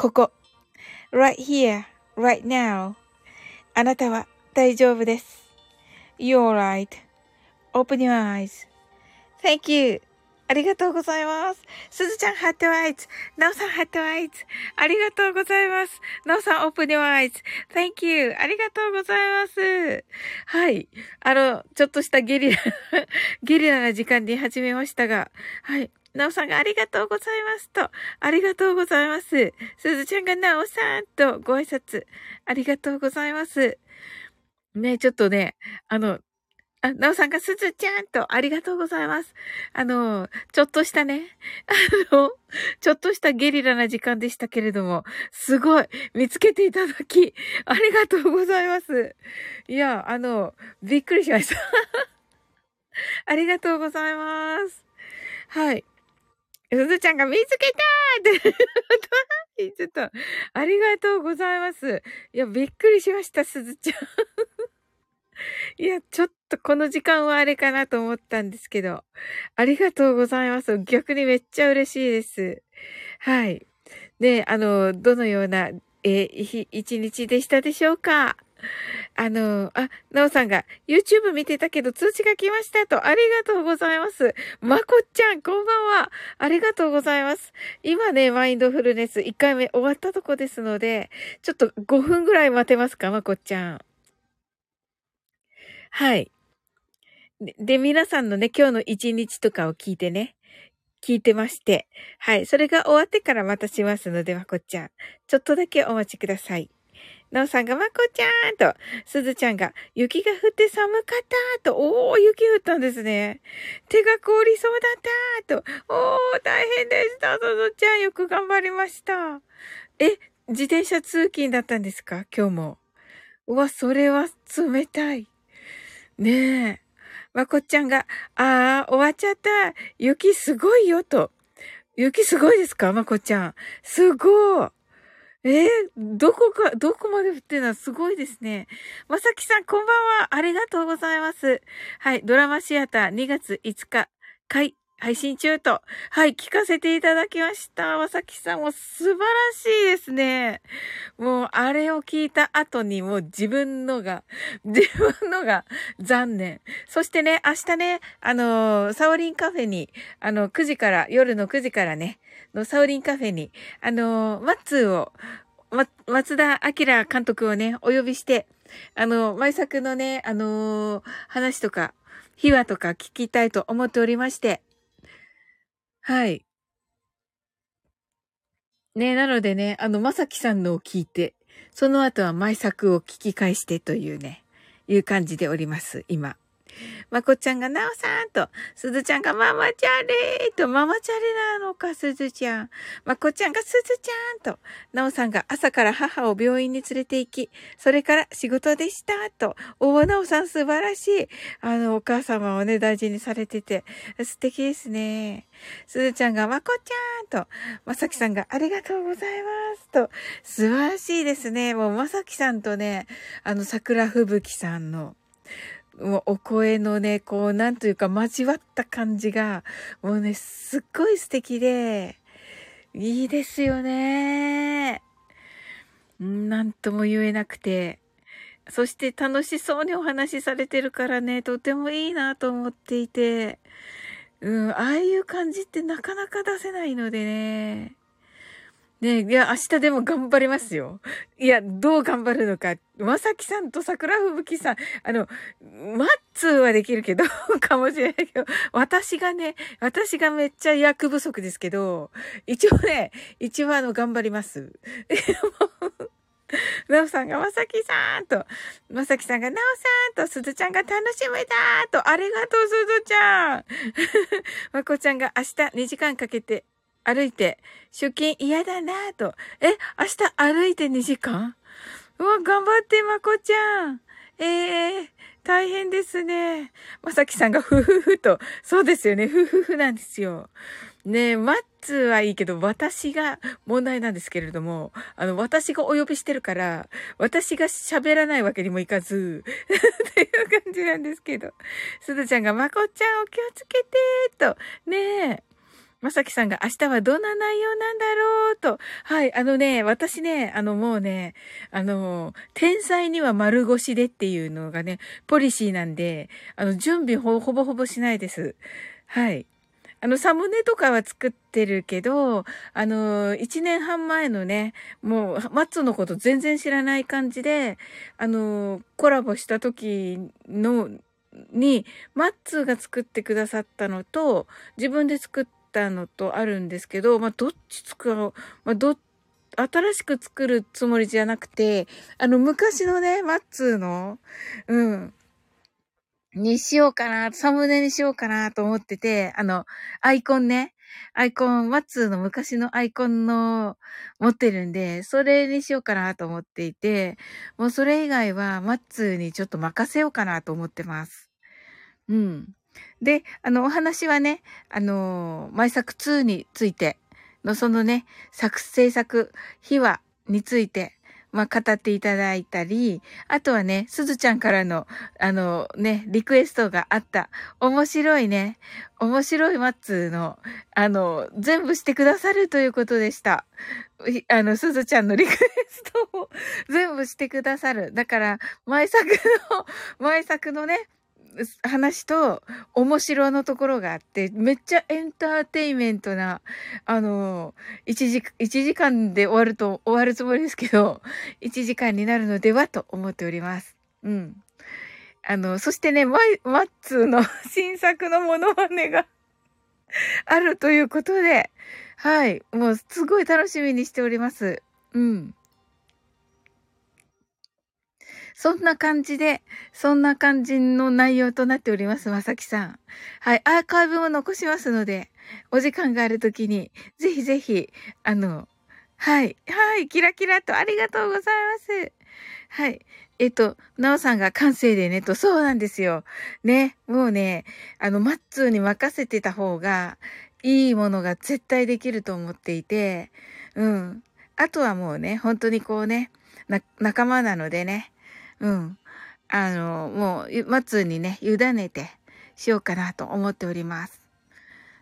[0.00, 0.32] ここ。
[1.12, 1.84] right here,
[2.16, 2.94] right now.
[3.74, 5.42] あなたは大丈夫です。
[6.18, 6.56] You're
[7.74, 8.48] right.Open your
[9.42, 10.00] eyes.Thank you.
[10.48, 11.60] ありがとうございます。
[11.90, 13.08] すずちゃん、ハットアイズ。
[13.36, 14.32] なおさん、ハットアイズ。
[14.76, 16.00] ありがとうございます。
[16.24, 18.34] なおさん、オープン your eyes.Thank you.
[18.38, 20.04] ありがとうございます。
[20.46, 20.88] はい。
[21.20, 22.58] あの、ちょっとしたゲリラ
[23.44, 25.30] ゲリラな時間に始めましたが、
[25.62, 25.90] はい。
[26.14, 27.90] なおさんがありがとうございますと、
[28.20, 29.52] ありがとうございます。
[29.78, 32.04] すずちゃんがなおさんとご挨拶、
[32.46, 33.78] ありがとうございます。
[34.74, 35.56] ね、ちょっとね、
[35.88, 36.20] あの、
[36.82, 39.34] あ、なおさんがすずちゃんと、ありがとうございます。
[39.74, 41.36] あの、ちょっとしたね、
[42.10, 42.32] あの、
[42.80, 47.34] ちょっとしたゲリラな時間でしたけれども、すごい、見つけていただき、
[47.66, 49.14] ありがとうございます。
[49.68, 51.56] いや、あの、びっくりしました。
[53.26, 54.84] ありがとうございます。
[55.48, 55.84] はい。
[56.70, 58.52] すずちゃんが見つけたっ
[59.56, 60.10] て、 ちょっと、
[60.52, 62.02] ありがとうございます。
[62.32, 63.96] いや、びっくりしました、すずちゃん。
[65.78, 69.04] いや、ちょっとこの時間はあれかなと思ったんですけど、
[69.56, 70.78] ありがとうございます。
[70.78, 72.62] 逆にめっちゃ嬉しいです。
[73.20, 73.66] はい。
[74.20, 75.70] で、あの、どのような、
[76.02, 78.36] えー、一日でしたでしょうか？
[79.14, 84.34] あの、あ、なおさんが YouTube 見てたけど通知が来ましたと、ありがとうございます。
[84.60, 86.12] まこっちゃん、こんばんは。
[86.38, 87.52] ありがとうございます。
[87.82, 91.10] 今ね、マインドフルネス1回目終わったとこですので、
[91.42, 93.80] ちょっと5分ぐらい待てますか、まこっちゃん。
[95.90, 96.30] はい。
[97.58, 100.36] で、皆さんのね、今日の一日とかを聞いてね、
[101.02, 101.88] 聞いてまして。
[102.18, 102.46] はい。
[102.46, 104.90] それが終わってからまたしますので、まこっちゃん。
[105.26, 106.70] ちょっとだけお待ちください。
[107.30, 111.24] なおさんがまこちゃんと、すずちゃんが雪が降って寒かっ
[111.62, 113.40] たと、おー、雪降ったんですね。
[113.88, 115.02] 手が凍りそうだっ
[115.46, 117.34] たと、おー、大変でした。
[117.34, 119.40] すずちゃんよく頑張りました。
[119.98, 120.18] え、
[120.48, 122.24] 自転車通勤だったんですか？
[122.36, 122.78] 今日も。
[123.46, 124.26] うわ、それは
[124.56, 125.28] 冷たい。
[126.18, 126.80] ねえ。
[127.32, 129.72] まこちゃんが、ああ、終わっちゃった。
[129.98, 131.30] 雪すごいよと。
[131.96, 132.92] 雪すごいですか？
[132.92, 133.54] まこちゃん。
[133.84, 134.68] すごい。
[135.42, 137.68] えー、どこか、どこまで降ってるの？
[137.68, 138.66] はすごいですね。
[139.08, 140.34] まさきさん、こんばんは。
[140.34, 141.62] ありがとうございます。
[141.98, 144.10] はい、ドラマシアター2月5日、
[144.48, 145.80] 開配信中と、
[146.10, 147.96] はい、聞かせていただきました。
[147.96, 149.18] まさきさんも素晴ら
[149.54, 150.60] しいですね。
[151.16, 154.24] もう、あれを聞いた後にもう自分のが、
[154.62, 154.82] 自
[155.20, 155.64] 分のが
[156.00, 156.60] 残念。
[156.86, 159.88] そしてね、明日ね、あのサオリンカフェに、
[160.20, 162.18] あの、9時から、夜の9時からね、
[162.52, 165.12] のサオリンカフェに、あのマッツーを、
[165.70, 168.46] ま、松田明監督をね、お呼びして、
[168.94, 171.94] あの、毎作のね、あの話とか、
[172.36, 174.60] 秘話とか聞きたいと思っておりまして、
[176.10, 176.44] はい。
[178.96, 181.34] ね、なのでね、あの、まさきさんのを聞いて、
[181.72, 184.42] その後は毎作を聞き返してというね、
[184.88, 186.34] いう感じでおります、今。
[187.10, 192.70] まこちゃんがなおさんと、すずちゃんがママチャレーと、ママチャレなのか、すずちゃん。
[193.04, 194.58] まこちゃんがすずちゃんと、
[194.92, 201.28] なおさんが朝から母を病院に連れて行き、それから仕事でしたと、おなおさん素晴らしい。
[201.60, 203.84] あの、お母様をね、大事にされてて、
[204.22, 205.48] 素敵ですね。
[205.86, 207.48] すずちゃんがまこちゃんと、
[207.84, 210.10] まさきさんがありがとうございますと、
[210.42, 211.74] 素晴らしいですね。
[211.74, 213.06] もうまさきさんとね、
[213.42, 215.16] あの、桜吹雪さんの、
[216.00, 219.64] もうお声のね、こう、なんというか交わった感じが、
[220.02, 222.16] もうね、すっごい素敵で、
[222.94, 225.02] いいですよね。
[226.18, 227.98] なんとも言えなくて。
[228.68, 233.58] そして楽しそうにお話しされてるからね、とてもいいなと思っていて、
[234.40, 237.96] うん、ああいう感じってなかなか出せないのでね。
[239.00, 241.00] ねいや、明日でも頑張りますよ。
[241.38, 242.74] いや、どう頑張るのか。
[242.98, 245.26] まさきさんと桜吹雪さん、あの、
[245.96, 247.24] マッツーはできるけど、
[247.60, 252.10] かもしれないけど、私がね、私がめっちゃ役不足ですけど、
[252.46, 254.72] 一応ね、一応あの、頑張ります。
[256.88, 258.44] なおさんがまさきさんと、
[258.90, 259.56] まさきさんがな
[260.14, 261.54] おさんと、すずちゃんが楽しめた
[261.90, 263.64] と、ありがとうすずちゃん。
[264.72, 265.48] まこちゃんが明日
[265.84, 266.64] 2時間かけて
[267.04, 267.58] 歩いて、
[267.92, 269.34] 出勤嫌だなぁと。
[269.60, 271.56] え、明日歩いて2時間
[272.18, 274.00] うわ、頑張って、まこちゃん。
[274.38, 275.08] ええー、
[275.42, 276.72] 大変ですね。
[277.02, 278.38] まさきさんがふふふと。
[278.62, 279.26] そうですよね。
[279.26, 280.48] ふふふなんですよ。
[281.04, 289.42] ねえ、マッツはいいけど、私が問題なんですけれども、あの、私がお呼びしてるから、私が喋らないわけにもいかず、
[290.10, 291.54] っていう感じなんですけど。
[292.00, 293.88] すずちゃんが、まこちゃんお気をつけて
[294.36, 294.56] と。
[294.86, 294.96] ね
[295.30, 295.49] え。
[296.00, 298.78] まさきさんが明日はどんな内容なんだろうと。
[299.04, 301.34] はい、あのね、私ね、あのもうね、
[301.70, 308.54] あの、天才には丸腰でっていうのがね、ポリシーなんで、あの、準備ほぼほぼしないです。
[309.06, 309.46] はい。
[310.02, 317.76] あの、サムネとかは作ってるけど、あの、一年半前のね、もう、マッツのこと全然知らない感じで、
[318.16, 320.88] あの、コラボした時の、
[321.52, 324.46] に、マッツが作ってくださったのと、
[324.78, 328.96] 自分で作ったのとあるんですけど、まあ、どっち作ろう、まあ、ど、
[329.56, 331.86] 新しく作るつもりじゃなくて、
[332.18, 334.18] あの、昔のね、マッツーの、
[334.68, 335.14] うん、
[336.34, 339.66] にしようかな、サムネにしようかなと思ってて、あの、
[340.00, 340.74] アイコンね、
[341.12, 343.76] アイコン、マッツーの昔のアイコンの
[344.20, 347.18] 持ってるんで、それにしようかなと思っていて、
[347.58, 351.30] もうそれ以外はマッツーにちょっと任せようかなと思ってます。
[352.08, 352.54] うん。
[353.02, 356.98] で、あの、お話はね、あの、毎作2について
[357.44, 360.96] のそのね、作、制作秘話について、
[361.32, 364.86] まあ、語っていただいたり、あとはね、すずちゃんからの、
[365.18, 368.58] あのね、リクエストがあった、面白いね、
[368.98, 370.38] 面白いマッツの、
[370.74, 373.44] あの、全部してくださるということでした。
[374.28, 375.36] あの、すずちゃんのリクエ
[375.68, 376.30] ストを
[376.68, 377.92] 全部してくださる。
[377.94, 379.66] だから、前作の、
[379.98, 380.88] 前作のね、
[381.62, 382.42] 話と
[382.74, 386.40] 面白のところがあって、めっちゃエンターテイメントな、
[386.84, 387.54] あの、
[387.86, 391.02] 1時、一時間で終わると、終わるつもりですけど、
[391.40, 393.76] 1時間になるのではと思っております。
[394.02, 394.36] うん。
[395.22, 399.06] あの、そしてね、マ、マッツーの 新作のモノマネが
[400.26, 401.50] あるということで、
[401.96, 402.42] はい。
[402.52, 404.62] もう、すごい楽しみにしております。
[404.92, 405.34] うん。
[408.42, 412.78] そんな感じで、そんな感じの内容となっております、まさきさん。
[413.20, 415.10] はい、アーカイブも残しますので、
[415.50, 417.70] お時間があるときに、ぜひぜひ、
[418.02, 418.48] あの、
[418.96, 421.92] はい、はい、キラキラとありがとうございます。
[422.48, 422.86] はい。
[423.18, 426.04] えっと、なおさんが感性でね、と、そうなんですよ。
[426.42, 427.44] ね、もうね、
[427.78, 429.98] あの、マッツーに任せてた方が、
[430.42, 433.12] いいものが絶対できると思っていて、
[433.54, 434.02] うん。
[434.36, 436.10] あとはもうね、本当にこうね、
[436.78, 437.92] 仲間なのでね、
[438.40, 438.78] うん。
[439.28, 441.90] あの、もう、松にね、委ねて
[442.36, 444.09] しようかなと思っております。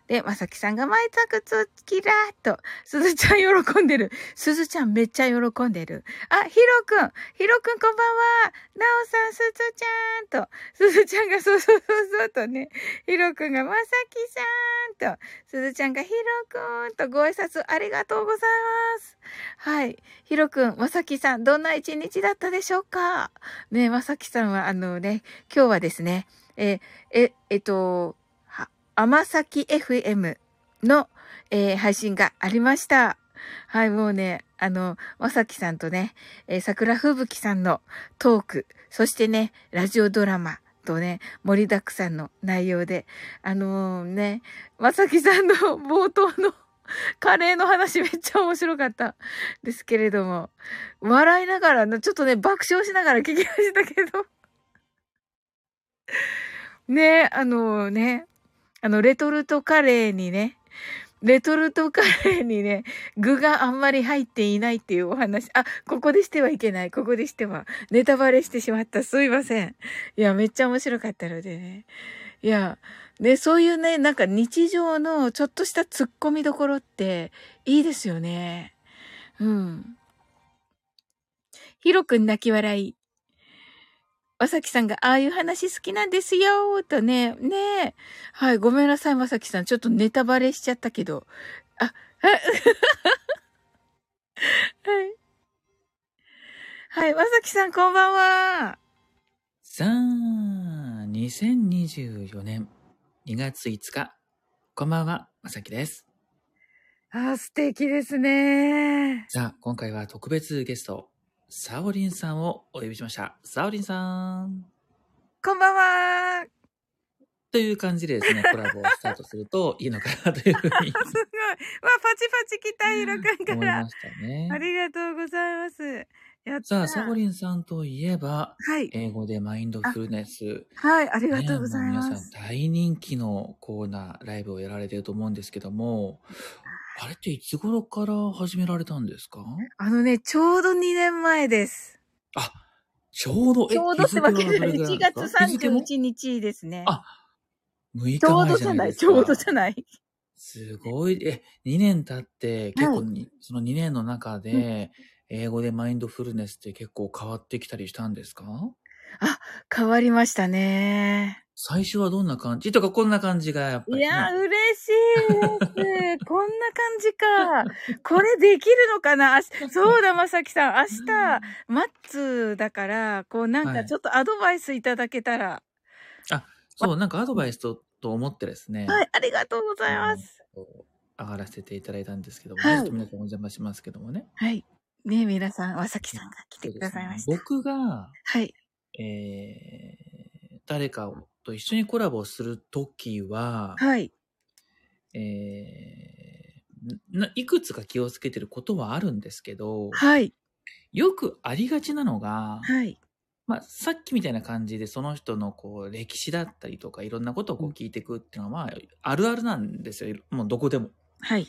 [0.09, 4.11] で、まさきさんが前作つきらーっと、すずちゃん喜んでる。
[4.33, 6.03] すずちゃんめっちゃ喜んでる。
[6.29, 7.11] あ、ひろくん。
[7.35, 8.53] ひろくんこんばんは。
[8.75, 12.69] なおさん、すずちゃんと、すずちゃんがそうそうそうそうとね、
[13.05, 14.17] ひろくんがまさき
[14.99, 16.15] さんと、すずちゃんがひろ
[16.49, 18.39] くんとご挨拶ありがとうござい
[18.95, 19.17] ます。
[19.57, 20.01] はい。
[20.23, 23.29] ひろくん、まさきさん、どんな一日だったでしょうか？
[23.69, 25.21] ねまさきさんはあのね、
[25.53, 26.25] 今日はですね、
[26.57, 28.15] え、え、えっと、
[29.01, 30.35] 甘崎 FM
[30.83, 31.07] の、
[31.51, 33.17] えー、配信がありました。
[33.67, 36.13] はい、もうね、あの、まさきさんとね、
[36.47, 37.79] えー、桜吹雪さんの
[38.17, 43.05] トーク、そしてね、ラジオドラマとね、盛りだくさんの内容で、
[43.41, 44.41] あのー、ね、
[44.77, 46.53] まさきさんの 冒頭の
[47.21, 49.15] カレーの話めっちゃ面白かった
[49.63, 50.49] ですけれども、
[50.99, 54.25] 笑いながら、ちょっとね、爆笑しながら聞きましたけど
[56.89, 58.25] ね、あのー、ね、
[58.81, 60.57] あの、レトルトカレーにね、
[61.21, 62.83] レトルトカレーにね、
[63.17, 65.49] 具があんまり入っていないっていうお話。
[65.53, 66.91] あ、ここでしてはいけない。
[66.91, 67.65] ここでしては。
[67.91, 69.03] ネタバレしてしまった。
[69.03, 69.75] すいません。
[70.15, 71.85] いや、めっちゃ面白かったのでね。
[72.41, 72.77] いや、
[73.19, 77.33] ね、そういうね、なんか日常のちょっとした突っ込みどころって
[77.65, 78.75] いいですよね。
[79.41, 79.97] うん。
[81.81, 82.95] ひろくん泣き笑い。
[84.39, 87.93] まさきさんが、ああいう話好きなんですよとね、ね
[88.31, 89.65] はい、ごめんなさい、まさきさん。
[89.65, 91.27] ちょっとネタバレしちゃったけど。
[91.77, 91.93] あ、
[92.23, 92.39] はい。
[96.91, 98.79] はい、まさきさん、こんばんは。
[99.61, 99.89] さあ、
[101.09, 102.69] 2024年
[103.27, 104.15] 2月5日。
[104.73, 106.05] こんばんは、まさきです。
[107.11, 109.25] あ、素敵ですね。
[109.27, 111.09] さあ、今回は特別ゲスト、
[111.51, 113.35] サオリンさんをお呼びしました。
[113.43, 114.65] サオリンさん。
[115.43, 116.45] こんばんは。
[117.51, 120.71] という感じでですね、 コラボをスタートするといいのかなというふうに。
[120.77, 120.91] すごい。
[120.91, 120.95] わ、
[122.03, 123.79] パチパチ来た、ヒロくんから。
[123.79, 124.49] 思いましたね。
[124.51, 126.07] ありがとうございます。
[126.45, 128.91] やったさあ、サボリンさんといえば、はい。
[128.93, 130.67] 英語でマインドフルネス。
[130.75, 132.09] はい、ありがとうございます。
[132.11, 136.21] ね、皆さん大人気のコーナー、ライブをやられてると思うんですけども、
[137.01, 139.45] あれっていつ頃から始められたんですか？
[139.77, 141.99] あのね、ちょうど2年前です。
[142.35, 142.51] あ、
[143.11, 146.83] ちょうど、ちょうどってわけで1月31日ですね。
[146.85, 147.03] あ、
[147.95, 149.85] 6日前ちょうどじゃない、ちょうどじゃない。
[150.35, 154.91] すごい、え、2年経って、結構に、はい、その2年の中で、
[155.29, 158.45] 英語でマインドフルネスって結構変わってきたりしたんですか？
[159.19, 159.39] あ、
[159.73, 161.43] 変わりましたね。
[161.55, 162.71] 最初はどんな感じ？
[162.71, 164.47] とかこんな感じがやっぱり、ね、いや、嬉
[164.79, 166.25] しいです。
[166.25, 167.65] こんな感じか。
[168.03, 169.41] これできるのかな？
[169.43, 170.75] そうだ、まさきさん。
[170.75, 175.49] 明日、マッツだから、こうなんかちょっとアドバイスいただけたら。
[175.49, 175.61] は
[176.31, 178.85] い、あ、そう、なんかアドバイスとと思ってですね。
[178.87, 180.41] はい、ありがとうございます。
[181.17, 184.29] 上がらせていただいたんですけども、はい、皆さんお邪魔しますけどもね。
[184.35, 184.65] はい。
[185.03, 187.31] ね皆さん、まさきさんが来てくださいました。
[187.31, 188.53] ね、僕が、はい。
[188.99, 194.11] えー、誰かをと一緒にコラボするときは、はい。
[195.13, 200.33] えー、いくつか気をつけてることはあるんですけど、はい。
[200.91, 202.99] よくありがちなのが、はい。
[203.47, 210.15] まあ、さっきみたいな感じで、その人のこう、歴史だったりとか、いろんなことをこう聞いていくっていうのは、まあ、あるあるなんですよ。
[210.29, 210.89] もうどこでも。
[211.21, 211.47] はい。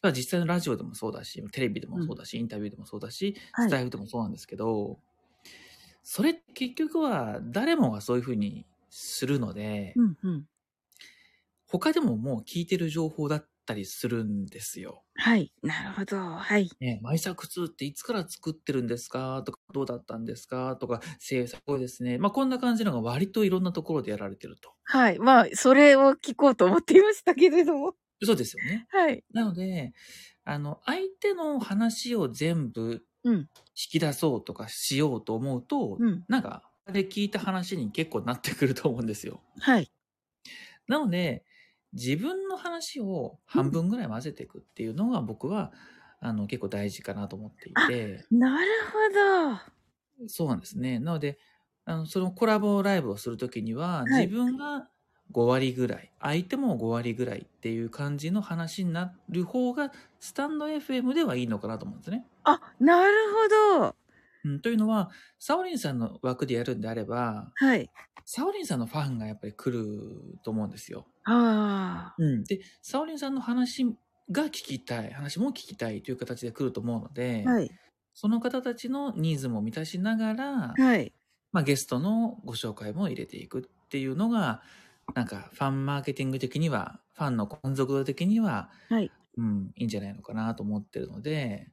[0.00, 4.98] まあ実際のラジオでもそうだし、テレビでもそうだし、インタビューでもそうだし、はいスタイフでもそうなんですけど、
[6.02, 10.44] それって結局は誰もがそういうふうにするので、うんうん。
[11.66, 15.04] 他でももう聞いてる情報だったりするんですよ。
[15.14, 15.52] はい。
[15.62, 16.18] なるほど。
[16.18, 16.68] はい。
[16.80, 22.18] ね、マイサ靴っていつから作ってるんですかとか、どうだったんですかとか、声優すごいですね。
[22.18, 24.74] まあ、こんな感じのが割といろんなところでやられてると。
[24.84, 25.18] はい。
[25.18, 27.94] まあ、それを聞こうと思っていましたけれども。
[28.22, 28.86] そうですよね。
[28.90, 29.24] はい。
[29.32, 29.92] なので、
[30.44, 33.48] あの、相手の話を全部うん。
[33.74, 36.26] 引き出そうとかしようと思うと、うん。
[36.28, 39.42] なんか、あれ聞いた話に結構なってくると思うんですよ。
[39.60, 39.92] はい。
[40.88, 41.44] なので、
[41.92, 45.72] 自分の話を半分ぐらい混ぜていくっていうのが僕は、
[46.20, 49.08] あの、結構大事かなと思っていて、なるほ
[49.68, 49.72] ど。
[50.28, 50.98] そうなんですね。
[50.98, 51.38] なので、
[51.84, 54.88] あの、そのコラボライブをするときには、はい自分が
[55.30, 62.26] 5割ぐらい、相手も5割ぐらいっていう感じの話になる方が、スタンド FM ではいいのかなと思うんですね。
[62.44, 63.14] あ、なる
[63.74, 63.96] ほど。
[64.44, 67.88] うん、というのは、サオリンさんの枠でやるんであれば、はい。
[68.24, 71.06] サオリンさんのファンがやっぱり来ると思うんですよ。
[71.24, 72.14] ああ。
[72.18, 72.44] うん。
[72.44, 73.84] で、サオリンさんの話
[74.30, 77.70] が聞きたい、話も聞きたいという形で来ると思うので、はい。
[78.14, 81.12] その方たちのニーズも満たしながら、はい。
[81.52, 84.62] まあ、ゲストのご紹介も入れていくっていうのが、
[85.14, 89.10] なんかファンマーケティング的には、ファンの満足度的には、はい。
[89.36, 91.70] うん、いいんじゃないのかなと思ってるので、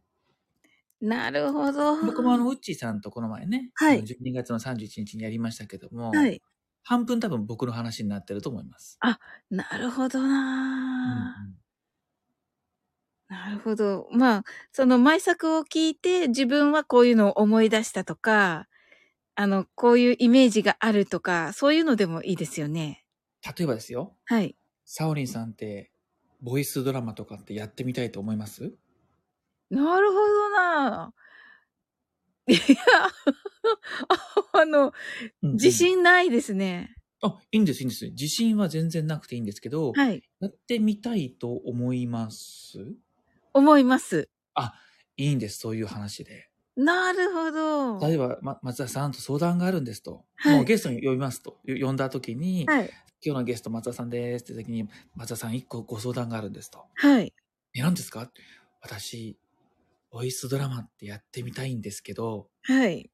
[1.01, 1.95] なるほど。
[2.05, 6.41] 僕もあの、ウッチーさんとこの前ね、はいあの12月の31日にやりましたけども、はい。
[6.83, 9.01] 半分多分僕の話になってると思います。
[9.49, 11.59] なるほどうんな、
[13.27, 14.07] なるほど。
[14.11, 18.67] まあ、その前作を聞いて自分はこういうのを思い出したとか、
[19.35, 23.05] あの、こういうイメージがあるとか、そういうのでもいいですよね。
[23.57, 24.55] 例えばですよ、はい。
[24.85, 25.91] サオリンさんって、
[26.41, 28.73] ボイスドラマとかってやってみたいと思います？
[29.69, 31.13] なるほどな。
[32.47, 32.57] いや、
[34.53, 34.91] あの、
[35.43, 35.71] 自。
[35.71, 36.95] 信ないですね。
[37.21, 38.05] あ、いいんです、いいんです。
[38.09, 40.23] 自信は全然なくていいんですけど、はい。
[40.39, 42.79] やってみたいと思います？
[43.53, 44.29] 思います。
[45.17, 46.49] いいんです、そういう話で。
[46.77, 47.99] なるほど。
[48.07, 50.23] 例えば、ま、松田さんと相談があるんですと。
[50.37, 51.59] はいもうゲストに呼びますと。
[51.65, 52.89] よ呼んだ時に、はい。
[53.21, 56.85] 今日のゲスト松田さんですって時に、松田さん一個ご相談があるんですと。
[56.95, 57.33] はい。
[57.75, 58.31] え、何ですか？
[58.81, 59.37] 私、
[60.11, 63.11] ボイスドラマってやってみたいんですけど、はい。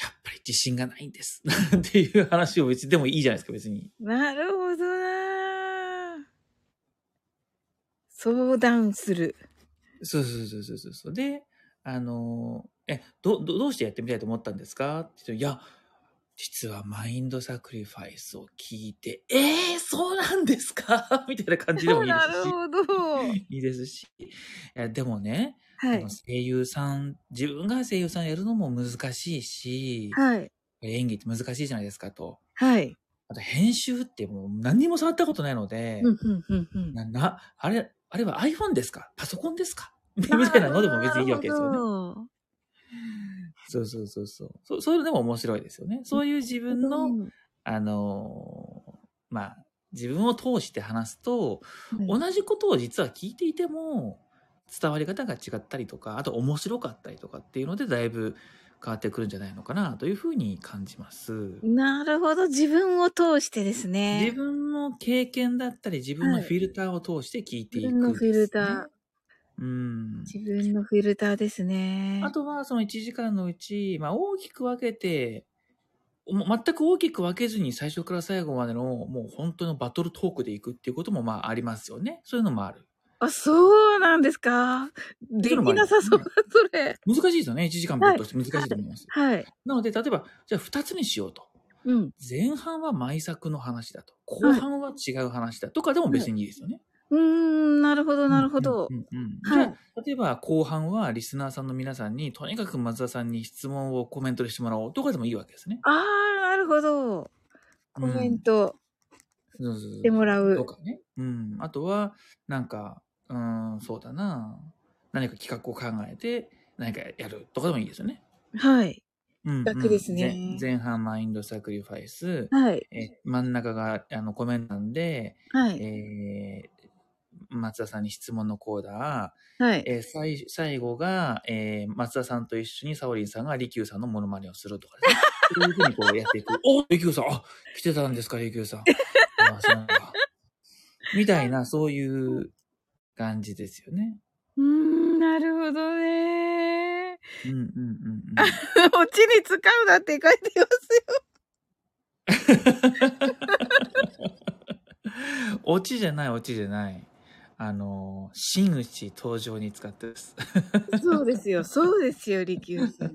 [0.00, 1.42] やっぱり自信がないんです。
[1.76, 3.90] っていう話を別に、でもいいじゃないですか、別に。
[4.00, 6.26] なるほどな。
[8.08, 9.36] 相談する。
[10.02, 11.14] そうそうそうそうそうそう。
[11.14, 11.42] で、
[11.82, 15.00] あの、え、ど、どどうしてやってみたいと思ったんですか？
[15.00, 15.60] って言って、いや、
[16.36, 21.24] 実はマインドサクリファイスを聞いて、えー、そうなんですか？
[21.28, 22.28] みたいな感じでもいいですし。
[22.28, 23.22] なるほど。
[23.32, 24.06] いいですし。
[24.18, 24.28] い
[24.74, 26.06] やでもね、はい。
[26.26, 30.50] 声優さん、自分が声優さんやるのも難しいし、はい。
[30.82, 32.38] 演技って難しいじゃないですかと。
[32.54, 32.96] はい。
[33.28, 36.94] あと編集ってもう何にも触ったことないので、うん、うん、うん、うん。
[36.94, 39.12] な、な、あれ、あれは iPhone ですか？
[39.16, 39.92] パソコンですか？
[40.16, 41.76] みたいなのでも別にいいわけですよね。
[41.78, 42.28] よ
[43.66, 44.50] そうそうそうそう。
[44.62, 46.00] そそういうのでも面白いですよね。
[46.04, 47.28] そういう自分の、うん
[47.64, 48.92] あのー
[49.30, 54.20] まあ、自分を通して話すと、はい同じことを実は聞いていても、
[54.80, 58.36] 伝わり方が違ったりとか、あと面白かったりとかっていうので、だいぶ
[58.84, 61.62] 変わってくるんじゃないのかなというふうに感じます。
[61.62, 62.46] なるほど。
[62.48, 64.32] 自分を通してです自ね。
[64.32, 68.88] 分の経験だったり、自分のフィルターを通して聞いていく、自分のフィルター。
[69.58, 70.32] うん。
[70.32, 72.22] 自分のフィルターですね。
[72.24, 75.46] あとは、その1時間のうち、まあ、大きく分けて、
[76.26, 82.20] 全く大きく分けずに最初から最後までの、もう本当のバトルトークでいくっていうことも、まあ、ありますよね。
[82.24, 82.88] そういうのもある。
[83.24, 84.90] あ、そうなんですか？
[85.30, 86.98] できなさそうだ、それ。
[87.06, 87.64] 難しいですよね。
[87.64, 89.06] 1時間ぶっとして難しいと思います。
[89.08, 89.44] はい。
[89.64, 91.48] なので、例えば、じゃあ2つにしようと。
[91.84, 92.10] うん。
[92.28, 94.14] 前半は毎作の話だと。
[94.26, 96.80] 後半は違う話だとかでも別にいいですよね。
[97.10, 105.80] うーん、なるほど、なるほどじゃあ、例えば後半はリスナーさんの皆さんに、とにかく松田さんに質問をコメントでしてもらおうとかでもいいわけですね。
[105.82, 107.30] あー、なるほど。
[107.92, 108.76] コメント
[109.60, 110.56] してもらう。
[110.56, 111.00] とかね。
[111.18, 111.56] うん。
[111.60, 112.14] あとは、
[112.48, 114.58] なんか、うん、そうだな。
[115.12, 118.22] 何か企画を考えて、何かやるとかでもいいですよね。
[118.56, 119.02] はい。
[119.44, 122.86] うん、うん楽ですね前前半マインドサクリファイス、はい。
[122.90, 125.82] え真ん中があのコメントなんで、はい。
[125.82, 126.74] えー
[127.50, 129.84] 松田さんに質問のコーナー、はい。
[129.86, 135.20] えー最最後が、えー松田さんと一緒にサオリンさんが利休さんのモノマネをするとかですね。
[135.54, 136.58] そういうふうにこうやっていく。
[136.64, 137.42] おリキューさん、あ、
[137.76, 138.80] 来てたんですか、リキューさん。
[139.38, 140.12] あそうなんだ
[141.14, 142.50] みたいな、そういう
[143.14, 144.18] 感じですよね。
[144.56, 147.18] うーん、なるほどね。
[147.46, 148.34] うんうんうんうん。
[149.00, 152.84] オチに使うなって書いてますよ。
[155.64, 157.06] オチじゃない、オチじゃない。
[157.56, 160.34] あの、真打ち登場に使ってです。
[161.02, 163.12] そうですよ、そうですよ、利休さん。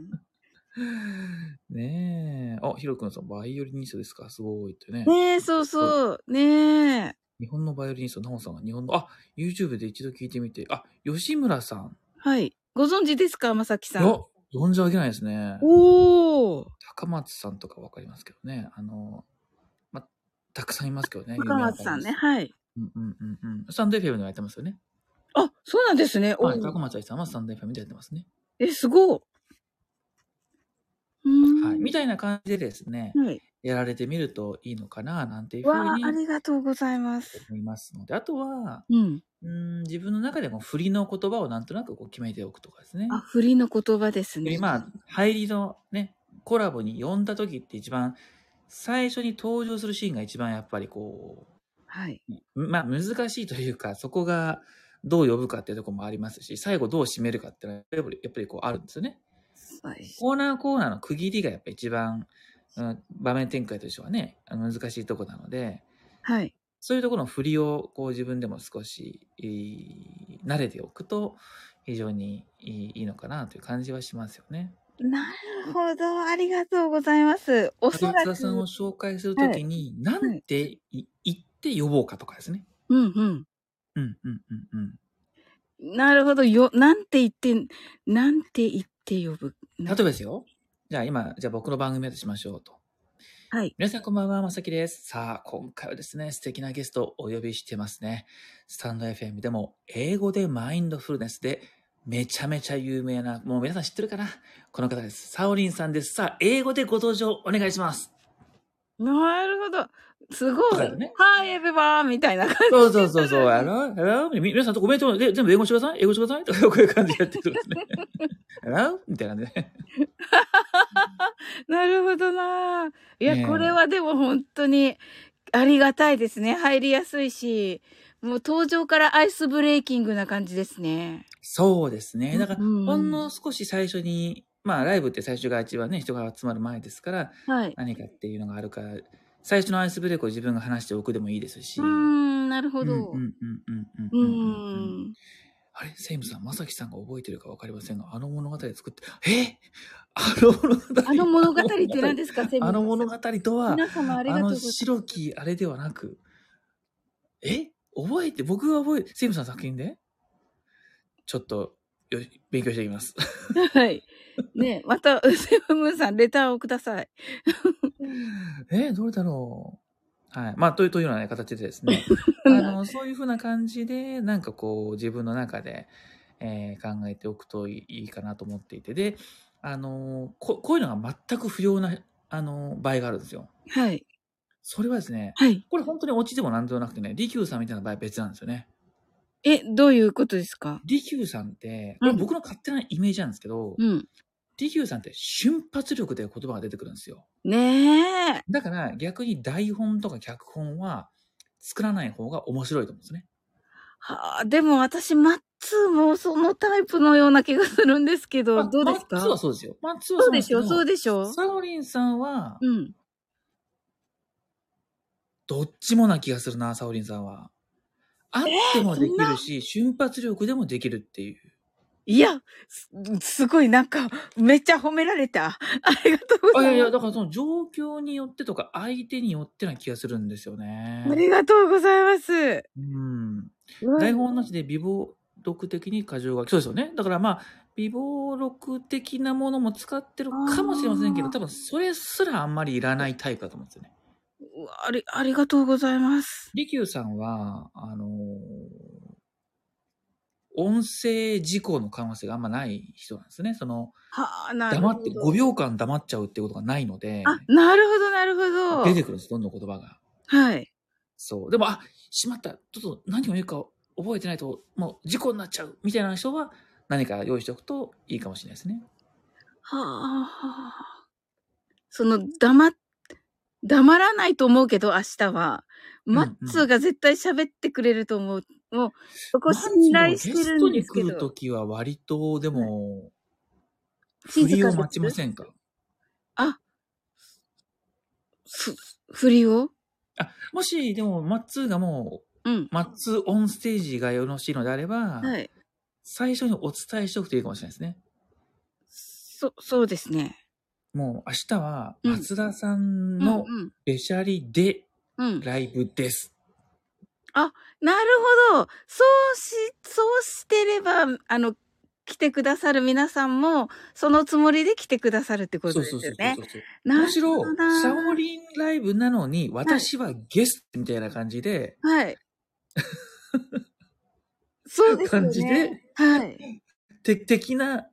[1.69, 2.65] ねえ。
[2.65, 4.29] あ、ヒロ君さん、バイオリニストですか？
[4.29, 5.03] すごいってね。
[5.05, 6.23] ねえ、そうそう。
[6.27, 7.15] ねえ。
[7.39, 11.97] 日本のバイオリニスト、ナオさんが日本の、あ、YouTube で一度聞いてみて、あ、吉村さん。
[12.17, 12.55] はい。
[12.75, 13.53] ご存知ですか？
[13.53, 14.05] まさきさん。
[14.07, 15.57] お存じ上げないですね。
[15.61, 16.65] おー。
[16.97, 18.69] 高松さんとかわかりますけどね。
[18.75, 19.23] あの、
[19.91, 20.05] ま、
[20.53, 21.37] たくさんいますけどね。
[21.37, 22.11] 高松さんね。
[22.11, 22.53] はい。
[22.77, 23.65] うんうんうんうん。
[23.69, 24.77] スタンド FM でやってますよね。
[25.33, 26.35] あ、そうなんですね。
[26.39, 26.59] おはい。
[26.61, 28.25] 高松愛さんはスタンド FM でやってますね。
[28.59, 29.19] え、すごい。
[31.25, 31.69] うーん。
[31.69, 31.79] はい。
[31.79, 33.41] みたいな感じでですね、はい。
[33.61, 37.45] やられてみるといいのかな、なんていうふうわあ、にありがとうございます。
[37.49, 39.23] 思いますので、あとは、うん。
[39.41, 43.07] うん、自分の中でも振りの言葉をなんとなくこう決めておくとかですね。
[43.09, 44.57] あ、振りの言葉ですね。
[44.57, 48.15] まあ、入りのね、コラボに呼んだ時って一番、
[48.67, 51.47] 最初に登場するシーンが一番やっぱりこ
[51.87, 52.21] はい。
[52.55, 54.61] う、まあ難しいというか、そこが
[55.03, 59.19] どう呼ぶかっていうところもありますし、最後どう締めるかっていうのはやっぱりやっぱりこうあるんですよね。
[59.81, 60.15] はい。
[60.19, 62.27] コーナーコーナーの区切りがやっぱ一番、
[62.77, 65.83] うん、場面展開としてはね、あの難しいところなので、
[66.21, 66.55] はい。
[66.81, 71.37] そういうところの振りをこう自分でも少し、えー慣れておくと
[71.85, 74.73] 非常にいいいいのかなという感じはしますよね。
[74.99, 75.31] な
[75.65, 76.21] るほど。
[76.23, 77.73] ありがとうございます。
[77.81, 78.17] おそらく。
[78.21, 82.65] 松田さんを紹介するときに、なんてい言って呼ぼうかとかですね。
[82.89, 83.45] うんうん。
[83.95, 84.99] うんうんうんうん。
[85.79, 86.43] なるほど。
[86.43, 87.67] よ、なんて言って、
[88.05, 89.55] なんて言って呼ぶ。
[89.77, 90.45] 例えばですよ。
[90.91, 92.71] じゃあ今、じゃあ僕の番組だとしましょうと。
[93.51, 93.75] はい。
[93.77, 95.07] 皆さんこんばんは、まさきです。
[95.07, 98.25] さあ、今回はですね、素敵なゲストをお呼びしてますね。
[98.67, 101.61] スタンド FM でも、英語でマインドフルネスで、
[102.07, 104.29] めちゃめちゃ有名な、もう皆さん知ってるかな？
[104.71, 105.27] この方です。
[105.27, 106.11] サオリンさんです。
[106.11, 108.11] さあ、英語でご登場お願いします。
[108.97, 109.85] なるほど。
[110.31, 110.77] すごい。
[110.77, 112.03] だよね Hi everyone!
[112.03, 112.59] みたいな感じ。
[112.69, 114.29] そうそうそうそう、あの、Hello?
[114.33, 115.99] み皆さんとコメントで全部英語してください？
[116.01, 116.45] 英語してください？
[116.45, 117.85] とか、こういう感じでやってるんですね。
[118.63, 118.99] Hello?
[119.07, 119.51] みたいなね。
[121.67, 122.89] なるほどな。
[123.19, 124.97] いや、ねえこれはでも本当に
[125.51, 126.55] ありがたいですね。
[126.55, 127.81] 入りやすいし、
[128.21, 131.25] もう登場からアイスブレイキングな感じですね。
[131.41, 132.37] そうですね。
[132.37, 137.73] だから、うんほんの少し最初に、まあ、ライブって最初が一番ね、人が集まる前ですから、はい。
[137.77, 138.89] 何かっていうのがあるから、
[139.49, 141.81] 最初のアイスブレイクを自分が話しておくでもいいですし。
[141.81, 142.93] うーん、なるほど。
[142.93, 143.33] うんうん
[144.11, 144.25] うんう
[145.07, 145.13] ん。
[145.73, 149.57] あれ、セイムさん、まさきさんが覚えてるかわかりませんが、あの物語作って、え？
[150.13, 154.71] あの物語あの物語って何ですか、セミあの物語とは、皆様ありがとうございます。
[154.71, 156.19] 白きあれではなく、
[157.41, 157.71] え？
[157.95, 159.97] 覚えて、僕が覚え、セイムさんの作品で？
[161.25, 161.75] ちょっと、
[162.11, 163.15] よし勉強していきます。
[163.73, 164.03] はい。
[164.53, 167.09] ねまた、セブンムーンさん、レターをください。
[168.71, 169.79] えどれだろ
[170.35, 170.39] う？
[170.39, 170.53] はい。
[170.57, 172.03] まあ、という、というような、ね、形でですね、
[172.45, 175.87] あの、そういうふうな感じで、なんかこう、自分の中で、
[176.39, 179.17] えー考えておくといいかなと思っていて、で、
[179.61, 181.97] あのこ、こういうのが全く不要な、
[182.29, 183.49] あの、場合があるんですよ。
[183.69, 184.05] はい。
[184.61, 185.65] それはですね、はい。
[185.69, 188.67] これ本当にオチでもなんでもなくてね、リキューさんみたいな場合は別なんですよね。
[189.43, 190.81] え、どういうことですか？
[190.85, 194.07] リキューさんって、僕の勝手なイメージなんですけど、うん。
[194.59, 197.25] リキューさんって瞬発力で言葉が出てくるんですよ。
[197.43, 198.43] ねえ。
[198.49, 201.09] だから逆に台本とか脚本は
[201.59, 203.25] 作らない方が面白いと思うんですね。
[203.99, 209.17] はあ、でも私、マッツーもそのタイプのような気がするんですけど、まあどうですか？
[209.17, 209.77] マッツーはそうですよ。
[209.81, 212.95] マッツーはそうでしょ、そうででしょすけどサオリンさんは、うん。
[215.47, 217.51] どっちもな気がするな、サオリンさんは。
[218.31, 218.43] あっ
[218.73, 221.37] てもできるし、瞬発力でもできるっていう。
[222.09, 222.89] いや、す
[223.21, 225.59] すごいなんか、めっちゃ褒められた。
[225.83, 226.91] ありがとうごあいやいや、ざいます。
[226.93, 231.07] だからその状況によってとか、相手によってな気がするんですよね。
[231.07, 232.63] ありがとうございます。
[232.77, 233.51] うん。
[233.99, 236.49] 台本なしで微暴録的に過剰書き。
[236.49, 236.93] そうですよね。
[236.95, 237.41] だからまあ、
[237.75, 243.91] 微暴録的なものも使ってるかもしれませんけど、あー多分それすらあんまりいらないタイプだと思うんですよね。
[244.41, 246.49] うわあり、ありがとうございます。
[246.55, 248.09] 利休さんは、あのー
[250.59, 253.55] 音声事故の可能性があんまない人なんですね。
[253.55, 254.93] その、はあ、なるほど。
[254.93, 258.41] 黙って、5秒間黙っちゃうってことがないので、あ、なるほど、なるほ
[258.81, 258.83] ど。
[258.83, 259.97] 出てくるんです、どんどん言葉が。
[260.27, 260.71] はい。
[261.15, 261.51] そう。
[261.51, 262.51] でも、あ、しまった。
[262.51, 263.65] ちょっと何を言うか
[263.97, 265.77] 覚えてないと、もう事故になっちゃう。
[265.83, 266.51] みたいな人は、
[266.89, 268.83] 何か用意しておくといいかもしれないですね。
[269.61, 269.81] はあ、
[270.25, 270.73] は
[271.05, 271.07] あ。
[271.89, 272.75] その、黙、
[273.63, 275.65] 黙らないと思うけど、明日は。
[276.05, 278.41] マッツーが絶対喋ってくれると思う。
[278.71, 278.91] もう、
[279.31, 280.69] そこ信頼してるんですけど。
[280.69, 281.29] ゲストに来ると。
[281.31, 283.11] きは割と、でも、
[284.25, 285.47] 振りを待ちませんか？
[286.35, 286.59] あ、
[288.45, 288.75] ふ、
[289.11, 289.69] 振りを？
[290.17, 292.67] あ、もし、でも、マッツーがもう、うん。
[292.71, 295.49] マッツーオンステージがよろしいのであれば、はい。
[296.03, 297.97] 最初にお伝えしておくといいかもしれないですね。
[298.89, 300.37] そ、そうですね。
[300.93, 303.45] もう明日はうん松田さんうの。
[303.85, 304.85] べしゃりで
[305.17, 305.39] うん。
[305.41, 306.33] ライブです。
[307.33, 308.07] なる
[308.51, 308.67] ほど。
[308.87, 311.55] そうし、そうしてれば、あの、
[312.05, 316.47] 来てくださる皆さんも、そのつもりで来てくださるってことそうですそうそうそうよね。
[316.49, 316.61] そう。
[316.83, 317.43] なるむしろ
[317.81, 322.17] サオリンライブなのに、私はゲストみたいな感じで、はい。
[324.67, 325.27] そうですよね。
[325.27, 326.61] 感じではい。
[327.03, 327.87] て的な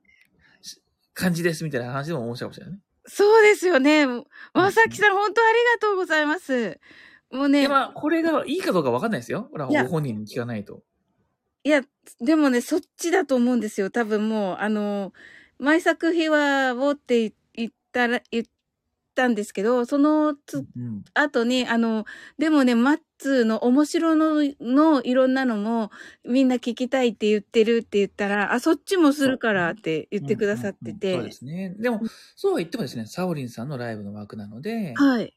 [1.13, 2.81] 感じですみたいな話でも面白いかもしれないね。
[3.05, 4.05] そうですよね。
[4.53, 6.79] まさきさん、本当ありがとうございます。
[7.31, 9.47] もうね、で、まあ、これがいいかどうかわかんないですよ。
[9.51, 10.83] これはいやご本人に聞かないと。
[11.63, 11.81] いや、
[12.21, 13.89] でもね、そっちだと思うんですよ。
[13.89, 15.11] 多分もう、あの、
[15.59, 18.45] 毎作秘話をって言ったら、言っ
[19.15, 21.03] たんですけど、そのつうん。
[21.13, 22.05] 後に、あの、
[22.37, 25.91] でもね、マッツーの面白の、のいろんなのも
[26.23, 31.15] みんな聞きたいって言ってるって言ったら、あ、そっちもするからって言ってくださってて。
[31.15, 31.75] うんうんうんそうですね。
[31.77, 32.01] でも、
[32.35, 35.36] そうは言ってもですね、サオリンさんのライブの枠なので、はい。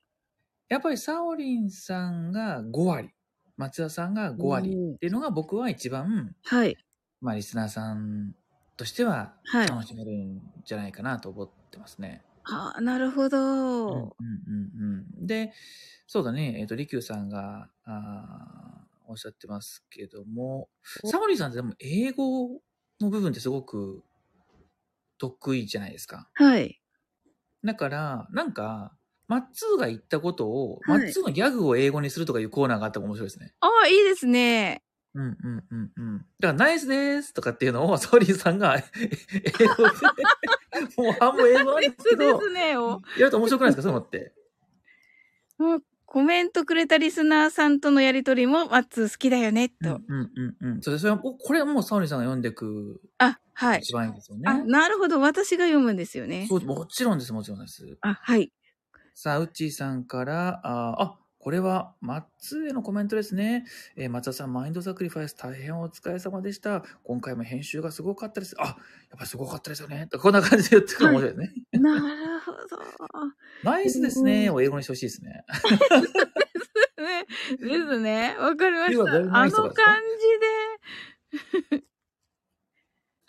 [0.70, 3.11] やっぱりサオリンさんが5割、
[3.56, 6.78] 松田さんが5割っていうのが僕は一番、はい。
[7.20, 8.35] まあリスナーさん
[8.76, 12.22] としてははい楽しめるんじゃないかなと思ってますね。
[12.44, 13.37] あなるほど。
[13.38, 15.26] うんうんうんうん。
[15.26, 15.52] で、
[16.06, 20.68] そうだね、えっ、と、リキューさんが、あーおっしゃってますけども、
[21.04, 22.61] サオリンさんってでも英語
[23.00, 24.04] の部分ってすごく
[25.18, 26.30] 得意じゃないですか。
[26.35, 26.80] はい。
[27.64, 28.96] だから、なんか、
[29.31, 33.53] マッツーが言ったことを、はいマッツーのギャグを英語にするとかいうコーナーがあったら面白いですね。
[33.61, 34.83] ああ、いいですね。
[35.14, 36.19] うんうんうんうん。
[36.40, 39.93] だから、ナイスですとかっていうのを、 ソーリーさんが英語で、
[40.97, 42.77] もう半分英語なんですけど、ですね。
[42.77, 44.35] おやると面白くないですかそういうのって。
[45.59, 49.75] もうコメントくれたリスナーさんとのやりとりも、マッツー好きだよね、と。
[49.81, 50.83] うんうんうんうん。
[50.83, 53.79] それ、それは、おこれはもうサオリーさんが読んでいくあ、はい。
[53.79, 54.43] 一番いいですよね。
[54.47, 55.21] あ、なるほど。
[55.21, 56.47] 私が読むんですよね。
[56.49, 57.99] そう、もちろんです、もちろんです。
[58.01, 58.51] あ、はい。
[59.14, 63.64] さあ、うっちーさんから、あ、あこれは、マッツーへのコメントですね。
[63.96, 66.85] えー松田さん、マインドサクリファイス大変お疲れ様でした。
[67.03, 68.55] 今回も編集がすごかったです。
[68.59, 68.77] あ、やっ
[69.16, 70.07] ぱりすごかったですよね。
[70.11, 71.81] とこんな感じで言ってくるの面白いですね。
[71.81, 72.01] なる
[72.40, 72.59] ほど。
[73.64, 74.51] ナイスですね。
[74.51, 75.44] を英語にしてほしいですね。
[77.01, 77.27] ね、
[77.59, 78.37] ですね。
[78.38, 79.12] わかりました。
[79.35, 79.73] あの感
[81.73, 81.81] じ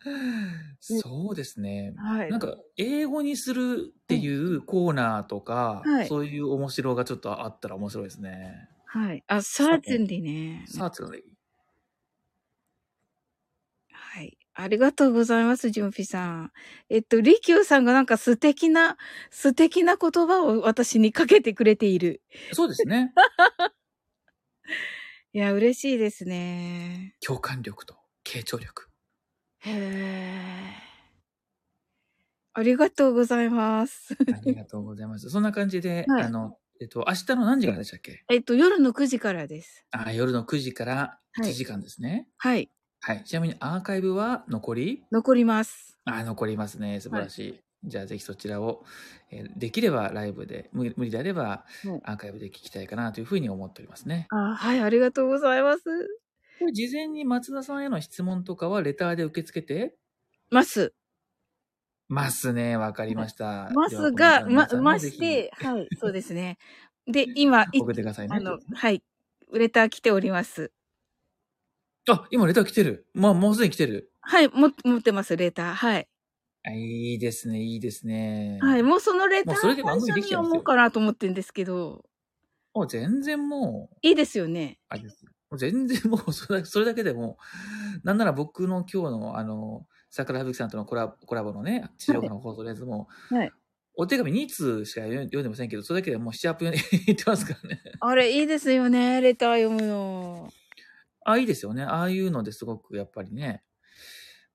[0.80, 1.98] そうですねで。。
[1.98, 2.30] はい。
[2.30, 8.68] なんか、英語にするっていうコーナーとか、はいそういう面白がちょっとあったら面白いですね。
[8.86, 9.24] はい。
[9.28, 10.66] あ、サーチンリね。
[10.68, 11.24] さあ、つがいい。
[13.92, 14.38] はい。
[14.54, 16.52] ありがとうございます、ジュンピさん。
[16.90, 18.98] えっと、リキューさんがなんか素敵な、
[19.30, 22.22] 素敵な言葉を私にかけてくれている。
[22.52, 23.14] そうですね。
[25.34, 27.16] いや、嬉しいですね。
[27.26, 28.91] 共感力と傾聴力。
[29.64, 30.82] へえ。
[32.54, 34.14] ありがとうございます。
[34.30, 35.30] ありがとうございます。
[35.30, 38.24] そんな感じで、はいあの、えっと、明日の何時からでしたっけ？
[38.30, 39.86] えっと、夜の9時からです。
[39.92, 42.28] あ夜の9時からはい1時間ですね。
[42.38, 42.72] はい。
[43.02, 43.24] はい。
[43.24, 45.04] ちなみにアーカイブは残り？
[45.12, 45.98] 残ります。
[46.06, 47.00] あ、残りますね。
[47.00, 47.60] 素晴らしい。
[47.84, 48.86] じゃあぜひそちらを、
[49.32, 54.28] えーできればライブで、無理無理であればはいアーカイブで聞きたいかなというふうに思っておりますね。
[54.30, 55.84] あはい、ありがとうございます。
[56.72, 59.96] 事前に松田さんへの質問とかはレターで受け付けて？
[60.50, 60.94] ます。
[62.08, 62.76] ますね。
[62.78, 63.70] わかりました。
[63.74, 66.58] ますでが、はま、まして、はい、そうですね。
[67.08, 68.36] で、今、い送ってくださいね。
[68.36, 69.02] あの、はい、
[69.54, 70.72] レター来ております。
[72.10, 73.08] あ、今レター来てる。
[73.14, 74.12] まあ、もうすでに来てる。
[74.22, 75.74] はい、も、持ってます、レター。
[75.74, 76.08] はい。
[76.64, 78.60] あいいですね、いいですね。
[78.62, 82.06] はい、もうそのレターもうそれで番組できちゃいますよ読もうかなと思ってるんですけど、
[82.74, 84.78] もう全然もう、いいですよね。
[84.90, 85.26] あれです。
[85.58, 87.38] 全然 もうそれだ、それだけでも
[88.04, 93.52] う、なんなら僕の今日の、あの、桜吹雪さんとのコラコラボのね、地上波の放送のやつも、はい。
[93.96, 96.72] お手紙2通しか読ん読んでませんけど、それだけでもう7、8分
[97.06, 97.82] 言ってますからね。
[98.00, 100.50] あれ、いいですよね、レター読むの。
[101.26, 101.84] あ、いいですよね。
[101.84, 103.64] ああいうのですごくやっぱりね、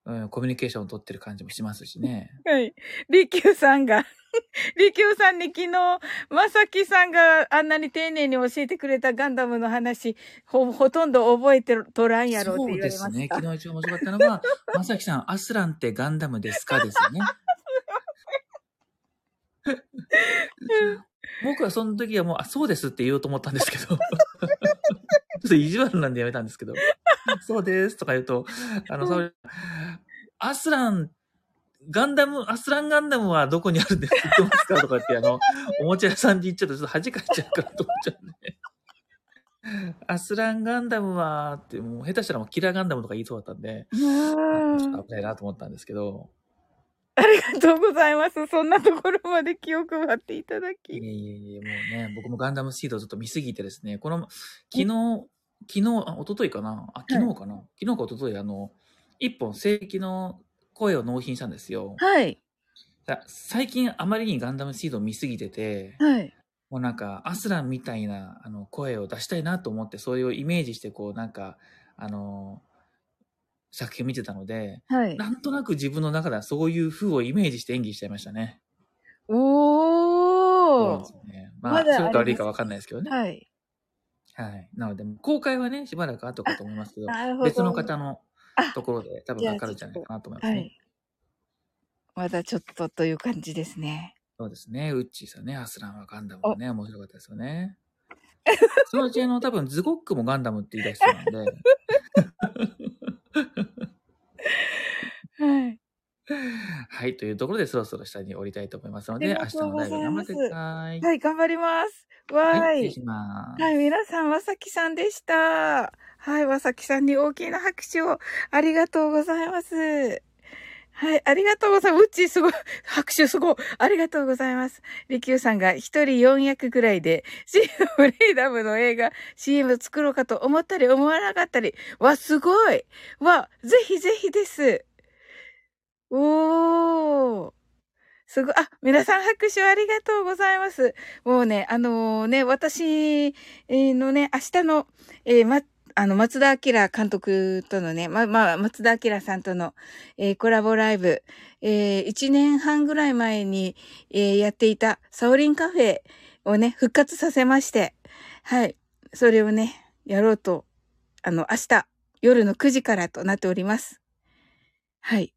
[0.05, 2.31] うん、コミュニケーションを取ってる感じもしますしね。
[2.47, 2.75] はい。
[3.11, 4.05] リキューさんが、
[4.77, 5.71] リキューさんに昨日、
[6.31, 13.09] まさきさんがあんなに丁寧に教えてくれたガンダムの話、ほ、ほとんど覚えてとらんやろってそう言われました。
[13.09, 13.29] ですね。
[13.31, 14.43] 昨日一番面白かったのは、
[14.75, 17.21] まさきさん、アスランってガンダムですかですよね。
[21.45, 23.87] 僕はその時はもう、あ、そうですって言おうと思ったんですけど。
[23.87, 23.99] ちょっ
[25.49, 26.75] と意地悪なんでやめたんですけど。
[27.41, 28.47] そうですとか言うと、
[28.89, 29.33] あの、それ、
[30.39, 31.11] アスラン、
[31.91, 34.31] ガンダム、アスランガンダムはどこにあるんですか？
[34.39, 35.39] 言 ってますかとかって、あの、
[35.81, 38.59] おもちゃ屋さんに言っちゃうとちょっと恥かいちゃうからと思っちゃうんで。
[40.07, 46.31] アスランガンダムは、って、もう下手したらもうキラーガンダムとか言いそうだったんで、ちょっと危ないなと思ったんですけど、
[47.19, 48.47] ありがとうございます。
[48.47, 50.93] そんなところまで気を配っていただいえき。
[50.93, 51.71] いえいえ、もう
[52.09, 54.29] ね、僕もガンダムシードをちょっと見すぎてですね、この、
[54.73, 55.27] 昨日、
[55.67, 56.87] 昨日、あ、一昨日かな？
[56.95, 58.71] あ、昨日かな、昨日か一昨日あの、
[59.19, 60.43] 一本正規の
[60.77, 61.97] 声を納品したんですよ。
[61.97, 62.43] はい。
[63.07, 66.37] だ最近あまりにガンダムシードを見すぎてて、はい。
[66.71, 71.59] もうなんか、アスランみたいなあの声を出したいなと思って、それをイメージして、こう、なんか、
[71.97, 72.63] あの、
[73.71, 75.23] 作品を見てたので、はい。
[75.23, 78.61] なんとなく自分の中ではそういう風をイメージして演技しちゃいましたね。
[80.79, 81.15] そうなんおーです。
[81.15, 81.53] よね。
[81.61, 83.11] まあ、まだそれか悪いかわかんないですけどね。
[83.11, 83.53] はい。
[84.35, 84.69] はい。
[84.75, 87.53] なので、公開はね、しばらく後かと思いますけど、 なるほど。
[87.53, 88.21] 別の方のあ
[88.75, 90.61] ところで多分かかるんじゃないかなと思いますね。
[90.61, 90.79] はい。
[92.15, 94.15] まだちょっとという感じですね。
[94.39, 94.91] そうですね。
[94.91, 97.79] ウッチーさんね、アスランはガンダムもね、面白かったですよね。
[98.91, 101.33] そのうちあの、多分ズゴックもガンダムって言い出しそうなんで、
[105.39, 105.81] はい。
[106.89, 107.17] はい。
[107.17, 111.01] というところでそろそろ下に降りたいと思いますので、明日のライブ頑張ってください。
[111.01, 112.09] はい、頑張ります。
[112.33, 112.83] わはい。
[112.83, 113.05] ーい。
[113.07, 115.93] はい、皆さん、わさきさんでした。
[116.27, 118.19] はい、わさきさんに大きな拍手を
[118.51, 119.77] ありがとうございます。
[120.91, 122.03] はい、ありがとうございます。
[122.03, 122.53] うちすごい。
[122.85, 123.55] 拍手すごい。
[123.79, 124.83] ありがとうございます。
[125.09, 131.77] りきゅうさんが一人4役ぐらいで、シーのフリーダムの映画、CM 作ろうかと思ったり思わなかったり。
[132.01, 132.85] わ、すごい。
[133.21, 134.85] わ、ぜひぜひです。
[136.11, 137.53] おー。
[138.27, 138.55] すごい。
[138.57, 140.93] あ、皆さん拍手ありがとうございます。
[141.25, 143.33] もうね、あのーね、私
[143.69, 144.89] のね、明日の、
[145.25, 145.63] えーま、
[145.99, 149.75] あの、松田明監督とのね、ま、まあ、松田明さんとの、
[150.19, 151.23] えーコラボライブ、
[151.63, 153.75] えー、1年半ぐらい前に、
[154.11, 156.01] えーやっていたサオリンカフェ
[156.45, 157.95] をね、復活させまして、
[158.43, 158.77] はい。
[159.15, 160.67] それをね、やろうと、
[161.23, 161.87] あの、明日、
[162.21, 164.03] 夜の9時からとなっております。
[165.01, 165.33] はい。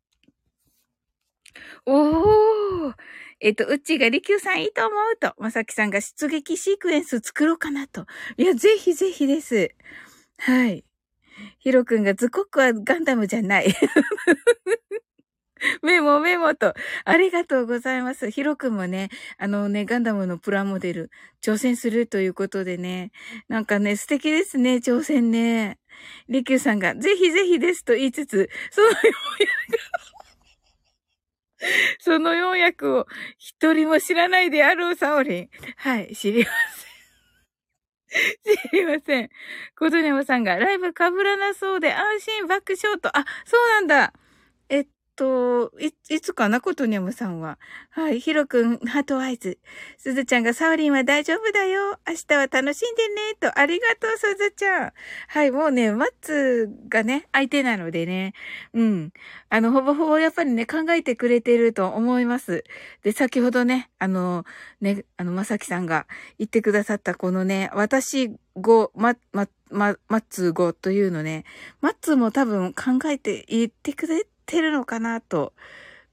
[1.85, 2.93] おー
[3.39, 8.05] えっと、うっちがりきゅうさんいいと思うと、まさきさんが出撃シークエンス作ろうかなと。
[8.35, 9.71] いや、ぜひぜひです。
[10.39, 10.83] はい。
[11.59, 13.73] ヒロくんがズコックはガンダムじゃない。
[15.83, 16.73] メモメモと。
[17.03, 18.31] ありがとうございます。
[18.31, 23.11] ヒロくんもね、あのね、ガンダムのプラモデル挑戦するということでね。
[23.49, 25.77] なんかね、素敵ですね、挑戦ね。
[26.29, 28.97] りきゅうさんが、ぜひぜひですと言いつつ、そのよう
[31.99, 33.05] その4役を
[33.37, 35.49] 一人も知らないであろうサオリン。
[35.75, 36.88] はい、知りません。
[38.71, 39.29] 知りません。
[39.77, 43.15] 琴音さんがライブ被らなそうで安心爆笑と。
[43.17, 44.13] あ、そうなんだ。
[45.19, 47.59] と、い、いつかな、コトネモさんは。
[47.89, 49.59] はい、ヒロくん、ハートアイズ。
[49.97, 51.99] すずちゃんがサオリンは大丈夫だよ。
[52.07, 53.35] 明日は楽しんでね。
[53.37, 54.93] と、ありがとう、すずちゃん。
[55.27, 58.33] はい、もうね、マッツがね、相手なのでね。
[58.73, 59.11] うん。
[59.49, 62.63] あの、ほぼほぼやっぱりね、考えてくれてると思います。
[63.03, 64.45] で、先ほどね、あの、
[64.79, 71.43] ね、あの、まさきさんが言ってくださったこのね、私語、ま、ま、ま、マッツー語というのね、
[71.81, 75.53] マッツも多分考えて言ってくれてるのかなと。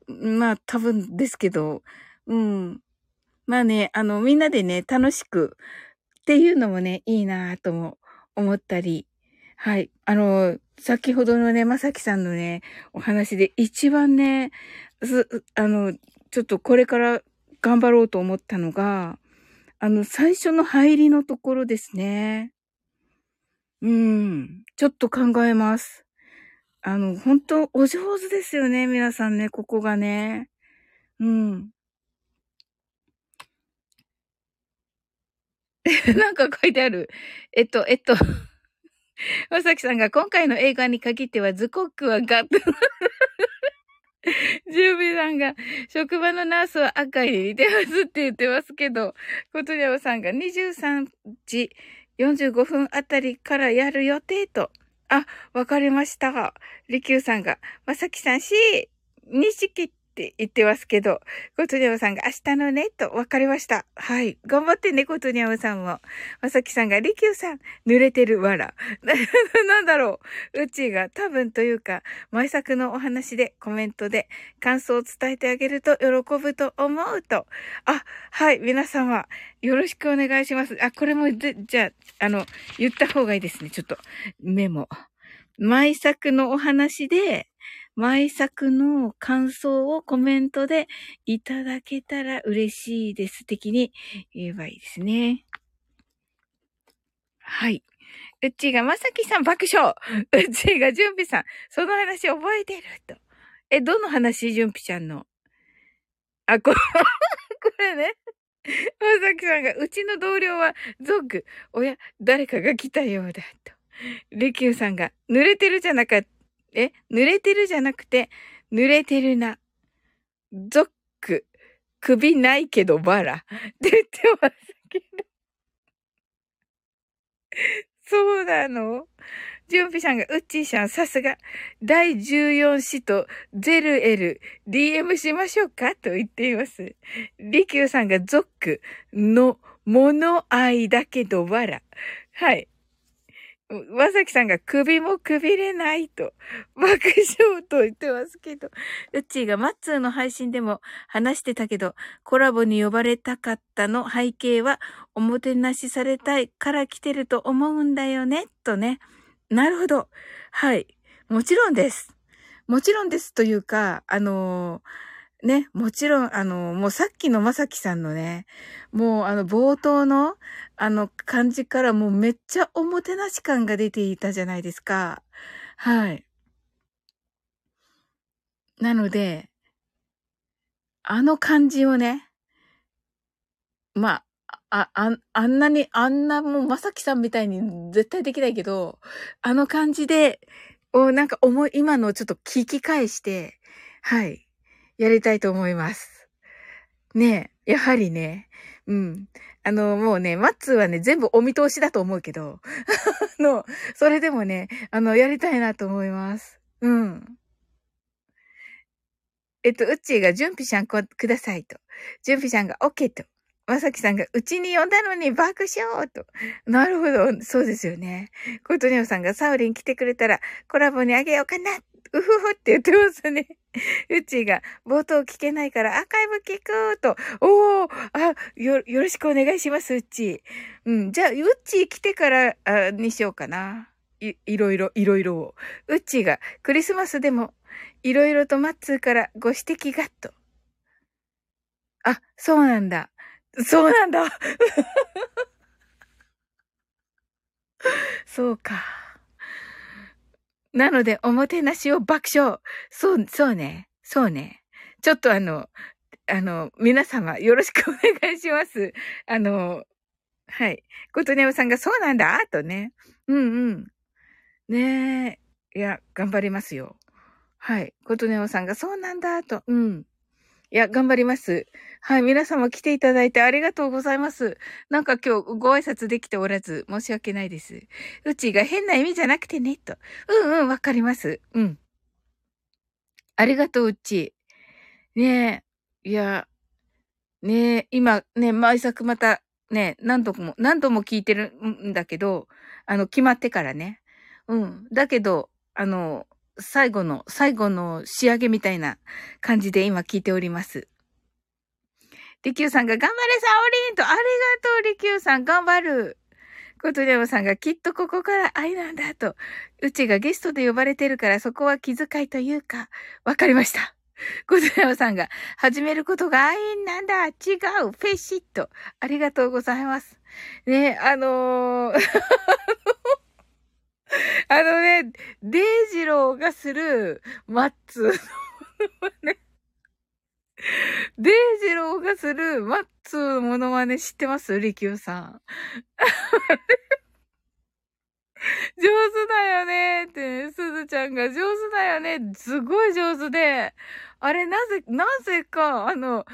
[0.09, 1.83] まあ、多分ですけど、
[2.27, 2.81] うん。
[3.47, 5.57] まあね、あの、みんなでね、楽しく
[6.21, 7.99] っていうのもね、いいなぁとも
[8.35, 9.07] 思ったり、
[9.57, 9.91] はい。
[10.05, 14.51] あの、先ほどのね、まさきさんのね、お話で一番ね、
[15.03, 15.95] す、あの、
[16.31, 17.23] ちょっとこれから
[17.63, 19.19] 頑張ろうと思ったのが、
[19.79, 22.53] あの、最初の入りのところですね。
[23.83, 24.65] うん。
[24.77, 26.06] ちょっと考えます。
[26.87, 30.49] あの、本当お上手ですよね、皆さんね、ここがね。
[31.21, 31.71] うん。
[36.17, 37.09] なんか書いてある。
[37.53, 38.15] えっと、えっと、
[39.51, 42.59] まさきさんが今回の映画に限ってはズコックはガッと。
[44.71, 45.55] ジュービーさんが
[45.89, 49.15] 職場のナースは赤に似てますって言ってますけど、
[49.53, 51.07] コトニャオさんが23
[51.47, 51.71] 時
[52.19, 54.71] 45分あたりからやる予定と。
[55.09, 56.55] あ、わかりました。
[56.89, 58.55] リキューさんが、まさきさん C、
[59.27, 61.21] 錦って言ってますけど、
[61.59, 63.85] コトニャムさんが明日のね、と分かりました。
[63.97, 64.39] はい。
[64.47, 66.01] 頑張ってね、コトニャムさんも。
[66.41, 68.75] まさきさんが、リキューさん、濡れてるわら。
[69.69, 70.21] なんだろ
[70.55, 70.63] う。
[70.63, 74.27] うちが多分というか、前作のお話でコメントで
[74.59, 76.07] 感想を伝えてあげると喜
[76.41, 77.47] ぶと思うと。
[77.85, 78.59] あ、はい。
[78.59, 79.29] 皆様、
[79.61, 80.79] よろしくお願いします。
[80.83, 82.47] あ、これも、じゃあ、あの、
[82.79, 83.69] 言った方がいいですね。
[83.69, 83.99] ちょっと、
[84.41, 84.89] メモ。
[85.59, 87.49] 毎作のお話で、
[87.97, 90.87] 毎作の感想をコメントで
[91.25, 93.47] いただけたら嬉しいです。
[93.47, 93.91] 的に
[94.35, 95.47] 言えばいいですね。
[97.41, 97.83] はい。
[98.43, 99.95] うちがまさきさん爆笑。
[100.33, 101.45] うっちーが準備さん。
[101.71, 103.17] その話覚えてると。
[103.71, 105.27] え、どの話準備ちゃんの？
[106.45, 106.73] あ、こ、
[107.63, 108.13] これね。
[108.67, 111.45] まさきさんが、うちの同僚はゾッグ。
[111.73, 113.73] おや、誰かが来たようだと。
[114.33, 116.36] リキューさんが、濡れてるじゃなかった。
[116.73, 118.31] え、濡れてるじゃなくて、
[118.73, 119.59] 濡れてるな。
[120.53, 120.89] ゾッ
[121.21, 121.47] ク、
[122.01, 123.35] 首ないけどバラ。
[123.35, 123.39] っ
[123.83, 124.55] て言ってます
[124.89, 125.25] けど。
[128.05, 129.09] そうなの？
[129.69, 131.39] ジュンピさんが、ウッチーさん、さすが、
[131.83, 135.97] 第14子とゼルエル、DM しましょうか？
[135.97, 136.95] と言っています。
[137.41, 138.81] リキューさんが、ゾック
[139.13, 141.83] の、物愛だけどバラ。
[142.33, 142.69] はい。
[143.69, 146.33] まさきさんが首もくびれないと
[146.77, 146.87] 爆
[147.39, 148.71] 笑と言ってますけど、
[149.13, 154.81] うっちーがマッツーの配信でも話してたけど、コラボに呼ばれたかったの背景は
[155.17, 159.01] おもてなしされたいから来てると思うんだよね、とね。
[159.51, 160.09] なるほど。
[160.53, 160.87] はい。
[161.29, 162.17] もちろんです。
[162.69, 164.89] もちろんですというか、あのー、
[165.47, 168.47] ね、もちろん、あの、もうさっきのまさきさんのね、
[168.93, 170.37] もうあの冒頭の、
[170.77, 175.23] あの感じからもうめっちゃおもてなし感が出ていたじゃないですか。
[175.77, 176.27] はい。
[178.81, 179.49] なので、
[181.03, 182.29] あの感じをね、
[183.95, 184.23] ま
[184.71, 188.99] あ、あ、ああんなに、あんなもうまさきさんみたいに絶対できないけど、
[189.43, 190.41] あの感じで、
[190.93, 193.59] お、なんか思い、今のちょっと聞き返して、
[194.03, 194.46] はい、
[194.99, 196.29] やりたいと思います。
[197.15, 198.49] ねえ、やはりね、
[198.87, 199.29] うん。
[199.63, 202.61] あの、もうね、マッツーはね、全部お見通しだと思うけど、
[203.41, 206.61] あの、それでもね、あの、やりたいなと思います。
[206.81, 207.39] うん。
[209.65, 211.77] えっと、うっちーが、準備しゃんこくださいと。
[212.23, 213.25] 準備しゃんが OK と。
[213.67, 216.25] まさきさんが、うちに呼んだのに爆笑と。
[216.67, 217.43] なるほど。
[217.43, 218.31] そうですよね。
[218.65, 221.71] コートネオさんが、サウリン来てくれたら、コラボにあげようかな。
[222.13, 223.49] うふふって言ってますね。
[224.11, 227.17] うちが、冒頭聞けないからアーカイブ聞くと。
[227.41, 230.43] おー、あ、よ、よろしくお願いします、うち。
[230.85, 231.35] うん、じゃあ、う
[231.65, 233.89] ち来てからあにしようかな。
[234.21, 235.55] い、いろいろ、いろいろを。
[235.89, 237.53] うちが、クリスマスでも、
[238.03, 240.33] いろいろとマッツーからご指摘がと。
[242.05, 243.11] あ、そうなんだ。
[243.65, 244.25] そうなんだ。
[248.27, 249.06] そうか。
[250.77, 252.59] なので、おもてなしを爆笑。
[252.91, 253.89] そう、そうね。
[254.03, 254.63] そうね。
[255.03, 255.71] ちょっとあの、
[256.27, 258.93] あの、皆様よろしくお願いします。
[259.27, 259.85] あの、
[260.49, 260.83] はい。
[261.15, 262.93] ことねおさんがそうなんだとね。
[263.27, 263.87] うんうん。
[264.69, 265.41] ね
[265.75, 265.79] え。
[265.79, 266.97] いや、頑張りますよ。
[267.57, 267.95] はい。
[268.05, 269.63] ことねおさんがそうなんだと。
[269.67, 270.05] うん。
[270.73, 271.67] いや、頑張ります。
[272.01, 272.23] はい。
[272.23, 274.59] 皆様来ていただいてありがとうございます。
[274.91, 277.87] なんか今日ご挨拶できておらず申し訳ないです。
[278.25, 279.97] うちが変な意味じゃなくてね、と。
[280.29, 281.41] うんうん、わかります。
[281.55, 281.79] うん。
[283.37, 284.35] ありがとう、うち。
[285.15, 285.65] ね
[286.05, 286.11] え。
[286.11, 286.49] いや、
[287.43, 292.49] ねえ、今ね、毎作またね、何度も、何度も聞いてるんだけど、
[292.87, 294.01] あの、決まってからね。
[294.49, 294.89] うん。
[294.93, 296.27] だけど、あの、
[296.59, 298.99] 最後の、最後の仕上げみたいな
[299.41, 300.89] 感じで今聞いております。
[302.43, 304.29] リキューさんが頑張れサオリンとありがと
[304.81, 306.19] うリキューさん頑張る。
[306.81, 309.35] コトリャムさんがきっとここから愛なんだと。
[309.83, 312.89] うちがゲストで呼ばれてるからそこは気遣いというか、
[313.25, 313.95] わかりました。
[314.47, 317.33] コトリャムさんが始めることが愛なんだ違う
[317.91, 320.19] フェシットありがとうございます。
[320.67, 322.96] ねあのー
[324.49, 328.11] あのね、デイジローがするマッツの
[329.23, 329.39] ね、
[331.19, 334.59] デイジローがするマッツーのモノマネ知ってます？
[334.61, 335.41] リキューさん。
[338.79, 340.05] 上手だよね。
[340.05, 341.25] って、ね、すずちゃんが。
[341.29, 341.41] 上手
[341.73, 342.19] だよね。
[342.35, 343.75] すごい上手で、
[344.21, 346.25] あれなぜ、なぜか、あの、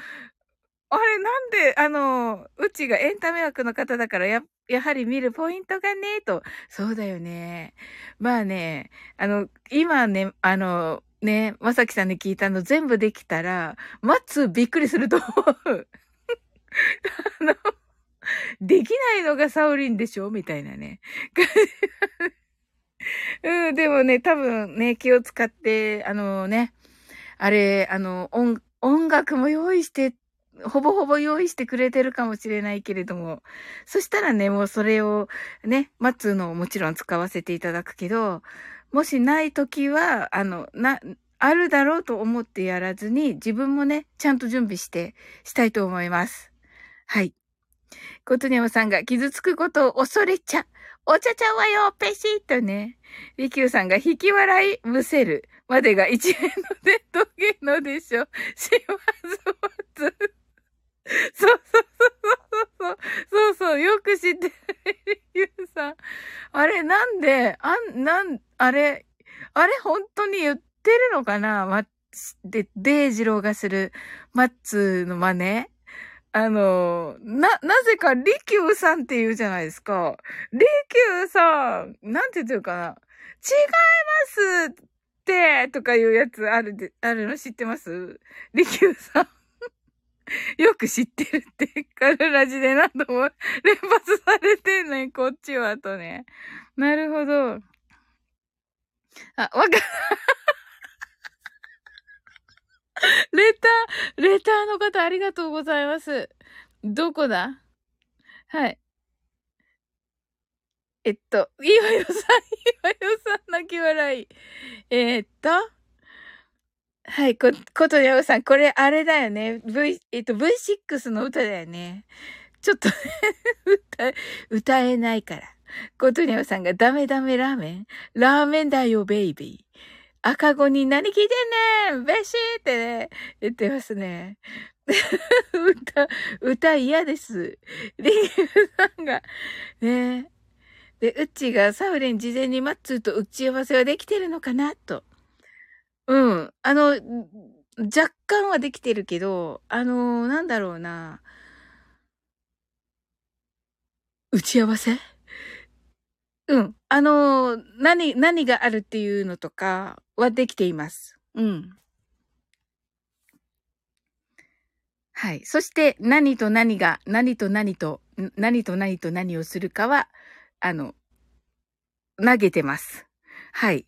[0.95, 6.43] あれなんで、あの、うちがエンタメ枠の方だからや、やはり見るポイントがね、と。
[6.69, 7.73] そうだよね。
[8.19, 15.25] まあね、あの、今ね、あの、ね、まさきさんに聞いたの全部できたら、マッツびっくりすると思
[15.77, 15.87] う。
[17.41, 17.55] あの、
[18.61, 20.29] できないのがサオリンでしょ？
[20.31, 20.99] みたいなね。
[23.43, 26.73] うん、でもね、多分ね、気を使って、あのね、
[27.37, 30.13] あれ、あの、音、音楽も用意して、
[30.63, 33.41] ほぼほぼ用意してくれてるかもしれないけれども、
[33.85, 35.27] そしたらね、もうそれを
[35.63, 38.43] ね、マッツーのをもちろん使わせていただくけど、
[38.91, 40.99] もしないときは、あの、な、
[41.39, 46.51] あるだろうと思ってやらずに、自分もね、ちゃんと準備して、したいと思います。
[47.07, 47.33] はい。
[48.25, 50.65] ことにゃまさんが傷つくことを恐れちゃ。
[51.05, 52.97] お茶ちゃうわよ、ペシッとね。
[53.37, 56.49] りきゅうさんが引き笑いむせるまでが一連の
[56.81, 58.25] 伝統芸能でしょ。
[58.55, 58.95] しま
[59.29, 60.32] ずまず。
[61.35, 61.85] そうそう
[62.79, 62.97] そう
[63.31, 63.55] そうそう。
[63.55, 64.53] そう、よく知ってる、
[65.05, 65.95] りきゅうさん。
[66.53, 69.05] あれ、なんで、あん、なん、あれ、
[69.53, 71.65] あれ、本当に言ってるのかな？
[71.65, 71.85] ま、
[72.45, 73.91] で、デイジローがする
[74.33, 75.65] マッツーの真似？
[76.33, 80.17] あの、な、なぜか、リキューさんって言うじゃないですか。
[80.53, 82.83] リキューさん、なんて言ってるかな？
[82.87, 82.95] 違い
[84.65, 84.75] ますっ
[85.25, 88.19] て、とかいうやつあるで、あるの知ってます？
[88.53, 89.29] リキューさん。
[90.57, 93.29] よく知ってるって、カルラジで何度も
[93.63, 96.25] 連発されてんねん、こっちはとね。
[96.75, 97.59] なるほど。
[99.35, 99.69] あ、わか、
[103.31, 106.29] レター、レターの方ありがとうございます。
[106.83, 107.61] どこだ？
[108.47, 108.79] はい。
[111.05, 112.23] えっと、いわよさん、いい
[112.81, 114.27] わよさん、泣き笑い。
[114.89, 115.49] えー、っと、
[117.05, 119.61] はい、こ、ことやおさん、これあれだよね。
[119.65, 122.05] V、えっと、V6 の歌だよね。
[122.61, 122.89] ちょっと
[123.65, 124.13] 歌、
[124.49, 125.43] 歌えないから。
[125.97, 129.79] ことにゃおさんがダメダメラーメンラーメンだよ、ベイビー。
[130.21, 131.23] 赤子に何聞いて
[131.91, 133.09] んねんべしーってね、
[133.41, 134.37] 言ってますね。
[135.51, 136.07] 歌、
[136.39, 137.59] 歌嫌です。
[137.99, 139.21] リーフさんが、
[139.81, 140.31] ね
[141.01, 144.73] で、うっちがサウレン事前にマッツーと打ち合わせはできてるのかな？
[144.85, 145.03] と。
[146.07, 146.53] うん。
[146.61, 146.87] あの、
[147.77, 151.23] 若干はできてるけど、あの、なんだろうな。
[154.31, 154.97] 打ち合わせ？
[156.47, 156.75] うん。
[156.89, 161.17] あの、何、何があるっていうのとかはできています。
[161.35, 161.77] うん。
[165.15, 165.45] はい。
[165.45, 168.01] そして、何と何が、何と何と、
[168.35, 170.09] 何と何と何をするかは、
[170.59, 170.95] あの、
[172.17, 173.05] 投げてます。
[173.53, 173.85] はい。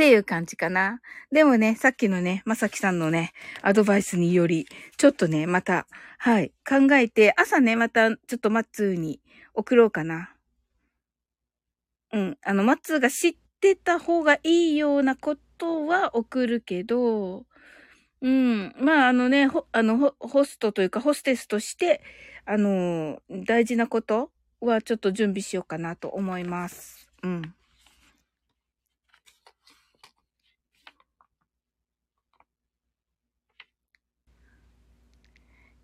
[0.00, 1.02] っていう感じかな。
[1.30, 5.86] でもね、さっきのね、まさきさんのね、アドバイスにより、ちょっとね、また、
[6.16, 9.20] はい、考えて、朝ね、また、ちょっとマッツーに
[9.52, 10.34] 送ろうかな。
[12.14, 12.38] うん。
[12.42, 17.44] あの、松が知ってた方がいいようなことは送るけど、
[18.22, 18.74] うん。
[18.78, 22.00] まあ、あのね、あのホ、ストというか、ホステスとして、
[22.46, 24.30] あの、大事なこと
[24.62, 27.10] はちょっと準備しようかなと思います。
[27.22, 27.54] うん。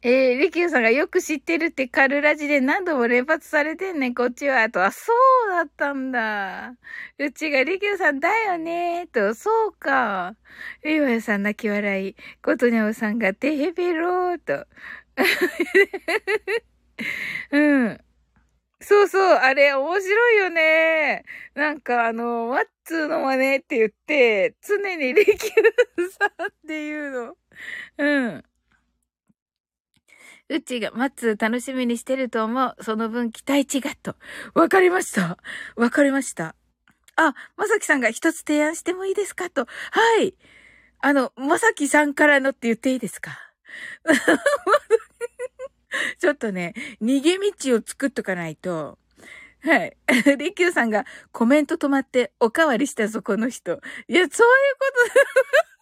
[0.08, 4.70] えー、リキューさんがよく知ってるってカルラジで何度も連発されてんねん、こっちは。
[4.70, 5.12] と、あ、そ
[5.48, 6.76] うだったんだ。
[7.18, 10.36] うちがリキューさんだよねと、そうか。
[10.84, 12.14] リワヤさん泣き笑い。
[12.40, 14.68] コトニャオさんがテヘペローと。
[17.50, 18.00] うん。
[18.80, 21.24] そうそう、あれ面白いよね。
[21.54, 27.36] なんかあの、ワッツーの真似って言って、常にリキューさんっていうの。
[27.98, 28.44] うん。
[30.48, 32.76] うちがマッツ楽しみにしてると思う。
[32.82, 34.16] その分期待値がと。
[34.54, 35.38] わかりました。
[35.76, 36.54] わかりました。
[37.16, 39.66] あ、まさきさんが一つ提案してもいいですかと。
[39.90, 40.34] はい。
[41.00, 43.38] あの、まさきさんからのって言っていいですか？
[46.18, 48.98] ちょっとね、逃げ道を作っとかないと。
[49.62, 49.96] はい。
[50.38, 53.80] リキューさんがコメント止まっておかわりしたぞ、この人。
[54.08, 54.36] いや、そういうこ
[55.70, 55.75] と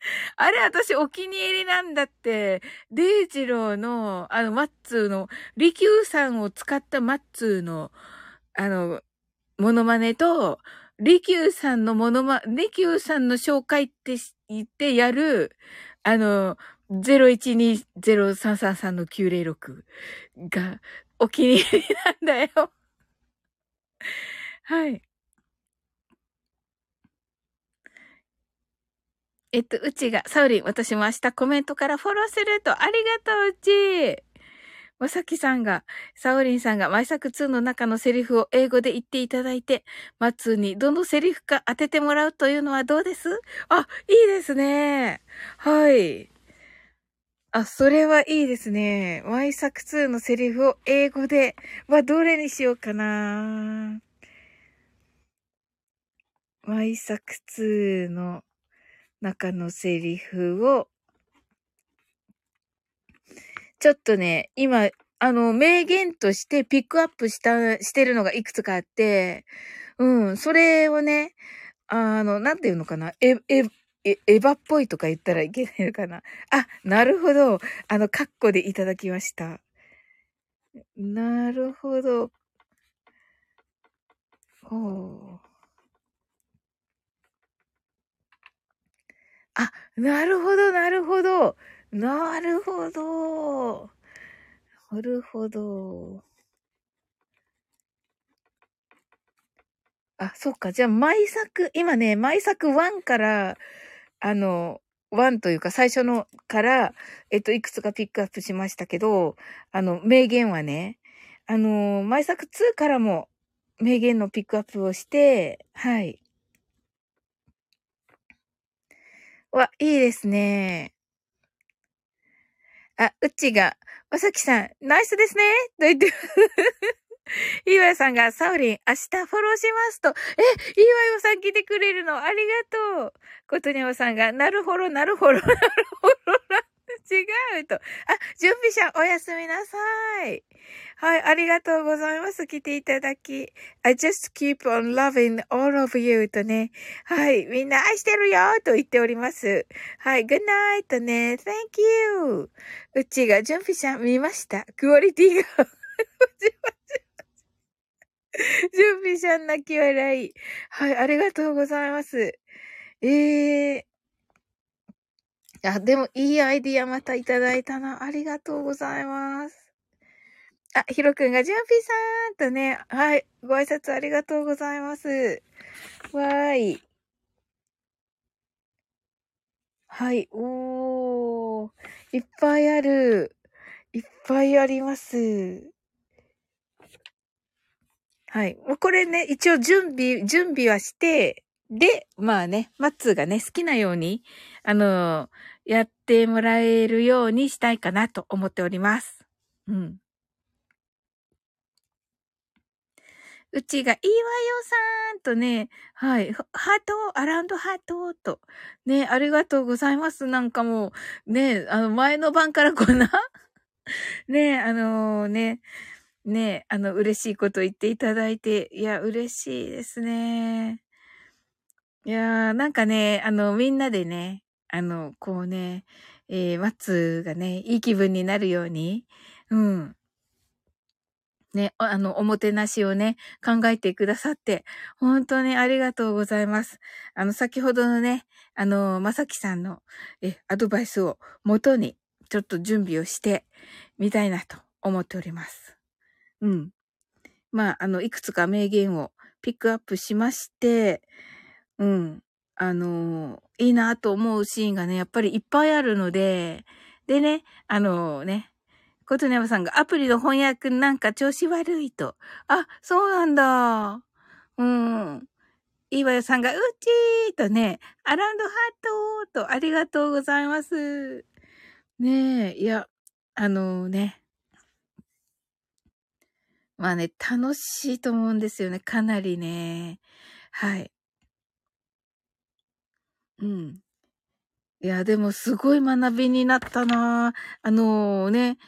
[0.36, 2.62] あれ、私お気に入りなんだって。
[2.90, 7.92] デイジローの、あの、マッツーの、リキューさんを使ったマッツーの、
[8.54, 9.02] あの、
[9.58, 10.58] モノマネと、
[10.98, 14.16] リキューさんのモノマ、リキューさんの紹介って
[14.48, 15.56] 言ってやる、
[16.04, 16.56] あの、
[16.90, 19.84] 012033の906
[20.50, 20.80] が
[21.18, 22.16] お気に入りなん
[22.48, 22.72] だよ。
[24.64, 25.05] はい。
[29.56, 33.54] えっと、うちが、サウリン、私も明日コメントからフォローすると、ありがとう、う
[34.18, 34.22] ち。
[34.98, 35.84] まさきさんが、
[36.16, 39.84] サオリンさんが、マイサク2の中のセリフを英語で言っていただいて、
[40.20, 43.30] マツにどのセリフか当ててもらうというのはどうです？
[43.70, 45.22] あ、いいですね。
[45.58, 46.30] はい。
[47.52, 49.22] あ、それはいいですね。
[49.24, 51.56] マイサク2のセリフを英語で、
[51.88, 54.00] はどれにしようかな。
[56.64, 58.42] マイサク2の
[59.20, 60.88] 中のセリフを
[63.78, 64.88] ちょっとね、今、
[65.18, 69.44] あの、名言としてピックアップした、してるのがいくつかあって、
[69.98, 71.34] うん、それをね、
[71.88, 73.64] あの、なんていうのかな、え、え、
[74.04, 76.22] エヴァっぽいとか言ったらいけないのかな。
[76.50, 77.58] あ、なるほど。
[77.88, 79.60] あの、カッコでいただきました。
[80.96, 82.30] なるほど。
[84.62, 85.55] ほう。
[89.58, 91.56] あ、なるほど、なるほど。
[91.90, 93.90] なるほど。
[94.90, 96.22] なるほど。
[100.18, 100.72] あ、そっか。
[100.72, 103.58] じゃあ、毎作、今ね、毎作1から、
[104.20, 104.80] あの、
[105.10, 106.92] 1というか最初のから、
[107.30, 109.36] えっと、いくつかピックアップしましたけど、
[109.72, 110.98] あの、名言はね、
[111.46, 113.28] あの、毎作2からも
[113.80, 116.20] 名言のピックアップをして、はい。
[119.58, 120.92] わ、いいですね。
[122.98, 123.76] あ、うちが、
[124.10, 125.42] まさきさん、ナイスですね
[125.78, 126.12] と言って、
[127.66, 130.08] 岩 井さんが、サウリン、明日フォローしますと。
[130.10, 130.12] え、
[130.82, 132.52] 岩井さん来てくれるのありが
[133.04, 133.12] とう。
[133.48, 135.56] ことにおさんが、なるほど、なるほど、なる
[136.02, 136.15] ほど、
[137.10, 137.24] 違
[137.60, 137.76] うと。
[137.76, 137.80] あ、
[138.38, 139.76] 準備者、おやすみなさ
[140.26, 140.42] い。
[140.96, 142.46] はい、ありがとうございます。
[142.46, 143.52] 来ていただき。
[143.82, 146.72] I just keep on loving all of you とね。
[147.04, 149.66] はい、みんな愛してるよと言っております。
[149.98, 151.34] はい、good night とね。
[151.34, 151.44] thank
[152.22, 152.50] you.
[152.94, 154.66] うちが準備者見ました。
[154.76, 155.42] クオリティが
[158.74, 160.34] 準備者泣き笑い。
[160.70, 162.38] はい、ありがとうございます。
[163.02, 163.95] ええー。
[165.62, 168.02] あ、でもいいアイディアまたいただいたな。
[168.02, 169.66] ありがとうございます。
[170.74, 171.80] あ、ひろくんがジュンピー
[172.38, 175.42] さんとね、はい、ご挨拶ありがとうございます。
[176.12, 176.82] わーい。
[179.88, 181.70] はい、おー、
[182.12, 183.34] いっぱいある。
[183.94, 185.70] いっぱいあります。
[188.26, 188.56] はい。
[188.66, 194.22] もうこれね、一応準備、準備はして、で、まあね、マッツーがね、好きなように、
[194.66, 195.30] あの、
[195.64, 199.24] やってもらえるようにしたいかなと思っております。
[199.68, 199.98] うん。
[203.52, 204.22] うちが、いいわよ
[204.64, 206.44] さんとね、はい、ハー
[206.84, 208.40] ト、アラウンドハートと、
[208.84, 210.26] ね、ありがとうございます。
[210.26, 210.92] なんかも
[211.26, 213.10] う、ね、あの、前の晩からこんな
[214.28, 215.60] ね、あのー、ね、
[216.24, 220.82] ね、あの、嬉しいこと言っていただいて、いや、嬉しいですね。
[222.06, 224.42] いやー、なんかね、あの、みんなでね、
[224.76, 225.84] あの、こうね、
[226.28, 229.06] えー、マッツがね、いい気分になるように、
[229.50, 229.96] うん。
[231.54, 234.66] ね、あの、おもてなしをね、考えてくださって、
[234.98, 236.78] 本当にありがとうございます。
[237.14, 239.82] あの、先ほどのね、あの、まさきさんの、
[240.20, 241.96] え、アドバイスをもとに、
[242.28, 243.46] ちょっと準備をして
[243.96, 245.78] みたいなと思っております。
[246.42, 246.70] うん。
[247.52, 251.00] まあ、あの、いくつか名言をピックアップしまして、
[251.78, 252.22] うん。
[252.56, 256.64] あの、いいなと思うシーンがね、やっぱりいっぱいあるので、
[257.06, 258.50] でね、あのね、
[259.06, 262.16] ことねまさんがアプリの翻訳なんか調子悪いと。
[262.48, 264.02] あ、そうなんだ。
[264.58, 265.28] うん。
[265.90, 271.24] いいわよさんが、うちーとね、アランドハートと、ありがとうございます。
[271.98, 272.88] ねえ、いや、
[273.34, 274.20] あのね。
[276.78, 278.80] まあね、楽しいと思うんですよね。
[278.80, 279.98] かなりね。
[280.52, 280.90] はい。
[283.40, 283.80] うん。
[284.80, 287.32] いや、でもすごい学びになったな
[287.62, 288.58] あのー、ね、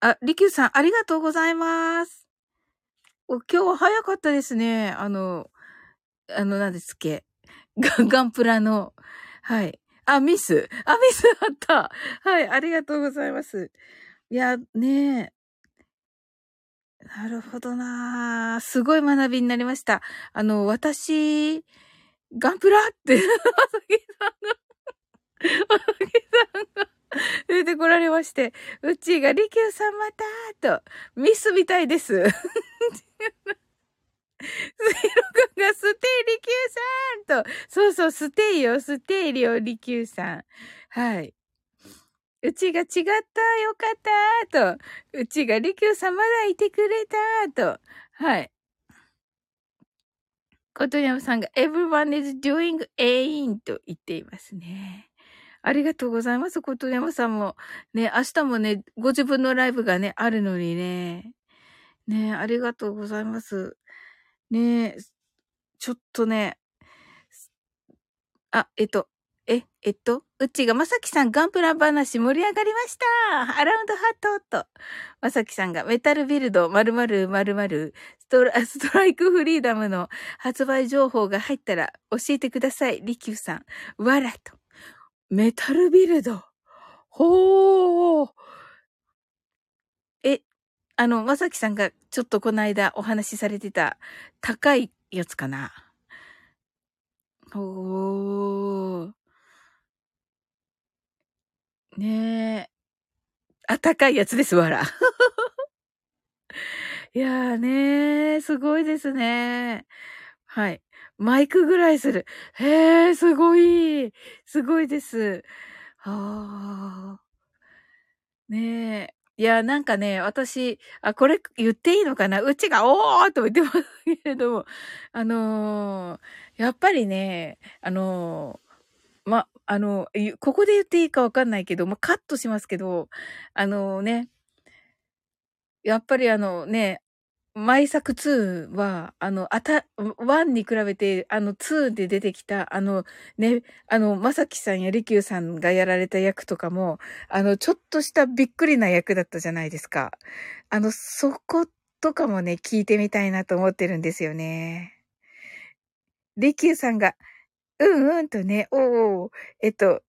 [0.00, 2.26] あ、りきゅうさん、ありがとうございます。
[3.28, 4.90] お今日は早かったですね。
[4.90, 5.50] あの、
[6.30, 7.24] あの、何ですっけ。
[7.78, 8.94] ガンガンプラの、
[9.42, 9.80] はい。
[10.04, 10.68] あ、ミス。
[10.84, 11.90] あ、ミスあった。
[12.22, 13.70] はい、ありがとうございます。
[14.30, 15.32] いや、ねえ。
[17.06, 20.02] なるほどなすごい学びになりました。
[20.32, 21.64] あの、私、
[22.38, 23.28] ガンプラって、まさ
[23.88, 24.48] きさんが、
[25.68, 26.06] まさきさ
[26.60, 26.88] んが、
[27.48, 30.10] 出てこられまして、うちが、りきゅうさんま
[30.60, 30.84] たと、
[31.16, 32.06] ミスみたいです。
[32.06, 32.36] スイロく
[35.58, 36.70] んがステイリキュー
[37.32, 40.44] さんと、そうそう、ステイよ、ステイリオリキューさん。
[40.90, 41.32] はい。
[42.42, 43.14] うちが違ったよ
[43.74, 43.98] かっ
[44.50, 44.78] たと。
[45.14, 47.16] うちがりきゅうさんまだいてくれた
[47.76, 47.80] と。
[48.12, 48.50] はい。
[50.76, 55.08] ことやまさんが everyone is doing a in と言っていますね。
[55.62, 56.60] ありがとうございます。
[56.60, 57.56] ことやまさんも。
[57.94, 61.32] ね、明日もね、ご自分のライブがね、あるのにね。
[62.06, 63.78] ね、ありがとうございます。
[64.50, 64.96] ね、
[65.78, 66.58] ちょっとね、
[68.50, 69.08] あ、えっと、
[69.48, 74.66] え、えっと、うちがまさきさんガンプラ話盛り上がりましたアラウンドハートと。
[75.20, 83.02] まさきさんがメタルビルド〇〇〇〇ストラストライクフリーダムの発売情報が入ったら教えてください。
[83.02, 83.54] リキューさ
[83.98, 84.02] ん。
[84.02, 84.54] わらと。
[85.30, 86.42] メタルビルド。
[87.08, 88.30] ほー。
[90.24, 90.40] え、
[90.96, 93.98] あの、まさきさんがちょっとこの間お話しされてた
[94.40, 95.72] 高いやつかな。
[97.54, 99.15] おー。
[101.98, 102.70] ねえ。
[103.68, 104.82] あ、高いやつです、わら。
[107.14, 109.86] いやーねー、すごいですね。
[110.46, 110.82] はい。
[111.18, 112.26] マイクぐらいする。
[112.54, 114.12] へえ、すごい。
[114.46, 115.44] すごいです。
[115.98, 117.22] はあ。
[118.48, 119.14] ねえ。
[119.38, 122.40] いや、なんかね、私、あ、これ言っていいのかな？
[122.42, 124.64] うちが、おーと言ってますけれども、
[125.12, 128.65] あのー、やっぱりね、あのー、
[129.66, 130.08] あの、
[130.40, 133.08] ここで言っていいかわかんないけど、まあ、カットしますけど、
[133.54, 134.28] あのね、
[135.82, 137.00] やっぱりあのね、
[137.54, 143.04] 毎作2は、あの、あた、1に比べて、あの、2で出てきた、あの、
[143.38, 147.00] ね、あの、まさきさんやりきゅうさんがやられた役とかも、
[147.30, 150.12] あの、ちょっとしたびっくりな役だったじゃないですか。
[150.70, 151.66] あの、そこ
[152.00, 154.94] とかもね、聞いてみたいなと思ってるんですよね。
[156.38, 157.14] りきゅうさんが、
[157.80, 160.02] うんうんとね、おお、えっと、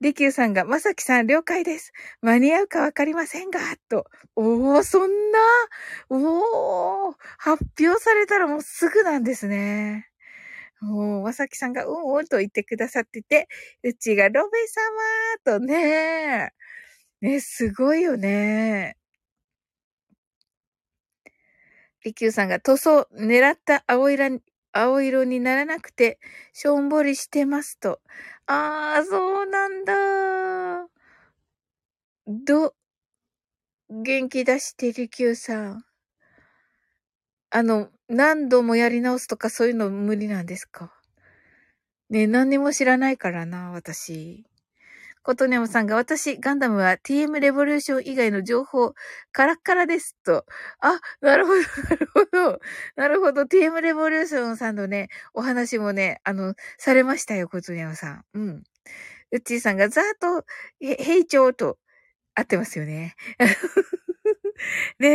[0.00, 1.92] りきゅうさんが、まさきさん了解です。
[2.22, 4.06] 間に合うかわかりませんが、と。
[4.36, 5.38] おお、そんな、
[6.10, 10.08] おお、発表されたらもうすぐなんですね。
[10.82, 13.48] おー、まさきさんが、うんうんと言ってくださってて、
[13.84, 14.58] うちが、ロベ
[15.46, 16.52] 様とね、
[17.22, 18.96] ね、すごいよね。
[22.04, 24.40] りきゅうさんが塗装、狙った青色
[24.72, 26.18] 青色にならなくて、
[26.52, 28.00] しょんぼりしてますと。
[28.46, 30.88] ああ、そうなんだ。
[32.26, 32.74] ど、
[33.90, 35.84] 元気出してる Q さん。
[37.50, 40.92] あの、何度もやり直すとかそういうの無理なんですか？
[42.10, 44.44] ね何にも知らないからな、私。
[45.28, 48.94] ことねもさんが、私、ガンダムは TM レボリューション以外の情報、
[49.30, 50.46] カラッカラですと。
[50.80, 52.60] あ、なるほど、なるほど。
[52.96, 53.42] なるほど。
[53.42, 58.24] TM レボリューションさんのね、お話もね、あの、されましたよ、ことねもさん。
[58.32, 58.62] うん。
[59.32, 60.46] うっちーさんが、ザーと、
[60.80, 61.76] へいちょうと、
[62.34, 63.14] 合ってますよね。
[64.98, 65.08] ね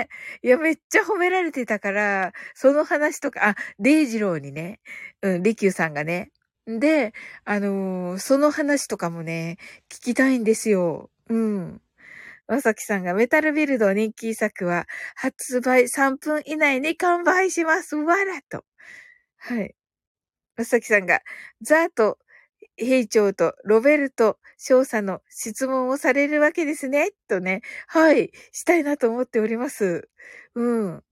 [0.00, 0.08] え。
[0.42, 4.80] いや、めっちゃ褒められてたから、その話とか、あ、デイジローにね、
[5.22, 6.32] うん、リキューさんがね、
[6.66, 7.12] で、
[7.44, 9.58] あのー、その話とかもね、
[9.90, 11.10] 聞きたいんですよ。
[11.28, 11.82] うん。
[12.48, 14.86] まさきさんがメタルビルド人気作は
[15.16, 17.96] 発売3分以内に完売します。
[17.96, 18.64] わらと。
[19.38, 19.74] はい。
[20.56, 21.20] まさきさんが
[21.62, 22.18] ザート、
[22.76, 27.10] 兵長とロベルト少佐の質問をされるわけですね。
[27.28, 27.62] とね。
[27.88, 28.32] はい。
[28.52, 30.08] したいなと思っております。
[30.54, 31.04] うん。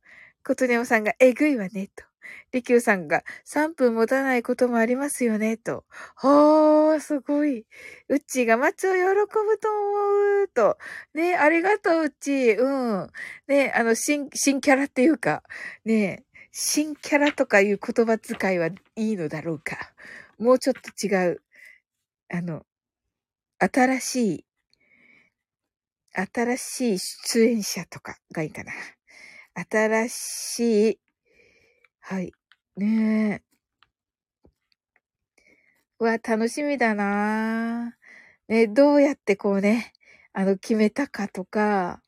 [0.44, 1.88] ことねおさんがえぐいわね。
[1.96, 2.09] と。
[2.52, 5.84] りきゅうさんが3分持たないこともありますよね、と。
[6.16, 7.66] はー、すごい。
[8.08, 10.78] うっちーが松を喜ぶと思う、と。
[11.14, 12.58] ね、ありがとう、うっちー。
[12.60, 13.10] うん。
[13.46, 15.42] ね、あの、新、新キャラっていうか、
[15.84, 19.92] ね、新キャラとかいう言葉遣いはいいのだろうか。
[20.38, 21.42] もうちょっと違う。
[22.32, 22.64] あの、
[23.58, 24.46] 新しい、
[26.12, 28.72] 新しい出演者とかがいいかな。
[29.54, 31.00] 新しい、
[32.00, 32.32] はい。
[32.76, 33.60] ねえ。
[36.00, 37.96] うわ、楽しみだな
[38.48, 39.92] ね、どうやってこうね、
[40.32, 42.02] あの、決めたかとか、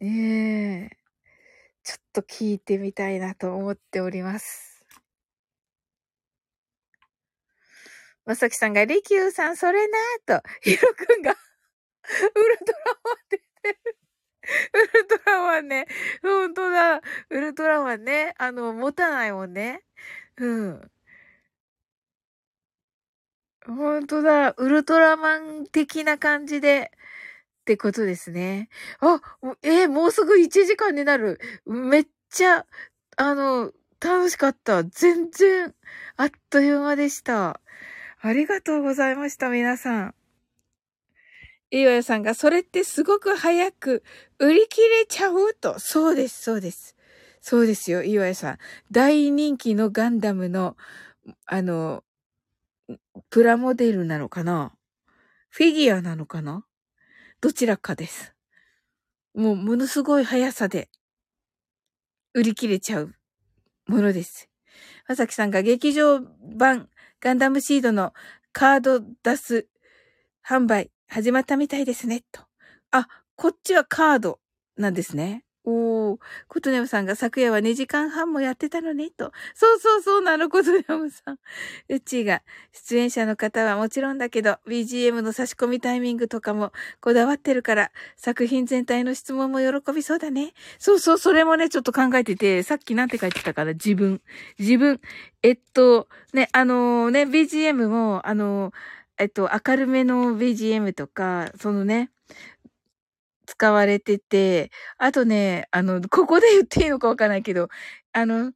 [0.00, 0.96] ねえ、
[1.84, 4.86] ちょっと聞いてみたいなと思っております。
[8.24, 13.44] まさきさんが、りきゅうさん、それなーと、ひろくんが ウルトラマン出て
[13.84, 14.03] る。
[14.72, 15.86] ウルトラマンね。
[16.22, 17.00] ほんとだ。
[17.30, 18.34] ウルトラマンね。
[18.38, 19.82] あの、持たないもんね。
[20.38, 20.90] うん。
[23.66, 24.52] ほんとだ。
[24.52, 26.90] ウルトラマン的な感じで、
[27.62, 28.68] ってことですね。
[29.00, 29.20] あ、
[29.62, 31.40] えー、もうすぐ1時間になる。
[31.64, 32.66] めっちゃ、
[33.16, 34.84] あの、楽しかった。
[34.84, 35.74] 全然、
[36.16, 37.60] あっという間でした。
[38.20, 40.14] ありがとうございました、皆さん。
[41.80, 44.04] いわやさんが、それってすごく早く
[44.38, 45.54] 売り切れちゃう？
[45.54, 45.80] と。
[45.80, 46.94] そうです、そうです。
[47.40, 48.58] そうですよ、いわやさん。
[48.92, 50.76] 大人気のガンダムの、
[51.46, 52.04] あの、
[53.28, 54.72] プラモデルなのかな？
[55.48, 56.64] フィギュアなのかな？
[57.40, 58.34] どちらかです。
[59.34, 60.88] もう、ものすごい速さで、
[62.34, 63.14] 売り切れちゃう
[63.88, 64.48] ものです。
[65.08, 66.88] まさきさんが劇場版
[67.20, 68.12] ガンダムシードの
[68.52, 69.66] カード出す
[70.46, 72.42] 販売始まったみたいですね、と。
[72.90, 74.40] あ、こっちはカード
[74.76, 75.44] なんですね。
[75.66, 79.32] おー、ことねむさんが昨夜は2時間半もやってたのね、と。
[79.54, 81.38] そうそうそうなの、ことねむさん。
[81.88, 82.42] うちが、
[82.72, 90.52] 出演者の方はもちろんだけど、BGM の差し込みタイミングとかもこだわってるから、作品全体の質問も喜びそうだね。
[90.78, 94.20] そうそう、それもね、ちょっと考えてて、さっきなんて書いてたから、自分。
[94.58, 95.00] 自分。
[95.42, 98.74] えっと、ね、あのー、ね、BGM も、あのー、
[99.18, 102.10] えっと、明るめの BGM とか、そのね、
[103.46, 107.68] 使われてて、あとね、あの、ここで言っていいのかわかんないけど、
[108.12, 108.52] あの、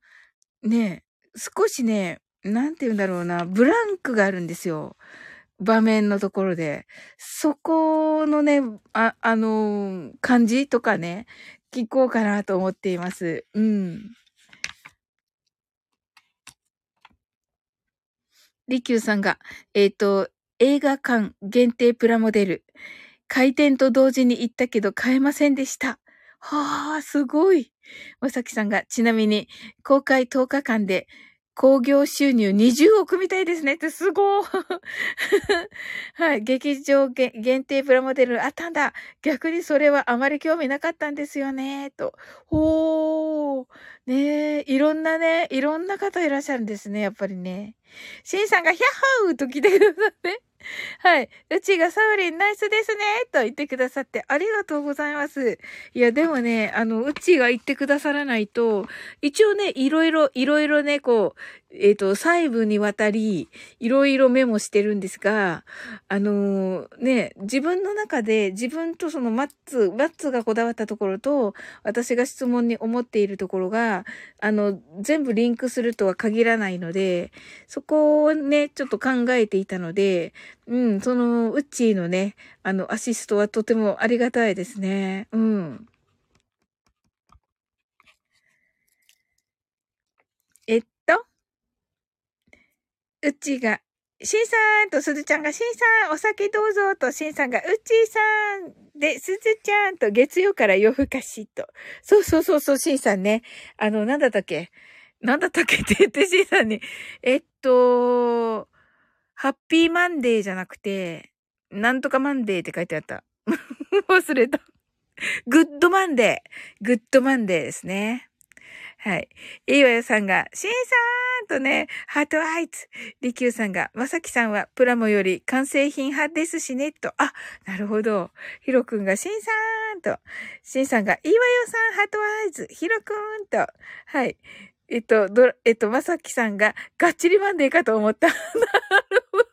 [0.62, 1.04] ね、
[1.36, 4.96] 少しね、なんて言うんだろうな、ブランクがあるんですよ。
[5.60, 6.86] 場面のところで。
[7.18, 8.60] そこのね、
[8.92, 11.26] あ、あの、感じとかね、
[11.72, 13.46] 聞こうかなと思っています。
[13.54, 14.12] うん。
[18.68, 19.38] りきゅうさんが、
[19.74, 20.28] えっ、ー、と、
[20.60, 22.64] 映画館限定プラモデル。
[23.28, 26.00] 開店と同時に行ったけど買えませんでした。
[26.40, 27.72] はあ、すごい。
[28.20, 29.48] まさきさんが、ちなみに、
[29.84, 31.06] 公開10日間で、
[31.54, 34.44] 興行収入20億みたいですねってすごい。
[36.14, 36.42] はい。
[36.42, 38.94] 劇場限定プラモデルあったんだ。
[39.22, 41.92] 逆にそれはあまり興味なかったんですよね。
[41.96, 42.14] と。
[42.46, 43.66] ほー。
[44.08, 47.00] ねえ、いろんなね、いろんな方いらっしゃるんですね。
[47.00, 47.74] やっぱりね。
[48.24, 48.84] シンさんがヒャッ
[49.26, 50.42] ハウと来てくださって。
[51.00, 51.28] はい。
[51.50, 55.58] うちがサウリンナイスですねと言ってくださってありがとうございます。
[55.92, 58.86] いや、でもね、あの、うちが言ってくださらないと、
[59.20, 61.40] 一応ね、いろいろ、いろいろね、こう、
[61.70, 63.48] えっ、ー、と、細部にわたり、
[63.78, 65.64] いろいろメモしてるんですが、
[66.08, 74.06] あのー、ね、自分の中で、自分とそのマッツ、マッツがこだわったところと、私が質問に思っているところが、
[74.40, 77.32] あの、全部リンクするとは限らないので、
[77.66, 80.32] そこをね、ちょっと考えていたので、
[80.66, 85.28] うん、その、ウッチーのね、あの、アシストはとてもありがたいですね。
[85.32, 85.86] うん。
[90.66, 90.82] えっ
[93.22, 93.80] うちが、
[94.22, 94.56] しんさ
[94.86, 98.20] んとすずちゃんが、しんさん、お酒どうぞと、しんさんが、うちさ
[98.58, 101.66] んで、すずちゃんと、月曜から夜更かしと。
[102.02, 103.42] そうそうそうそう、しんさんね。
[103.76, 104.70] あの、なんだったっけ？
[105.20, 105.76] なんだったっけ？
[105.76, 106.80] って言って、しんさんに、
[107.22, 108.68] えっと、
[109.34, 111.32] ハッピーマンデーじゃなくて、
[111.70, 113.24] なんとかマンデーって書いてあった。
[114.08, 114.60] 忘れた。
[115.46, 118.28] Good Monday。Good Monday ですね。
[119.00, 119.28] はい。
[119.68, 122.88] いいわよさんが、しんさーんとね、 heart eyes。
[123.20, 127.14] りきゅうさんが、まさきさんはプラモより完成品派ですしね、と。
[127.16, 127.32] あ、
[127.64, 128.32] なるほど。
[128.60, 130.18] ひろくんが、しんさーんと。
[130.64, 132.66] しんさんが、いいわよさん、 heart eyes。
[132.70, 133.72] ひろくんと。
[134.06, 134.36] はい。
[134.88, 138.26] えっと、ど、えっと、まさきさんが、がっちりマンデーかと思った。
[138.26, 138.34] な
[139.10, 139.44] るほど。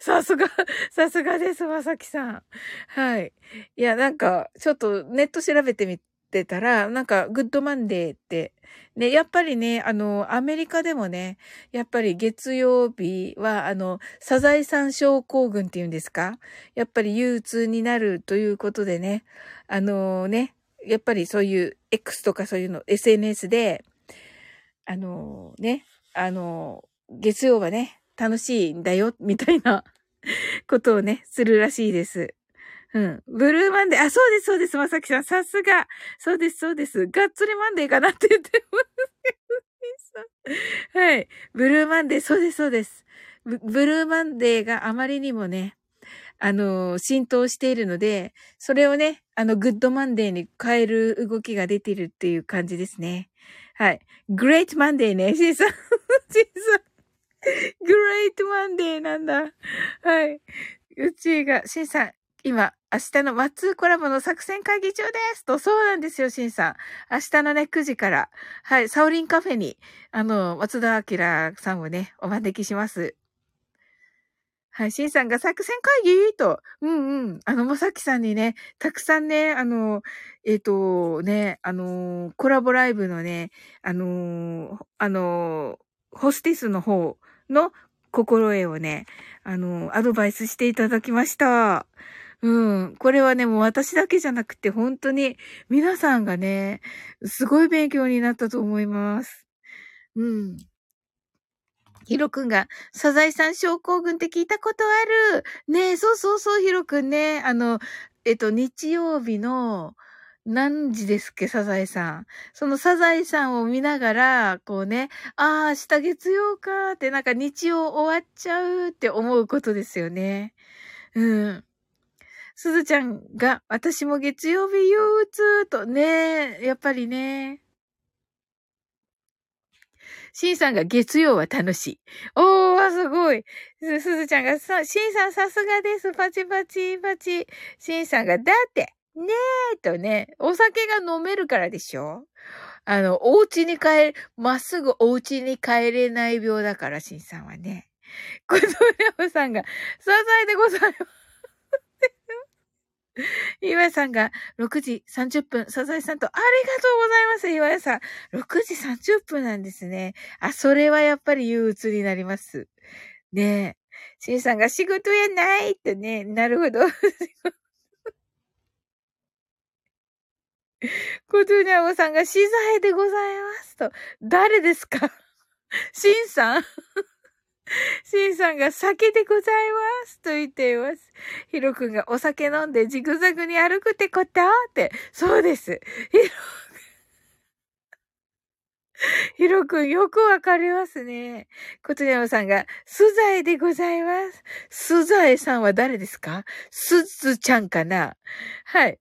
[0.00, 0.48] さすが、
[0.90, 2.42] さすがです、まさきさん。
[2.88, 3.32] はい。
[3.76, 6.00] いや、なんか、ちょっとネット調べてみ
[6.42, 8.52] ってたら、なんか、 Good Monday って、
[8.94, 11.38] ね、やっぱりね、あの、アメリカでもね、
[11.72, 16.38] やっぱり月曜日は、あの、サザエさん症候群っていうんですか？
[16.74, 19.24] やっぱり憂鬱になるということでね、
[19.66, 20.54] あのね、
[20.86, 23.84] やっぱりそういう X とかそういうの、SNS で、
[24.86, 25.84] あのね、
[26.14, 29.84] あの、月曜はね、楽しいんだよ、みたいな
[30.68, 32.34] ことをね、するらしいです。
[32.96, 33.22] うん。
[33.28, 34.00] ブルーマンデー。
[34.00, 35.24] あ、そうです、そうです、まさきさん。
[35.24, 35.86] さすが。
[36.18, 37.06] そうです、そうです。
[37.08, 38.86] がっちりマンデーかなって言ってます
[40.98, 41.28] はい。
[41.54, 43.04] ブルーマンデー、そうです、そうです
[43.44, 43.58] ブ。
[43.58, 45.76] ブルーマンデーがあまりにもね、
[46.38, 53.28] あの、浸透しているので、それをね、あの、 Good Monday に変える動きが出ているっていう感じですね。
[53.74, 54.00] はい。
[54.28, 55.68] Great Monday ね、シーさん。
[55.68, 56.82] シーさん。
[57.86, 59.44] Great Monday なんだ。
[60.02, 60.40] はい。
[60.98, 62.12] うちが、シンさん、
[62.46, 66.76] 今、明日のマッツーコラボの作戦会議中ですと、そうなんですよ、シンさん。
[67.10, 68.30] 明日のね、9時から、
[68.62, 69.76] はい、サオリンカフェに、
[70.12, 73.16] あの、松田明さんをね、お招きします。
[74.70, 76.36] はい、シンさんが作戦会議？
[76.36, 77.40] と、うんうん。
[77.46, 80.02] あの、まさきさんにね、たくさんね、あの、
[80.44, 83.50] えっ、ー、と、ね、あの、コラボライブのね、
[83.82, 85.80] あの、あの、
[86.12, 87.16] ホスティスの方
[87.50, 87.72] の
[88.12, 89.06] 心得をね、
[89.42, 91.86] あの、アドバイスしていただきました。
[92.42, 92.96] うん。
[92.98, 96.80] これはね、もう私だけじゃなくて、本当に皆さんがね、
[97.24, 99.46] すごい勉強になったと思います。
[100.16, 100.58] うん。
[102.06, 105.04] ヒロくんが、サザエさん症候群って聞いたことあ
[105.38, 105.44] る。
[105.68, 107.40] ねえ、そうそうそう、ヒロくんね。
[107.44, 107.80] あの、
[108.24, 109.94] えっと、日曜日の、
[110.44, 112.26] 何時ですっけ、サザエさん。
[112.52, 120.54] そのサザエさんを見ながら、こうね、ああ、明日月曜かって、なんか日曜終わっちゃうって思うことですよね。
[121.16, 121.65] うん。
[122.58, 127.60] すずちゃんが、私も月曜日憂鬱とね、やっぱりね。
[130.32, 132.00] シンさんが月曜は楽しい。
[132.34, 133.44] おー、すごい。
[133.78, 136.12] すずちゃんが、さ、シンさんさすがです。
[136.12, 137.46] パチパチパチ。
[137.78, 139.26] シンさんが、だって、ね
[139.74, 142.24] えとね、お酒が飲めるからでしょ
[142.86, 147.90] あの、お家に帰、まっすぐお家に帰れない病だから、シンさんはね。
[148.48, 148.66] 小僧
[149.18, 150.10] レオさんが、支
[150.42, 151.25] えでございます。
[153.60, 158.00] 岩井さんが6時30分、サザエさんとありがとうございます、岩井さん。
[158.32, 160.14] 6時30分なんですね。
[160.40, 162.68] あ、それはやっぱり憂鬱になります。
[163.32, 163.86] ねえ。
[164.20, 166.80] シンさんが仕事やないってね、なるほど。
[171.28, 173.90] コトゥニャオさんが資材でございますと。
[174.22, 175.10] 誰ですか？
[175.92, 176.64] シンさん
[178.04, 181.12] シンさんが酒でございますと言っています。
[181.48, 184.92] ヒロくんがお酒飲んでジグザグに歩くってことって。
[185.12, 185.80] そうです。
[186.10, 186.24] ヒロ
[189.36, 191.48] ヒロくんよくわかりますね。
[191.84, 194.42] コトニャオさんが、スザエでございます。
[194.70, 196.44] スザエさんは誰ですか？
[196.70, 198.16] スズちゃんかな？
[198.64, 198.98] はい。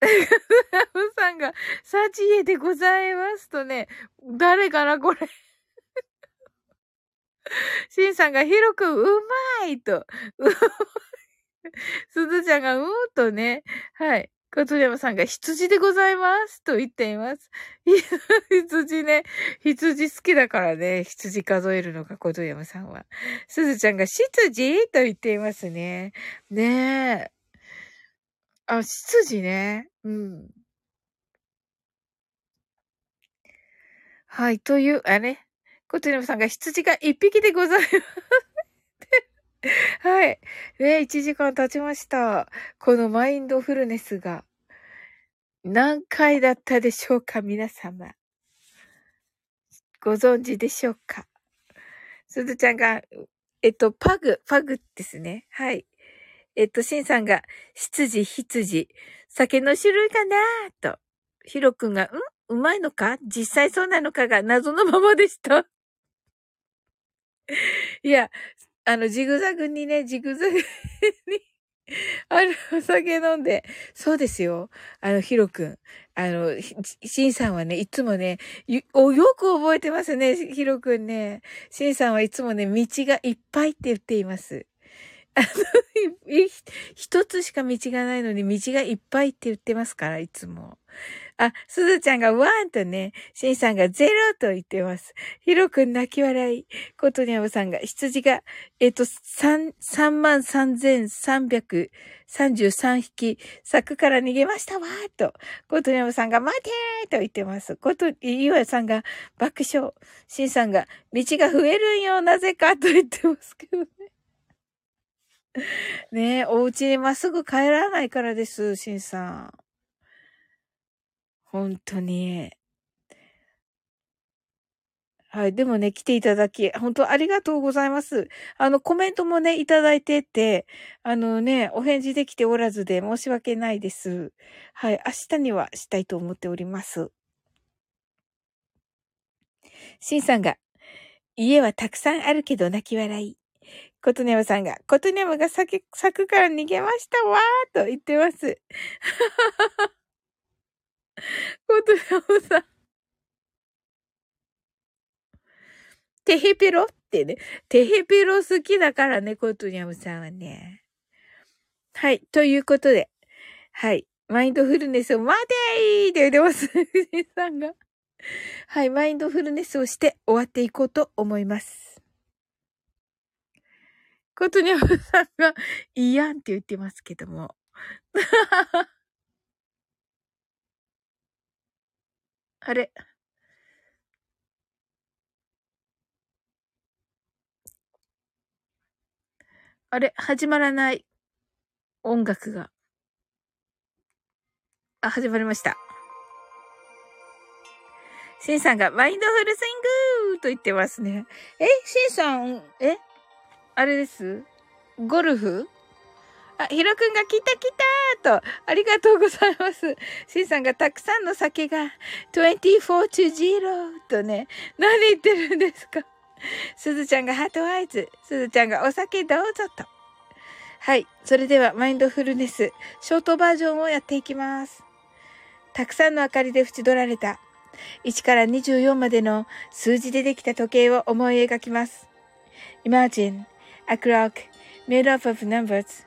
[0.94, 3.88] ムさんが、サチエでございますとね、
[4.22, 5.20] 誰かなこれ。
[7.90, 9.04] シンさんが、ヒロく、う
[9.60, 10.06] まいと。
[12.10, 13.62] すずちゃんが、うーんとね、
[13.94, 14.30] はい。
[14.54, 17.50] コトリヤさんが羊でございますと言っています。
[18.50, 19.24] 羊ね。
[19.60, 21.04] 羊好きだからね。
[21.04, 23.04] 羊数えるのがコトリヤさんは。
[23.48, 24.22] すずちゃんが執
[24.52, 26.12] 事と言っていますね。
[26.50, 27.30] ねえ。
[28.66, 29.88] あ、執事ね。
[30.04, 30.64] うん。
[34.28, 34.58] はい。
[34.60, 35.44] という、あれ？
[35.94, 38.02] コトリムさんが羊が一匹でございます。
[40.00, 40.40] はい。
[40.80, 42.50] ね、1時間経ちました。
[42.80, 44.44] このマインドフルネスが
[45.62, 48.10] 何回だったでしょうか、皆様。
[50.02, 51.28] ご存知でしょうか。
[52.26, 53.00] すずちゃんが、
[53.62, 55.46] えっと、パグ、パグですね。
[55.48, 55.86] はい。
[56.56, 58.88] えっと、シンさんが、羊、羊、
[59.28, 60.36] 酒の種類かな
[60.80, 60.98] と。
[61.44, 62.08] ヒロくんが、ん？
[62.48, 63.16] うまいのか？
[63.24, 65.68] 実際そうなのかが謎のままでした。
[68.02, 68.30] いや、
[68.84, 70.64] あの、ジグザグにね、ジグザグに
[72.30, 73.64] あの、お酒飲んで。
[73.94, 74.70] そうですよ。
[75.00, 75.78] あの、ヒロくん。
[76.14, 76.52] あの、
[77.04, 78.38] シンさんはね、いつもね、
[78.68, 78.82] よ
[79.36, 81.42] く覚えてますね、ヒロくんね。
[81.70, 84.66] シンさんはいつもね、道がいっぱいって言っています。
[85.36, 85.46] あの、
[86.96, 90.78] 一つしか道がないのに道がいっぱいって言ってますから、いつも。
[91.36, 95.14] あ、すずちゃんがワンとね、しんさんがゼロと言ってます。
[95.40, 96.66] ひろくん泣き笑い。
[96.96, 98.42] ことにゃむさんが、羊が、
[98.78, 101.90] えっ、と、三、三万三千三百
[102.28, 105.34] 三十三匹、柵から逃げましたわーと。
[105.68, 107.76] ことにゃむさんが、待てーと言ってます。
[107.76, 109.02] こと、いわさんが
[109.36, 109.92] 爆笑。
[110.28, 113.86] しんさんが、道が増えるんよ、なぜかと言ってますけどね。
[116.12, 119.63] ねえ、お家にまっすぐ帰らないからです、しんさん。
[121.54, 122.50] 本当に。
[125.28, 125.54] はい。
[125.54, 128.28] でもね、来ていただき、本当ありがとうございます。
[128.56, 130.66] あの、コメントもね、いただいてて、
[131.04, 134.32] あのね、お返事できておらずで申し訳ないです。
[134.72, 135.00] はい。
[135.06, 137.10] 明日にはしたいと思っております。
[140.00, 140.56] シンさんが、
[141.36, 143.38] 家はたくさんあるけど泣き笑い。
[144.02, 145.80] コトネムさんが、コトネムが柵
[146.26, 148.58] から逃げましたわーと言ってます。
[151.66, 151.98] コトヤ
[152.28, 152.64] ムさん。
[156.24, 157.36] テヘペロってね。
[157.68, 160.82] テヘペロ好きだからね、コトニャムさんはね。
[161.94, 162.20] はい。
[162.32, 163.10] ということで。
[163.72, 164.06] はい。
[164.28, 166.66] マインドフルネスを待てーって言ってます。
[166.66, 167.74] 藤さんが。
[168.68, 168.90] はい。
[168.90, 172.02] マインドフルネスをして終わっていこうと思います。
[174.36, 175.54] コトニャムさんが、
[175.94, 177.54] いやんって言ってますけども。
[182.66, 182.90] あれ
[189.90, 191.04] あれ始まらない
[192.02, 192.70] 音楽が。
[195.02, 195.76] あ、始まりました。
[198.40, 199.66] シンさんがマインドフルスイ
[200.30, 201.26] ングと言ってますね。
[201.60, 202.96] え、シンさん、え？
[203.74, 204.42] あれです？
[205.06, 205.68] ゴルフ？
[206.58, 207.72] あ、ヒロくんが来た来
[208.22, 209.96] たと、ありがとうございます。
[210.26, 211.92] シンさんがたくさんの酒が
[212.32, 213.60] 24 to 0
[214.08, 214.46] とね、
[214.78, 216.00] 何言ってるんですか
[216.76, 218.08] すずちゃんがハートアイズ。
[218.22, 219.84] すずちゃんがお酒どうぞと。
[220.80, 221.06] はい。
[221.24, 224.84] それではマインドフルネス、ショートバージョンをやっていきます。
[225.72, 227.40] たくさんの明かりで縁取られた
[228.04, 232.06] 1から24までの数字でできた時計を思い描きます。
[232.84, 233.44] Imagine
[233.88, 234.32] a clock
[234.86, 236.06] made up of numbers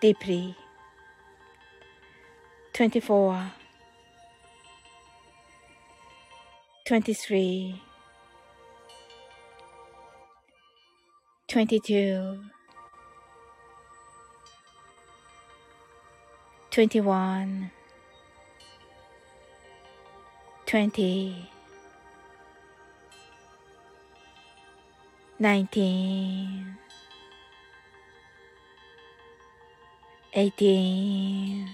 [0.00, 0.56] deeply.
[2.78, 3.52] 24
[6.86, 7.82] 23
[11.48, 12.40] 22
[16.70, 17.70] 21
[20.66, 21.50] 20
[25.40, 26.78] 19
[30.34, 31.68] eighteen,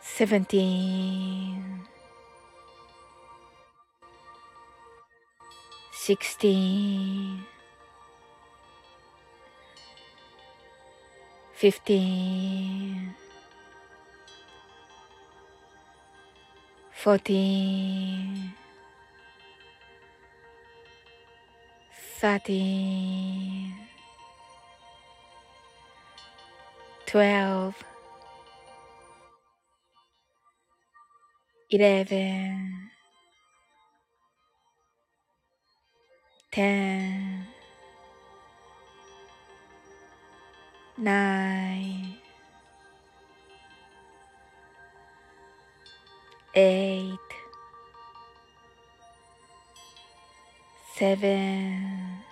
[0.00, 1.80] seventeen,
[5.92, 7.44] sixteen,
[11.54, 13.14] fifteen,
[16.92, 18.54] fourteen.
[22.22, 23.91] Thirteen.
[27.12, 27.76] twelve,
[31.70, 32.90] eleven,
[36.50, 37.46] ten,
[40.98, 42.16] nine,
[46.54, 47.18] eight,
[50.96, 52.31] seven.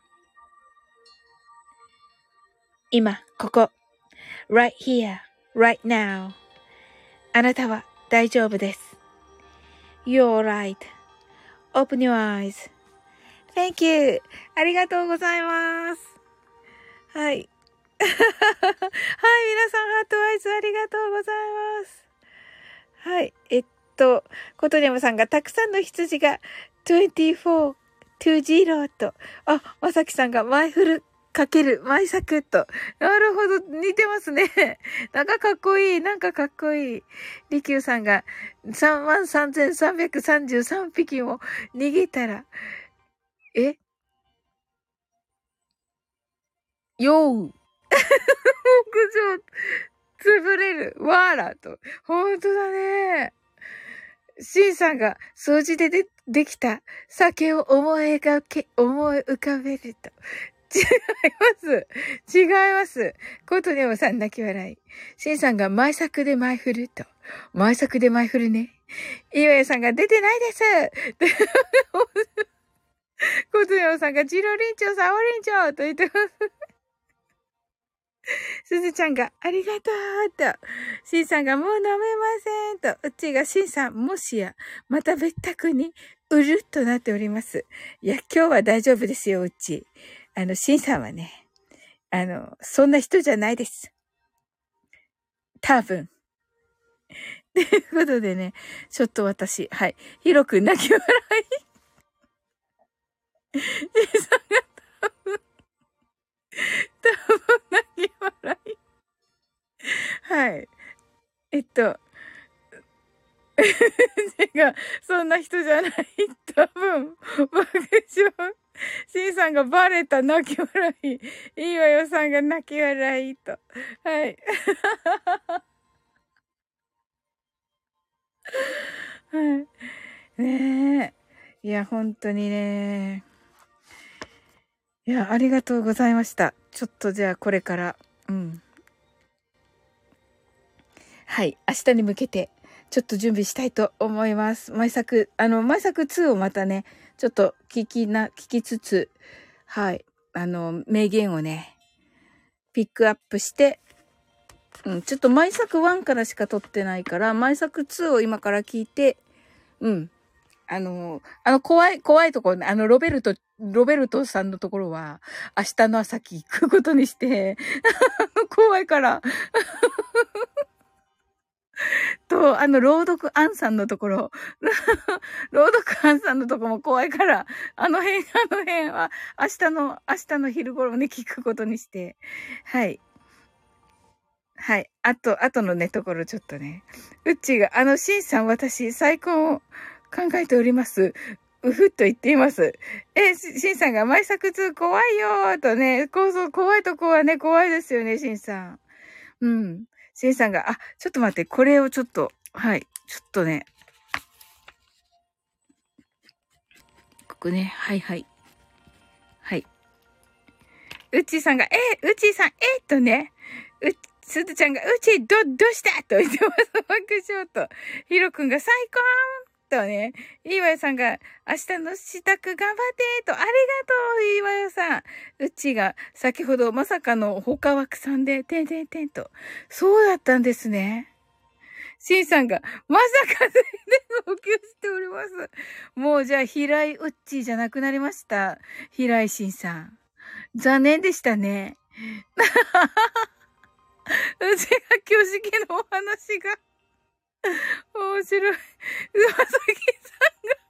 [2.93, 3.71] 今、ここ。
[4.49, 5.15] right here,
[5.55, 6.31] right now.
[7.31, 8.97] あなたは大丈夫です。
[10.05, 10.41] You're
[11.73, 12.69] right.Open your eyes.
[13.55, 14.21] Thank you.
[14.55, 16.01] ありがとうございます。
[17.13, 17.47] はい。
[18.01, 21.35] はい、皆さん、ハートアイズありがとうござい
[21.81, 22.05] ます。
[23.07, 23.33] はい。
[23.51, 23.65] えっ
[23.95, 24.25] と、
[24.57, 26.41] コトニャムさんがたくさんの羊が
[26.83, 27.73] 24
[28.19, 29.13] 20と、
[29.45, 32.67] あ、まさきさんがマイフルかける、マイサクッと。
[32.99, 34.79] なるほど、似てますね。
[35.13, 37.03] なんかかっこいい、なんかかっこいい。
[37.49, 38.23] りきゅうさんが
[38.67, 41.39] 33,333匹も
[41.75, 42.45] 逃げたら、
[43.55, 43.75] え？
[46.99, 47.45] よう。
[47.45, 47.51] 屋
[49.13, 49.43] 上、
[50.19, 50.95] 潰れる。
[50.99, 51.79] わーらと。
[52.03, 53.33] ほんとだね。
[54.39, 60.11] シンさんが掃除ででできた酒を思い描け、思い浮かべると。
[60.73, 60.83] 違い
[61.39, 61.87] ます。
[62.37, 63.13] 違います。
[63.47, 64.77] コートネオさん泣き笑い。
[65.17, 67.03] シンさんが前作で前振ると。
[67.53, 68.81] 前作で前振るね。
[69.33, 70.63] イワヤさんが出てないです。
[73.51, 76.17] コートネオさんがジロリンチョ、サオリンチョと言ってます。
[78.65, 79.91] すずちゃんが、ありがと
[80.27, 80.43] うと。
[81.05, 81.99] しんさんが、もう飲めま
[82.79, 82.99] せんと。
[83.07, 84.55] うちが、しんさん、もしや、
[84.89, 85.93] また別宅に、
[86.29, 87.65] うるっとなっております。
[88.01, 89.85] いや、今日は大丈夫ですよ、うち。
[90.35, 91.31] あの、しんさんはね、
[92.09, 93.91] あの、そんな人じゃないです。
[95.59, 96.09] 多分。
[97.53, 98.53] ということでね、
[98.89, 99.95] ちょっと私、はい。
[100.21, 101.05] ひろく泣き笑
[103.53, 103.59] い。
[103.59, 104.63] シンさんが
[105.01, 105.41] 多分、
[107.01, 108.77] 多分泣き笑い。
[110.23, 110.67] はい。
[111.51, 111.99] えっと、
[113.61, 115.93] 違う、そんな人じゃない。
[116.55, 117.15] 多分、
[117.51, 117.79] 爆
[118.15, 118.60] 笑。
[119.07, 121.19] シンさんがバレた泣き笑い。
[121.55, 123.59] いいわよさんが泣き笑いと。
[124.03, 124.37] はい。
[129.31, 129.65] は
[130.37, 130.41] い。
[130.41, 131.13] ね
[131.63, 131.67] え。
[131.67, 133.23] いや、本当にね。
[135.05, 136.53] いや、ありがとうございました。
[136.71, 137.95] ちょっとじゃあこれから、
[138.29, 138.61] うん。
[141.25, 141.57] はい。
[141.67, 142.49] 明日に向けて、
[142.89, 144.71] ちょっと準備したいと思います。
[144.71, 146.83] 毎作、あの、毎作2をまたね、
[147.21, 149.11] ちょっと聞きな、聞きつつ、
[149.67, 150.03] はい。
[150.33, 151.77] あの、名言をね、
[152.73, 153.79] ピックアップして、
[154.85, 159.17] うん、ちょっと毎作1からしか撮ってないから、毎作2を今から聞いて、
[159.81, 160.09] うん。
[160.65, 165.21] あの、あの、怖い、怖いところね、あの、ロベルト、ロベルトさんのところは、
[165.55, 167.55] 明日の朝聞くことにして、
[168.49, 169.21] 怖いから。
[172.27, 174.31] と、あの、朗読アンさんのところ、
[175.51, 177.45] 朗読アンさんのとこも怖いから、
[177.75, 178.21] あの辺、あ
[178.51, 182.15] の辺は、明日の、明日の昼頃に聞くことにして、
[182.65, 182.99] はい。
[184.55, 184.89] はい。
[185.01, 186.83] あと、あとのね、ところちょっとね。
[187.25, 189.59] うっちが、あの、しんさん、私、再婚を
[190.13, 191.13] 考えております。
[191.63, 192.73] うふっと言っています。
[193.15, 198.79] え、しんさんが、毎作2怖いよーとね、こうそう、怖いとこはね、怖いですよね、しんさん。
[199.41, 199.85] うん。
[200.21, 203.65] しんさんが、あ、ちょっと待って、これをちょっと、はい、ちょっとね。
[207.27, 208.27] ここね、はいはい。
[209.41, 209.65] はい。
[211.11, 211.69] うちさんが、え
[212.07, 213.31] うちさん、えっとね、
[213.81, 213.89] う
[214.21, 216.71] すずちゃんが、うち、ど、どうしたと言ってます。
[216.87, 216.93] 爆
[217.27, 217.67] 笑と。
[218.07, 220.11] ひろくんが最高とね、
[220.43, 221.17] いいわよさんが、
[221.47, 222.77] 明日の支度頑張っ
[223.17, 223.53] てと、ありがと
[224.19, 225.03] ういいわよさん。
[225.39, 229.31] うちが、先ほどまさかの他枠さんで、てんてんてんと。
[229.69, 231.07] そうだったんですね。
[231.99, 233.63] しんさんが、まさか全然
[234.25, 235.49] 号泣しております。
[235.95, 238.59] もうじゃあ、平井うっちーじゃなくなりました。
[238.89, 239.97] 平井しんさん。
[240.53, 241.77] 残念でしたね。
[244.41, 246.57] うちが挙式のお話が、
[247.93, 248.51] 面白い。
[248.51, 248.65] まさ
[249.35, 249.45] きさん
[250.47, 250.61] が、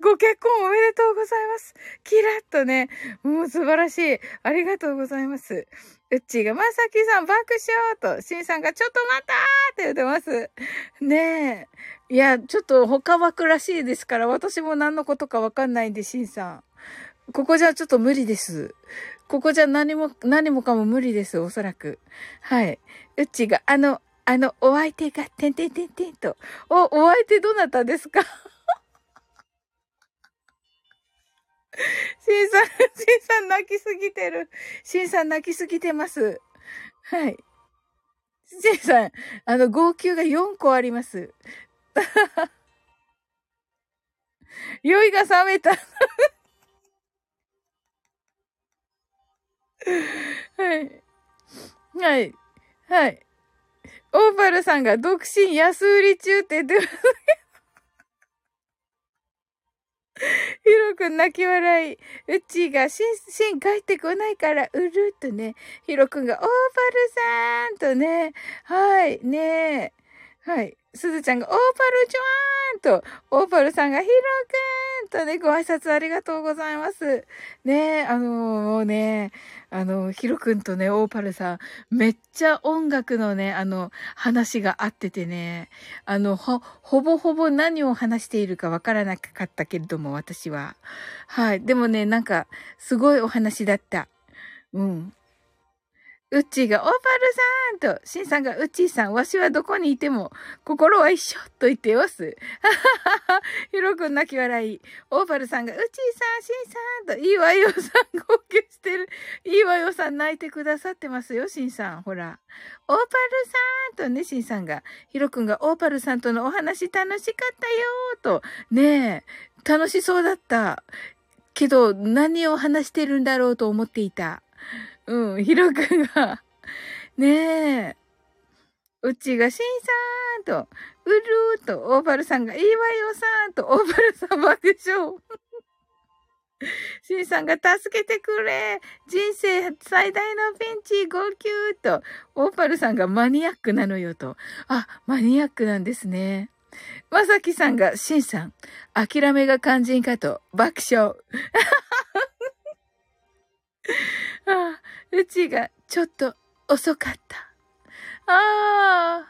[0.00, 1.74] ご結婚おめでとうございます。
[2.04, 2.88] キラッとね、
[3.22, 4.20] もう素晴らしい。
[4.42, 5.66] ありがとうございます。
[6.10, 7.36] うっちーが、まさきさん爆
[8.00, 9.36] 笑と、しんさんが、ちょっと待ったー
[9.72, 10.50] って言ってます。
[11.00, 11.68] ね
[12.10, 12.14] え。
[12.14, 16.64] いや、ちょっと他枠らしいですから、私も何のことかわかんないんで、しんさん。
[17.32, 18.74] ここじゃちょっと無理です。
[19.28, 22.00] ここじゃ何も、何もかも無理です、おそらく。
[22.40, 22.78] はい。
[23.16, 26.36] うっちーが、あの、あの、お相手が、てんてんてんてんと。
[26.70, 28.20] お、お相手どなたですか？
[32.24, 34.50] しんさん、しんさん泣きすぎてる。
[34.84, 36.40] しんさん泣きすぎてます。
[37.04, 37.36] はい。
[38.46, 39.12] しんさん、
[39.46, 41.32] あの、号泣が4個あります。
[44.82, 45.70] 酔いが冷めた。
[50.56, 51.02] はい。
[52.00, 52.34] はい。
[52.88, 53.26] はい。
[54.12, 56.88] オーパルさんが独身安売り中って言ってます。
[60.64, 61.94] ヒロくん泣き笑い。
[61.94, 61.98] う
[62.46, 65.28] ちが、しん、しん帰ってこないから、うるっと？
[65.32, 65.54] ね。
[65.84, 66.50] ヒロくんが、オーパル
[67.14, 68.32] さんとね。
[68.64, 69.92] はい、ねえ
[70.44, 70.76] はい。
[70.92, 74.12] すずちゃんが、オーパルちゃんと、オーパルさんが、ヒロ
[75.04, 77.24] くんとね、ご挨拶ありがとうございます。
[77.64, 79.30] ねあのもうね、
[79.70, 81.58] あの、ヒロくんとね、オーパルさん、
[81.94, 85.70] めっちゃ音楽のね、あの、話があっててね、
[86.06, 90.74] あの、ほ、ほぼほぼ何を話しているかわからなかったけれども、私は。
[91.28, 91.60] はい。
[91.64, 92.48] でもね、なんか、
[92.78, 94.08] すごいお話だった。
[94.72, 95.12] うん。
[96.32, 96.98] うっちーがオーパル
[97.84, 100.32] さんと、しんさんがうっちーさん、わしはどこにいても、
[100.64, 102.24] 心は一緒と言ってます。
[102.24, 102.30] は
[103.30, 104.80] はは、ひろくん泣き笑い。
[105.10, 105.86] オーパルさんがうっちー
[106.18, 109.10] さん、しんさんと、いいわよさん、号泣してる。
[109.44, 112.02] いいわよさん泣いてくださってますよ、しんさん。
[112.02, 112.38] ほら。
[112.88, 113.08] オーパル
[113.98, 119.22] さんとね、しんさんが、ひろくんがオーパルさんとのお話楽しかったよと、ね
[119.66, 120.82] え、楽しそうだった。
[121.52, 124.42] けど、何を話してるんだろうと思っていた。
[125.06, 126.42] うん、ひろくんが、
[127.16, 127.96] ねえ、
[129.02, 129.58] うちがしん
[130.44, 130.68] さんと、
[131.04, 135.16] うるーと、オーバルさんが、いいわよさんと、オーバルさん爆笑。
[137.02, 141.40] しんさんが助けてくれ人生最大のピンチ号泣
[141.82, 142.02] と、
[142.36, 144.36] オーパルさんがマニアックなのよと。
[144.68, 146.50] あ、マニアックなんですね。
[147.10, 148.54] まさきさんが、しんさん、
[148.94, 151.14] 諦めが肝心かと、爆笑。
[154.46, 154.82] ああ、
[155.12, 156.34] うちが、ちょっと、
[156.68, 157.36] 遅かった。
[158.26, 159.28] ああ、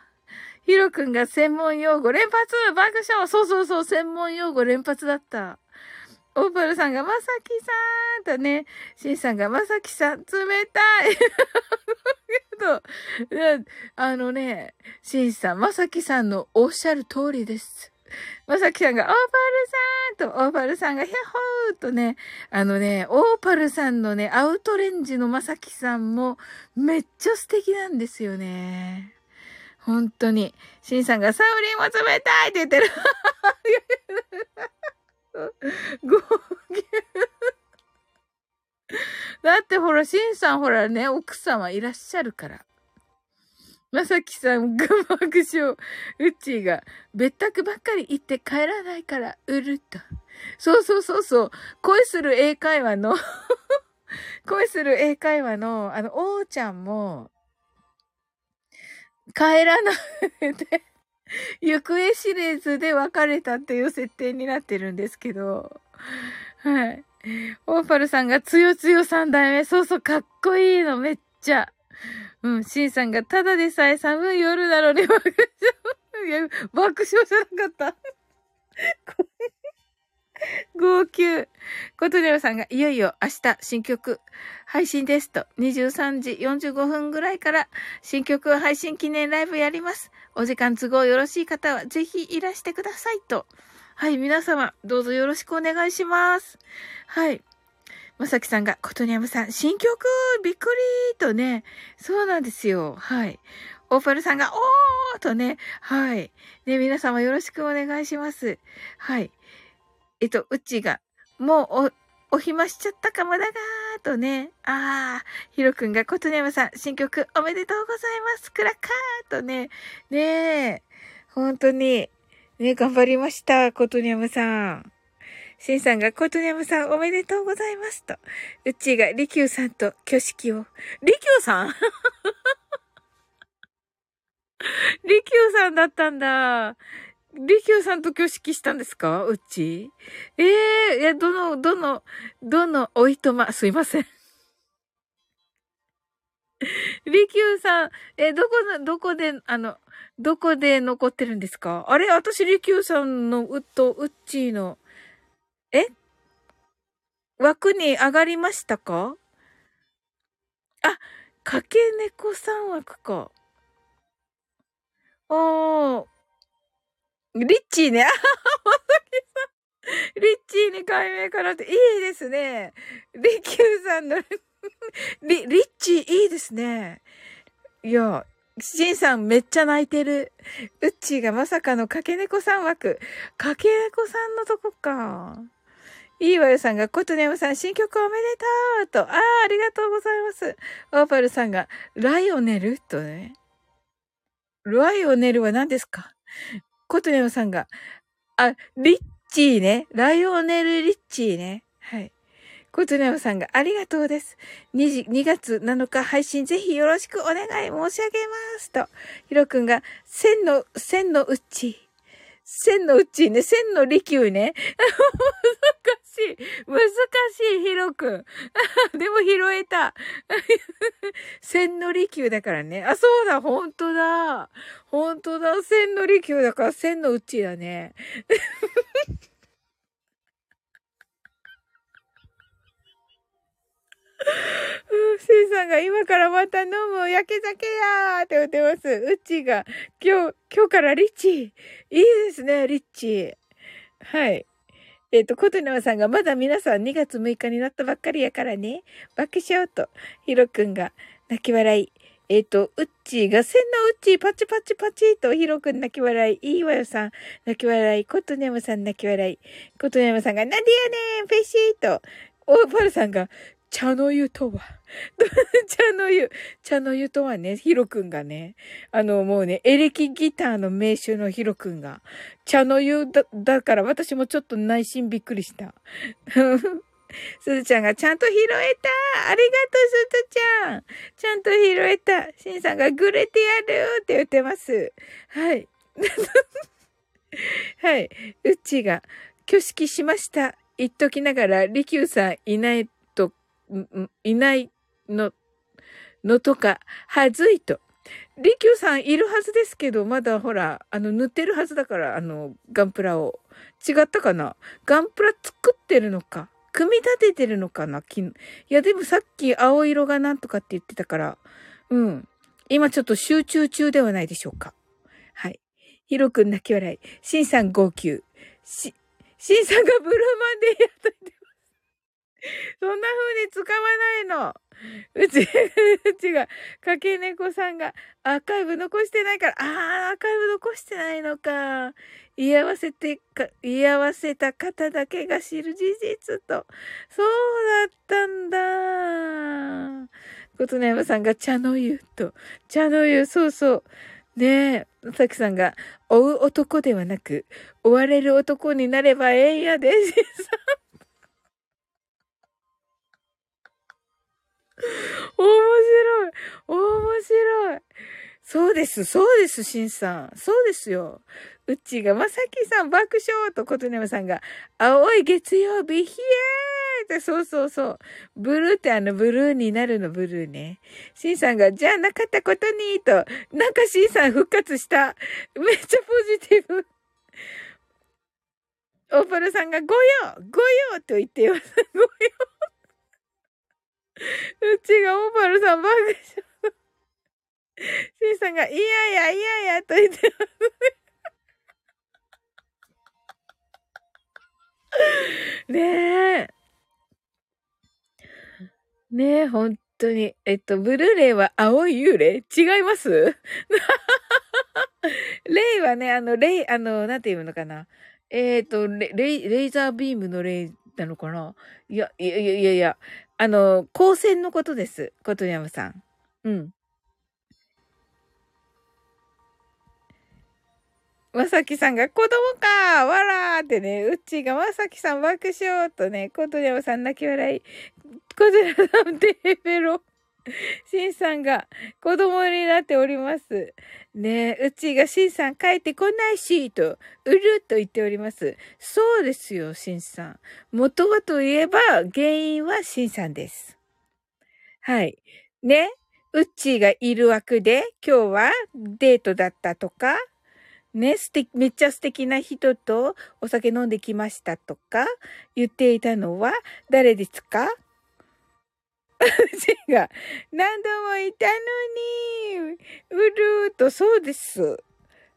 [0.64, 2.34] ひろくんが専門用語連発
[2.74, 5.58] 爆笑そうそうそう、専門用語連発だった。
[6.34, 8.64] オーパルさんがまさきさんとね、
[8.96, 10.24] シンさんがまさきさん冷
[10.72, 10.80] た
[11.10, 11.16] い、
[13.96, 17.91] あのね、シンさん、まさきさんのおっしゃる通りです。
[18.46, 19.18] まさきさんがオーパル
[20.26, 22.16] さんと、オーパルさんがヒャッホーとね、
[22.50, 26.38] あのね、オーパルさんのね、アウトレンジのまさきさんも
[26.76, 29.14] めっちゃ素敵なんですよね。
[29.78, 30.54] 本当に。
[30.82, 32.90] シンさんがサウリンも冷たいって言ってる。
[36.04, 36.16] 号
[36.70, 36.86] 泣。
[39.42, 42.64] だってほら、シンさんほらね、奥様いらっしゃるから。
[43.92, 45.76] まさきさん、ぐまぐしょう。
[46.18, 46.82] うっちーが、
[47.14, 49.98] 別宅ばっかり行って帰らないから、うるっと。
[50.58, 51.50] そうそうそうそう。
[51.82, 53.14] 恋する英会話の
[54.48, 57.30] 恋する英会話の、あの、おーちゃんも、
[59.34, 60.82] 帰らないで
[61.60, 65.80] 行方知れずで別れたっていう設定になってるんですけど、
[66.58, 67.04] はい。
[67.66, 71.72] オーパルさんがつよつよ三代目、そうそう、かっこいいの、めっちゃ。
[72.42, 76.48] うん、シンさんがただでさえ寒い夜なのに爆笑。
[76.72, 77.96] 爆笑じゃなかった。
[80.78, 81.48] 号泣。
[81.96, 84.20] ことでさんが、いよいよ明日新曲
[84.66, 87.68] 配信ですと、23時45分ぐらいから
[88.02, 90.10] 新曲配信記念ライブやります。
[90.34, 93.46] お時間都合よろしい方はぜひいらしてくださいと。
[93.94, 96.58] はい、皆様、どうぞよろしくお願いします。
[97.06, 97.42] はい。
[98.22, 100.06] まさきさんが、ことにゃむさん、新曲？
[100.44, 100.68] びっく
[101.10, 101.64] りとね、
[101.96, 102.94] そうなんですよ。
[102.96, 103.40] はい。
[103.90, 106.30] オーパルさんが、おーとね、はい。
[106.64, 108.60] ね、皆様よろしくお願いします。
[108.96, 109.32] はい。
[110.20, 111.00] えっと、うちが、
[111.40, 111.90] もう
[112.30, 114.52] お、お暇しちゃったかもだがーとね。
[114.62, 118.52] ああ、ひろくんが、ことねまさん、新曲おめでとうございます。
[118.52, 119.68] クラッカーとね。
[120.10, 120.82] ねえ、
[121.34, 122.08] 本当に、
[122.60, 124.91] ね、頑張りました、ことにゃむさん。
[125.64, 128.16] しんさんが、ことにゃむさん、おめでとうございますと。
[128.64, 130.66] うちが、りきゅうさんと挙式を。
[131.04, 131.68] りきゅうさん？
[131.68, 131.74] り
[135.22, 136.76] きゅうさんだったんだ。
[137.34, 139.24] りきゅうさんと挙式したんですか？
[139.24, 139.88] うち
[140.36, 140.44] え
[140.94, 142.02] えー、いや、どの、どの、
[142.42, 144.06] どのおいとま、すいません。
[147.04, 149.78] りきゅうさん、え、どこの、どこで、あの、
[150.18, 151.84] どこで残ってるんですか？
[151.86, 154.76] あれ私、りきゅうさんのうと、うっちーの、
[155.72, 155.86] え？
[157.38, 159.16] 枠に上がりましたか？
[160.82, 160.98] あ、
[161.44, 163.30] かけ猫さん枠か。
[165.28, 166.04] あー、
[167.34, 168.04] リッチーね。
[168.04, 170.22] まさきさん。
[170.22, 172.74] リッチーに解明からって、いいですね。
[173.14, 174.16] リキューさんの
[175.22, 177.02] リ、リッチーいいですね。
[177.82, 178.26] いや、
[178.60, 180.32] シンさんめっちゃ泣いてる。
[180.82, 183.00] ウッチーがまさかのかけ猫さん枠。
[183.36, 185.38] かけ猫さんのとこか。
[186.22, 188.36] いいわよさんが、コトネムさん、新曲おめで
[188.94, 190.56] とうと、ああ、ありがとうございます。
[190.92, 192.78] オーパルさんが、ライオネル？
[192.88, 193.32] とね。
[194.62, 196.12] ライオネルは何ですか？
[196.86, 197.66] コトネオさんが、
[198.36, 199.00] あ、リッ
[199.32, 199.88] チーね。
[199.92, 201.64] ライオネル・リッチーね。
[201.80, 202.12] はい。
[202.70, 204.38] コトネオさんがありがとうです。
[204.74, 208.86] 2, 2月7日配信ぜひよろしくお願い申し上げますと。
[209.28, 211.80] ヒロくんが、千の、千のうち。
[212.54, 214.52] 千のうちね、千の利休ね。
[214.76, 216.70] 難しい。
[216.70, 216.80] 難
[217.32, 218.26] しい、ヒロく。
[218.92, 219.94] でも拾えた。
[221.40, 222.84] 千の利休だからね。
[222.84, 224.50] あ、そうだ、ほんとだ。
[224.88, 227.94] ほんとだ、千の利休だから千のうちだね。
[235.18, 238.88] シンさんが今からまた飲む焼け酒やーって言ってます。
[238.88, 239.64] うっちーが
[240.02, 241.32] 今日、今日からリッチー。
[241.34, 241.50] い
[241.90, 243.34] いですね、リッチー。
[244.00, 244.46] はい。
[245.10, 248.82] えっ、ー、と、コトナワさんがまだ皆さん2月6日になったばっかりやからね。
[249.16, 249.88] 爆笑と、
[250.26, 250.92] ヒロくんが
[251.28, 251.92] 泣き笑い。
[252.28, 256.38] えっ、ー、と、うっちーが、せんのうっちー、パチパチパチと、ヒロくん泣き笑い。
[256.42, 257.10] いいわよさん、
[257.44, 258.04] 泣き笑い。
[258.04, 259.38] コトネムさん泣き笑い。
[259.78, 260.62] コトネムさんが、なんでや
[261.20, 262.02] ねん、フェシーと、
[262.46, 263.28] オーパルさんが、
[263.72, 264.60] 茶の湯とは
[265.68, 266.30] 茶の湯。
[266.62, 268.54] 茶の湯とはね、ヒロくんがね、
[268.90, 272.02] あのもうね、エレキギターの名手のヒロくんが、
[272.44, 275.74] 茶の湯だ、だから私もちょっと内心びっくりした。
[277.40, 278.88] すずちゃんがちゃんと拾えた
[279.30, 280.84] ありがとう、すずちゃん
[281.16, 284.92] ちゃんと拾えたしんさんがぐれてやるって言ってます。
[285.28, 285.68] はい。
[287.78, 288.10] はい。
[288.44, 289.02] うちが、
[289.46, 290.56] 挙式しました。
[290.78, 293.32] 言っときながら、りきゅうさんいないと、
[294.24, 294.70] いない
[295.12, 295.32] の、
[296.24, 297.80] のとか、はずいと。
[298.36, 303.38] りきゅうさんいるはずですけど、まだほら、あの、塗ってるはずだから、あの、ガンプラを。
[303.86, 304.56] 違ったかな？
[304.86, 306.48] ガンプラ作ってるのか？
[306.72, 308.00] 組み立ててるのかな？
[308.00, 308.02] い
[308.68, 311.38] や、でもさっき青色がなんとかって言ってたから、
[311.90, 312.28] うん。
[312.68, 314.74] 今ちょっと集中中ではないでしょうか。
[315.34, 315.60] はい。
[316.06, 316.98] ヒロくん泣き笑い。
[317.20, 318.22] シンさん号泣。
[318.64, 318.94] し、
[319.38, 321.56] シンさんがブルーマンでやっといてます。
[322.80, 324.54] そんな風に使わないの。
[325.14, 326.48] うち、 うちが、
[326.80, 331.94] かけ猫さんがアーカイブ残してないから、あー、アーカイブ残してないのか。
[332.36, 336.66] 言い合わせてか、言い合わせた方だけが知る事実と。
[337.10, 337.26] そう
[337.68, 338.50] だったん
[340.08, 340.08] だ。
[340.56, 342.32] ことね山さんが茶の湯と。
[342.68, 343.84] 茶の湯、そうそう。
[344.36, 345.74] ねえ、さきさんが、
[346.08, 347.44] 追う男ではなく、
[347.84, 350.20] 追われる男になればええんやで、しさ
[350.78, 350.81] ん。
[355.38, 356.32] 面白い
[356.68, 357.80] 面白い
[358.44, 360.32] そうです、そうです、しんさん。
[360.36, 361.22] そうですよ。
[361.68, 364.42] うちが、まさきさん爆笑と、ことねまさんが、
[364.78, 367.98] 青い月曜日、ひえーって、そうそうそう。
[368.36, 370.80] ブルーってあの、ブルーになるの、ブルーね。
[371.14, 373.12] しんさんが、じゃあなかったことに、と、
[373.56, 375.14] なんかしんさん復活した。
[375.54, 376.86] めっちゃポジティブ。
[379.12, 380.00] オーパルさんが、ごよ
[380.50, 381.62] ごよと言っています。
[381.94, 382.08] ごよ
[384.60, 386.14] うちがオーパルさん爆笑。
[387.76, 388.80] シンさんが、いやい
[389.12, 390.46] やいやいやと言ってま
[395.66, 395.72] す。
[395.72, 396.48] ねねえ。
[399.10, 400.36] ねえ、本当に。
[400.44, 402.44] えっと、ブルーレイは青い幽霊？
[402.56, 403.36] 違います？
[405.44, 407.86] レイはね、あの、レイ、あの、なんて言うのかな？
[408.30, 411.54] えっ、とレ、レイ、レイザービームのレイなのかな、
[411.88, 412.96] いやいやいやいや、
[413.42, 415.12] あの、光線のことです。
[415.24, 416.02] ことやまさん。
[416.44, 416.70] うん。
[421.32, 427.60] まさきさんが子供かわらーってね、うっちーがまさきさん爆笑とね、ことやまさん泣き笑い。
[427.60, 427.64] こ
[428.48, 430.00] ちらさんデーベロ。
[430.90, 431.68] しんさんが
[432.00, 433.74] 子供になっております。
[434.14, 438.56] ねえ、うちがしんさん帰ってこないし、と、うると言っております。
[438.78, 440.40] そうですよ、しんさん。
[440.72, 441.78] 元はといえば、
[442.14, 443.78] 原因はしんさんです。
[444.80, 445.18] はい。
[445.62, 445.90] ね、
[446.32, 450.16] うっちーがいる枠で、今日はデートだったとか、
[450.94, 455.06] ね、素敵、めっちゃ素敵な人とお酒飲んできましたとか
[455.56, 456.52] 言っていたのは
[456.90, 457.68] 誰ですか？
[459.22, 460.10] 私が
[460.50, 461.52] 何度もいたの
[462.66, 462.76] に、
[463.10, 464.82] うるーと、そうです。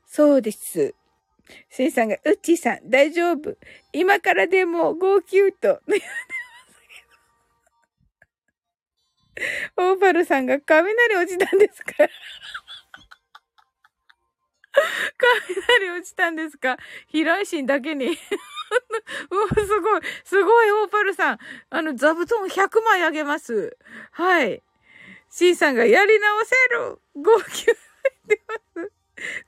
[0.06, 0.95] そうです。
[1.70, 3.56] せいさんが、うっちーさん、大丈夫。
[3.94, 5.80] 今からでも号泣と。
[9.78, 11.91] オーパルさんが雷落ちたんですか？
[15.78, 16.78] 雷落ちたんですか？
[17.10, 18.18] 平井心だけに、
[19.56, 20.02] すごい。
[20.24, 21.40] すごい、オーパルさん。
[21.70, 23.78] あの、座布団100枚あげます。
[24.12, 24.64] はい。
[25.30, 27.76] C さんがやり直せる号泣入っ
[28.28, 28.92] てます。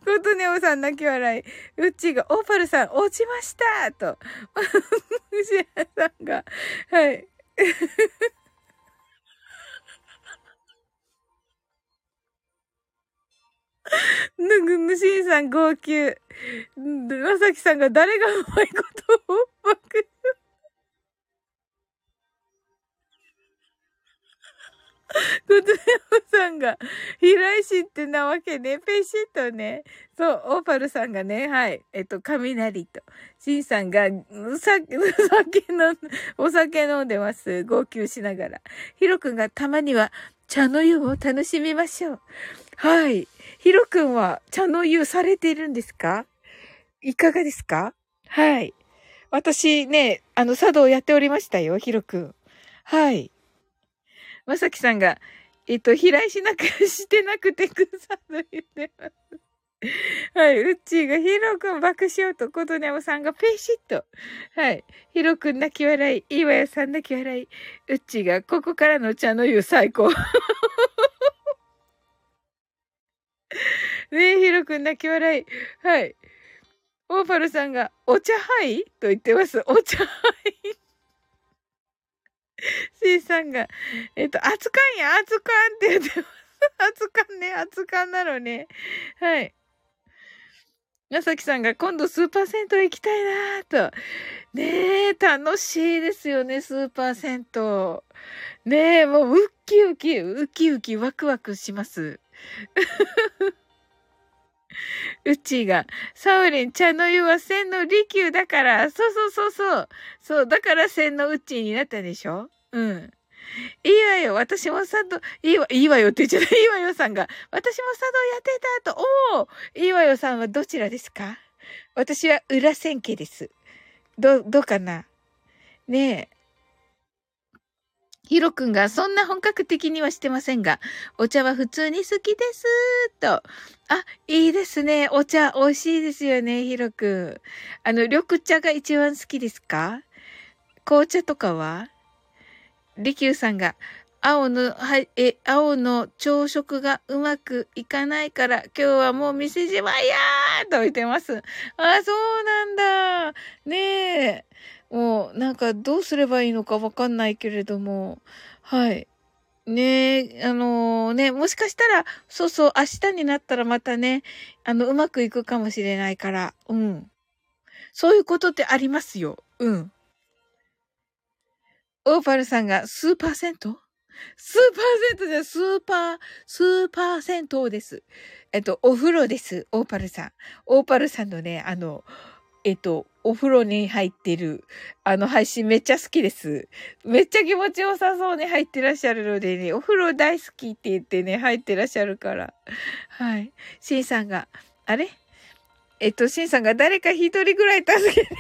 [0.06, 1.44] コトネオさん泣き笑い。
[1.77, 4.18] うっちが、オーパルさん落ちましたと。
[5.30, 6.45] 藤原さんが、
[6.89, 7.27] はい。
[14.38, 16.15] ぬぐぬしんさん号泣。
[16.76, 18.84] まさきさんが誰がうまいこ
[19.27, 20.07] とを爆笑。
[25.47, 25.80] ことね
[26.11, 26.77] おさんが、
[27.19, 28.80] 平石ってなわけね。
[28.80, 29.84] ペシッとね。
[30.18, 31.81] そう、オーパルさんがね、はい。
[31.93, 33.01] えっと、雷と。
[33.39, 34.09] シンさんが、
[34.59, 34.72] さ、
[35.39, 35.95] 酒の、
[36.38, 37.64] お酒飲んでます。
[37.64, 38.61] 号泣しながら。
[38.97, 40.11] ヒロくんがたまには
[40.47, 42.19] 茶の湯を楽しみましょう。
[42.76, 43.27] はい。
[43.57, 46.25] ヒロくんは茶の湯されているんですか？
[47.01, 47.93] いかがですか？
[48.27, 48.73] はい。
[49.29, 52.35] 私ね、あの、茶道やっておりましたよ、ヒロくん。
[52.84, 53.31] はい。
[54.45, 55.19] まさきさんが、
[55.67, 58.21] えっと、平井しなくしてなくてくさと
[58.51, 59.13] 言ってます。
[60.34, 60.61] はい。
[60.61, 64.05] うっちーがヒロくん爆笑と、ことねおさんがペシッと。
[64.55, 64.84] はい。
[65.13, 66.39] ヒロくん泣き笑い。
[66.39, 67.49] いわやさん泣き笑い。
[67.89, 70.09] うっちーが、ここからの茶の湯最高。
[74.11, 75.45] ねえ、ヒロくん泣き笑い。
[75.84, 76.15] はい。
[77.09, 79.63] オーパルさんが、お茶はいと言ってます。
[79.65, 80.05] お茶は
[80.45, 80.77] い。
[83.03, 83.67] シーさんが、
[84.15, 86.38] えっと、熱かんや、熱かんって言ってます。
[86.79, 88.67] 熱かんね、熱かんなのね。
[89.19, 89.53] はい。
[91.09, 93.97] まさきさんが今度スーパー銭湯行きたいなーと。
[94.53, 98.01] ねえ、楽しいですよね、スーパー銭湯。
[98.65, 102.19] ねえ、もうウッキウキ、ウキウキワクワクします。
[105.26, 109.89] うちが、サウリン、茶の湯は千の利休だから、そうそうそうそう。
[110.22, 112.49] そう、だから千のうちになったでしょ？
[112.72, 113.11] うん。
[113.84, 114.34] いいわよ。
[114.34, 116.55] 私も茶道、いいわ、いいわよって言っちゃった。
[116.55, 117.27] いいわよさんが。
[117.49, 119.01] 私も茶道やってたと。
[119.34, 121.39] おおいいわよさんはどちらですか？
[121.95, 123.49] 私は裏千家です。
[124.18, 125.05] ど、どうかな？
[125.88, 126.36] ねえ。
[128.28, 130.80] ヒロくんが、そんな本格的にはしてませんが、
[131.18, 132.66] お茶は普通に好きです。
[133.20, 133.28] と。
[133.36, 133.44] あ、
[134.28, 135.08] いいですね。
[135.10, 137.40] お茶、美味しいですよね、ヒロく
[137.86, 137.88] ん。
[137.88, 140.02] あの、緑茶が一番好きですか？
[140.84, 141.88] 紅茶とかは？
[142.98, 143.76] 利休さんが、
[144.20, 151.44] 青の、はい、え、青の朝食がうまくいかないから、今日はもう店じまいやーと言ってます。
[151.78, 153.34] あ、そうなんだ。
[153.66, 154.45] ねえ。
[154.89, 158.22] もう、なんかどうすればいいのかわかんないけれども、
[158.61, 159.07] はい。
[159.65, 164.23] ねえ、あのー、ね、もしかしたら、そうそう、明日になったらまたね、
[164.64, 167.11] あの、うまくいくかもしれないから、うん。
[167.91, 169.43] そういうことってありますよ。
[169.59, 169.91] うん。
[172.05, 173.76] オーパルさんがスーパー銭湯
[174.38, 178.03] スーパー銭湯じゃ、スーパー、スーパー銭湯です。
[178.53, 179.68] えっと、お風呂です。
[179.73, 180.31] オーパルさん。
[180.65, 182.05] オーパルさんのね、あの、
[182.68, 184.65] えっと、お風呂に入ってる、
[185.06, 186.68] あの配信めっちゃ好きです。
[187.06, 192.53] めっちゃ気持ちよさそうに入ってらっしゃるのでね、お風呂大好きって言ってね、入ってらっしゃるから。
[193.07, 193.53] はい。
[193.80, 194.49] シンさんが、
[194.85, 195.07] あれ？
[196.02, 198.35] えっと、シンさんが誰か一人ぐらい助けてる。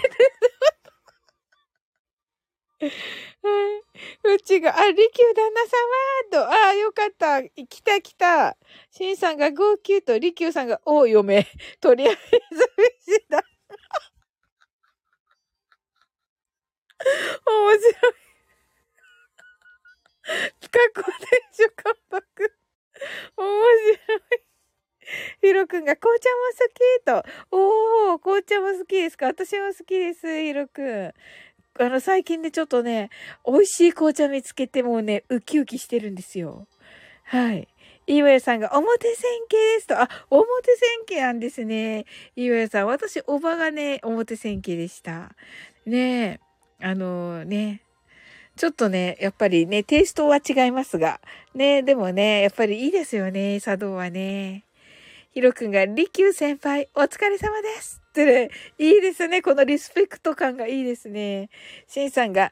[2.79, 7.41] うちが、あ、利休旦那様と、ああ、よかった。
[7.43, 8.57] 来た来た。
[8.91, 11.47] シンさんが号泣と、利休さんが、おう、嫁。
[11.79, 12.19] とりあえず、
[13.07, 13.41] 飯だ。
[17.45, 18.27] 面白い。
[20.69, 22.51] 過去でしょ、関白。
[23.37, 23.47] 面
[24.07, 24.47] 白い。
[25.41, 27.57] ヒロくんが紅茶も好きと。
[28.11, 31.13] おー、紅茶も好きですか私も好きです、ヒロくん。
[31.79, 33.09] あの、最近ね、ちょっとね、
[33.45, 36.67] 美味しい紅茶見つけてもうね、ウキウキしてるんですよ。
[37.23, 37.67] はい。
[38.07, 40.01] 岩屋さんが表線形ですと。
[40.01, 42.05] あ、表線形なんですね。
[42.35, 42.87] 岩屋さん。
[42.87, 45.35] 私、おばがね、表線形でした。
[45.85, 46.46] ねえ。
[46.81, 47.81] あのー、ね。
[48.55, 51.21] ちょっとね、やっぱりね、テイストは違いますが。
[51.53, 54.65] ね、でもね、やっぱりいいですよね、茶道はね。
[55.31, 58.49] ヒロくんが、利休先輩、お疲れ様ですってね、
[58.79, 59.43] いいですね。
[59.43, 61.49] このリスペクト感がいいですね。
[61.87, 62.51] シンさんが、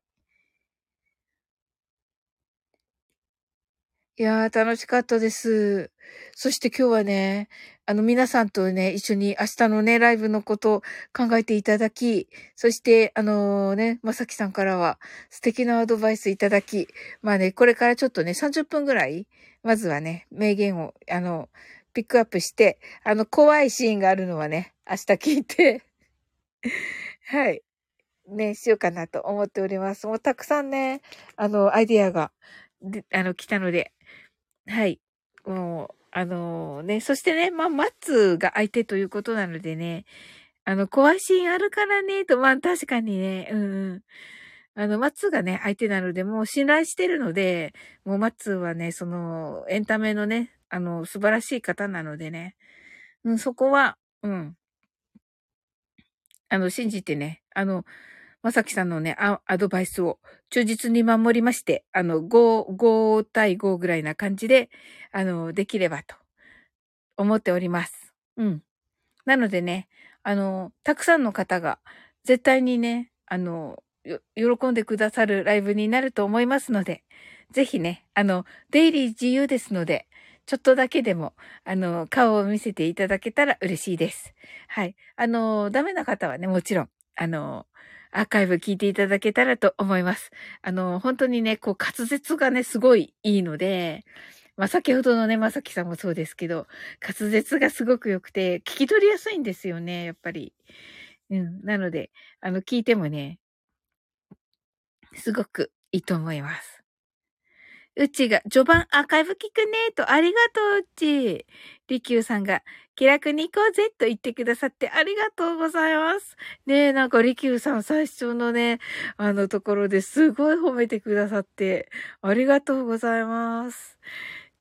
[4.15, 5.89] いやー、楽しかったです。
[6.35, 7.49] そして今日はね、
[7.87, 10.81] あの皆さんとね、一緒に明日のね、ライブのことを
[11.17, 14.99] 考えていただき、そして、あのー、ね、まさきさんからは
[15.31, 16.87] 素敵なアドバイスいただき、
[17.23, 19.25] まあね、これからちょっとね、30分ぐらい、
[19.63, 21.49] まずはね、名言を、あの、
[21.95, 25.81] ピックアップして、あの、怖いシーンがあるのはね、明日聞いて
[27.25, 27.63] はい。
[28.27, 30.05] ね、しようかなと思っております。
[30.05, 31.01] もうたくさんね、
[31.35, 32.31] あの、アイディアが、
[33.11, 33.92] あの、来たので、
[34.67, 34.99] はい。
[35.45, 40.05] もう、あのね、そしてね、まあ、マッツが相手ということなのでね、
[40.65, 44.03] あの、怖いシーンあるからね、と、まあ、確かにね、うんうん。
[44.75, 47.73] あの、マッツがね、相手なので、もう信頼してるので、
[48.05, 52.55] もうマッツはね、その、エンタメのね、あの、素晴らしい方なのでね、
[53.25, 54.57] うん、そこは、うん。
[56.49, 57.85] あの、信じてね、あの、
[58.43, 64.69] まさきさんのね、アドバイスを忠実に守りまして、あの、5、5対5ぐらいな感じで、
[65.11, 66.15] あの、できればと
[67.17, 68.13] 思っております。
[68.37, 68.61] うん。
[69.25, 69.87] なのでね、
[70.23, 71.79] あの、たくさんの方が
[72.25, 73.83] 絶対にね、あの、
[74.35, 77.03] 喜んでくださるライブになると思いますので、
[77.51, 80.07] ぜひね、あの、出入り自由ですので、
[80.45, 81.33] ちょっとだけでも、
[81.63, 84.33] あの、顔を見せていただけたら嬉しいです。
[84.67, 84.95] はい。
[85.15, 87.65] あの、ダメな方はね、もちろん、あの、
[88.13, 90.31] アーカイブ聞いていただけたらと思います。
[90.61, 94.05] あの、本当にね、こう滑舌がね、すごいいいので、
[94.57, 96.67] まあ、先ほどのね、まさきさんもそうですけど、
[97.01, 100.53] 滑舌がすごく良くて、聞き取りやすいんですよね、やっぱり。
[101.31, 101.61] うん。
[101.63, 102.11] なので、
[102.41, 103.39] あの、聞いてもね、
[105.15, 106.82] すごくいいと思います。
[107.95, 111.45] うちが、序盤アーカイブ聞くねと、ありがとう、うち。
[111.87, 112.63] りきゅうさんが、
[112.95, 116.35] 気楽に行こうぜと言ってくださってありがとうございます。
[116.65, 118.79] ねえ、なんかりきゅうさん最初のね、
[119.17, 121.89] あのところですごい褒めてくださって、
[122.21, 123.99] ありがとうございます。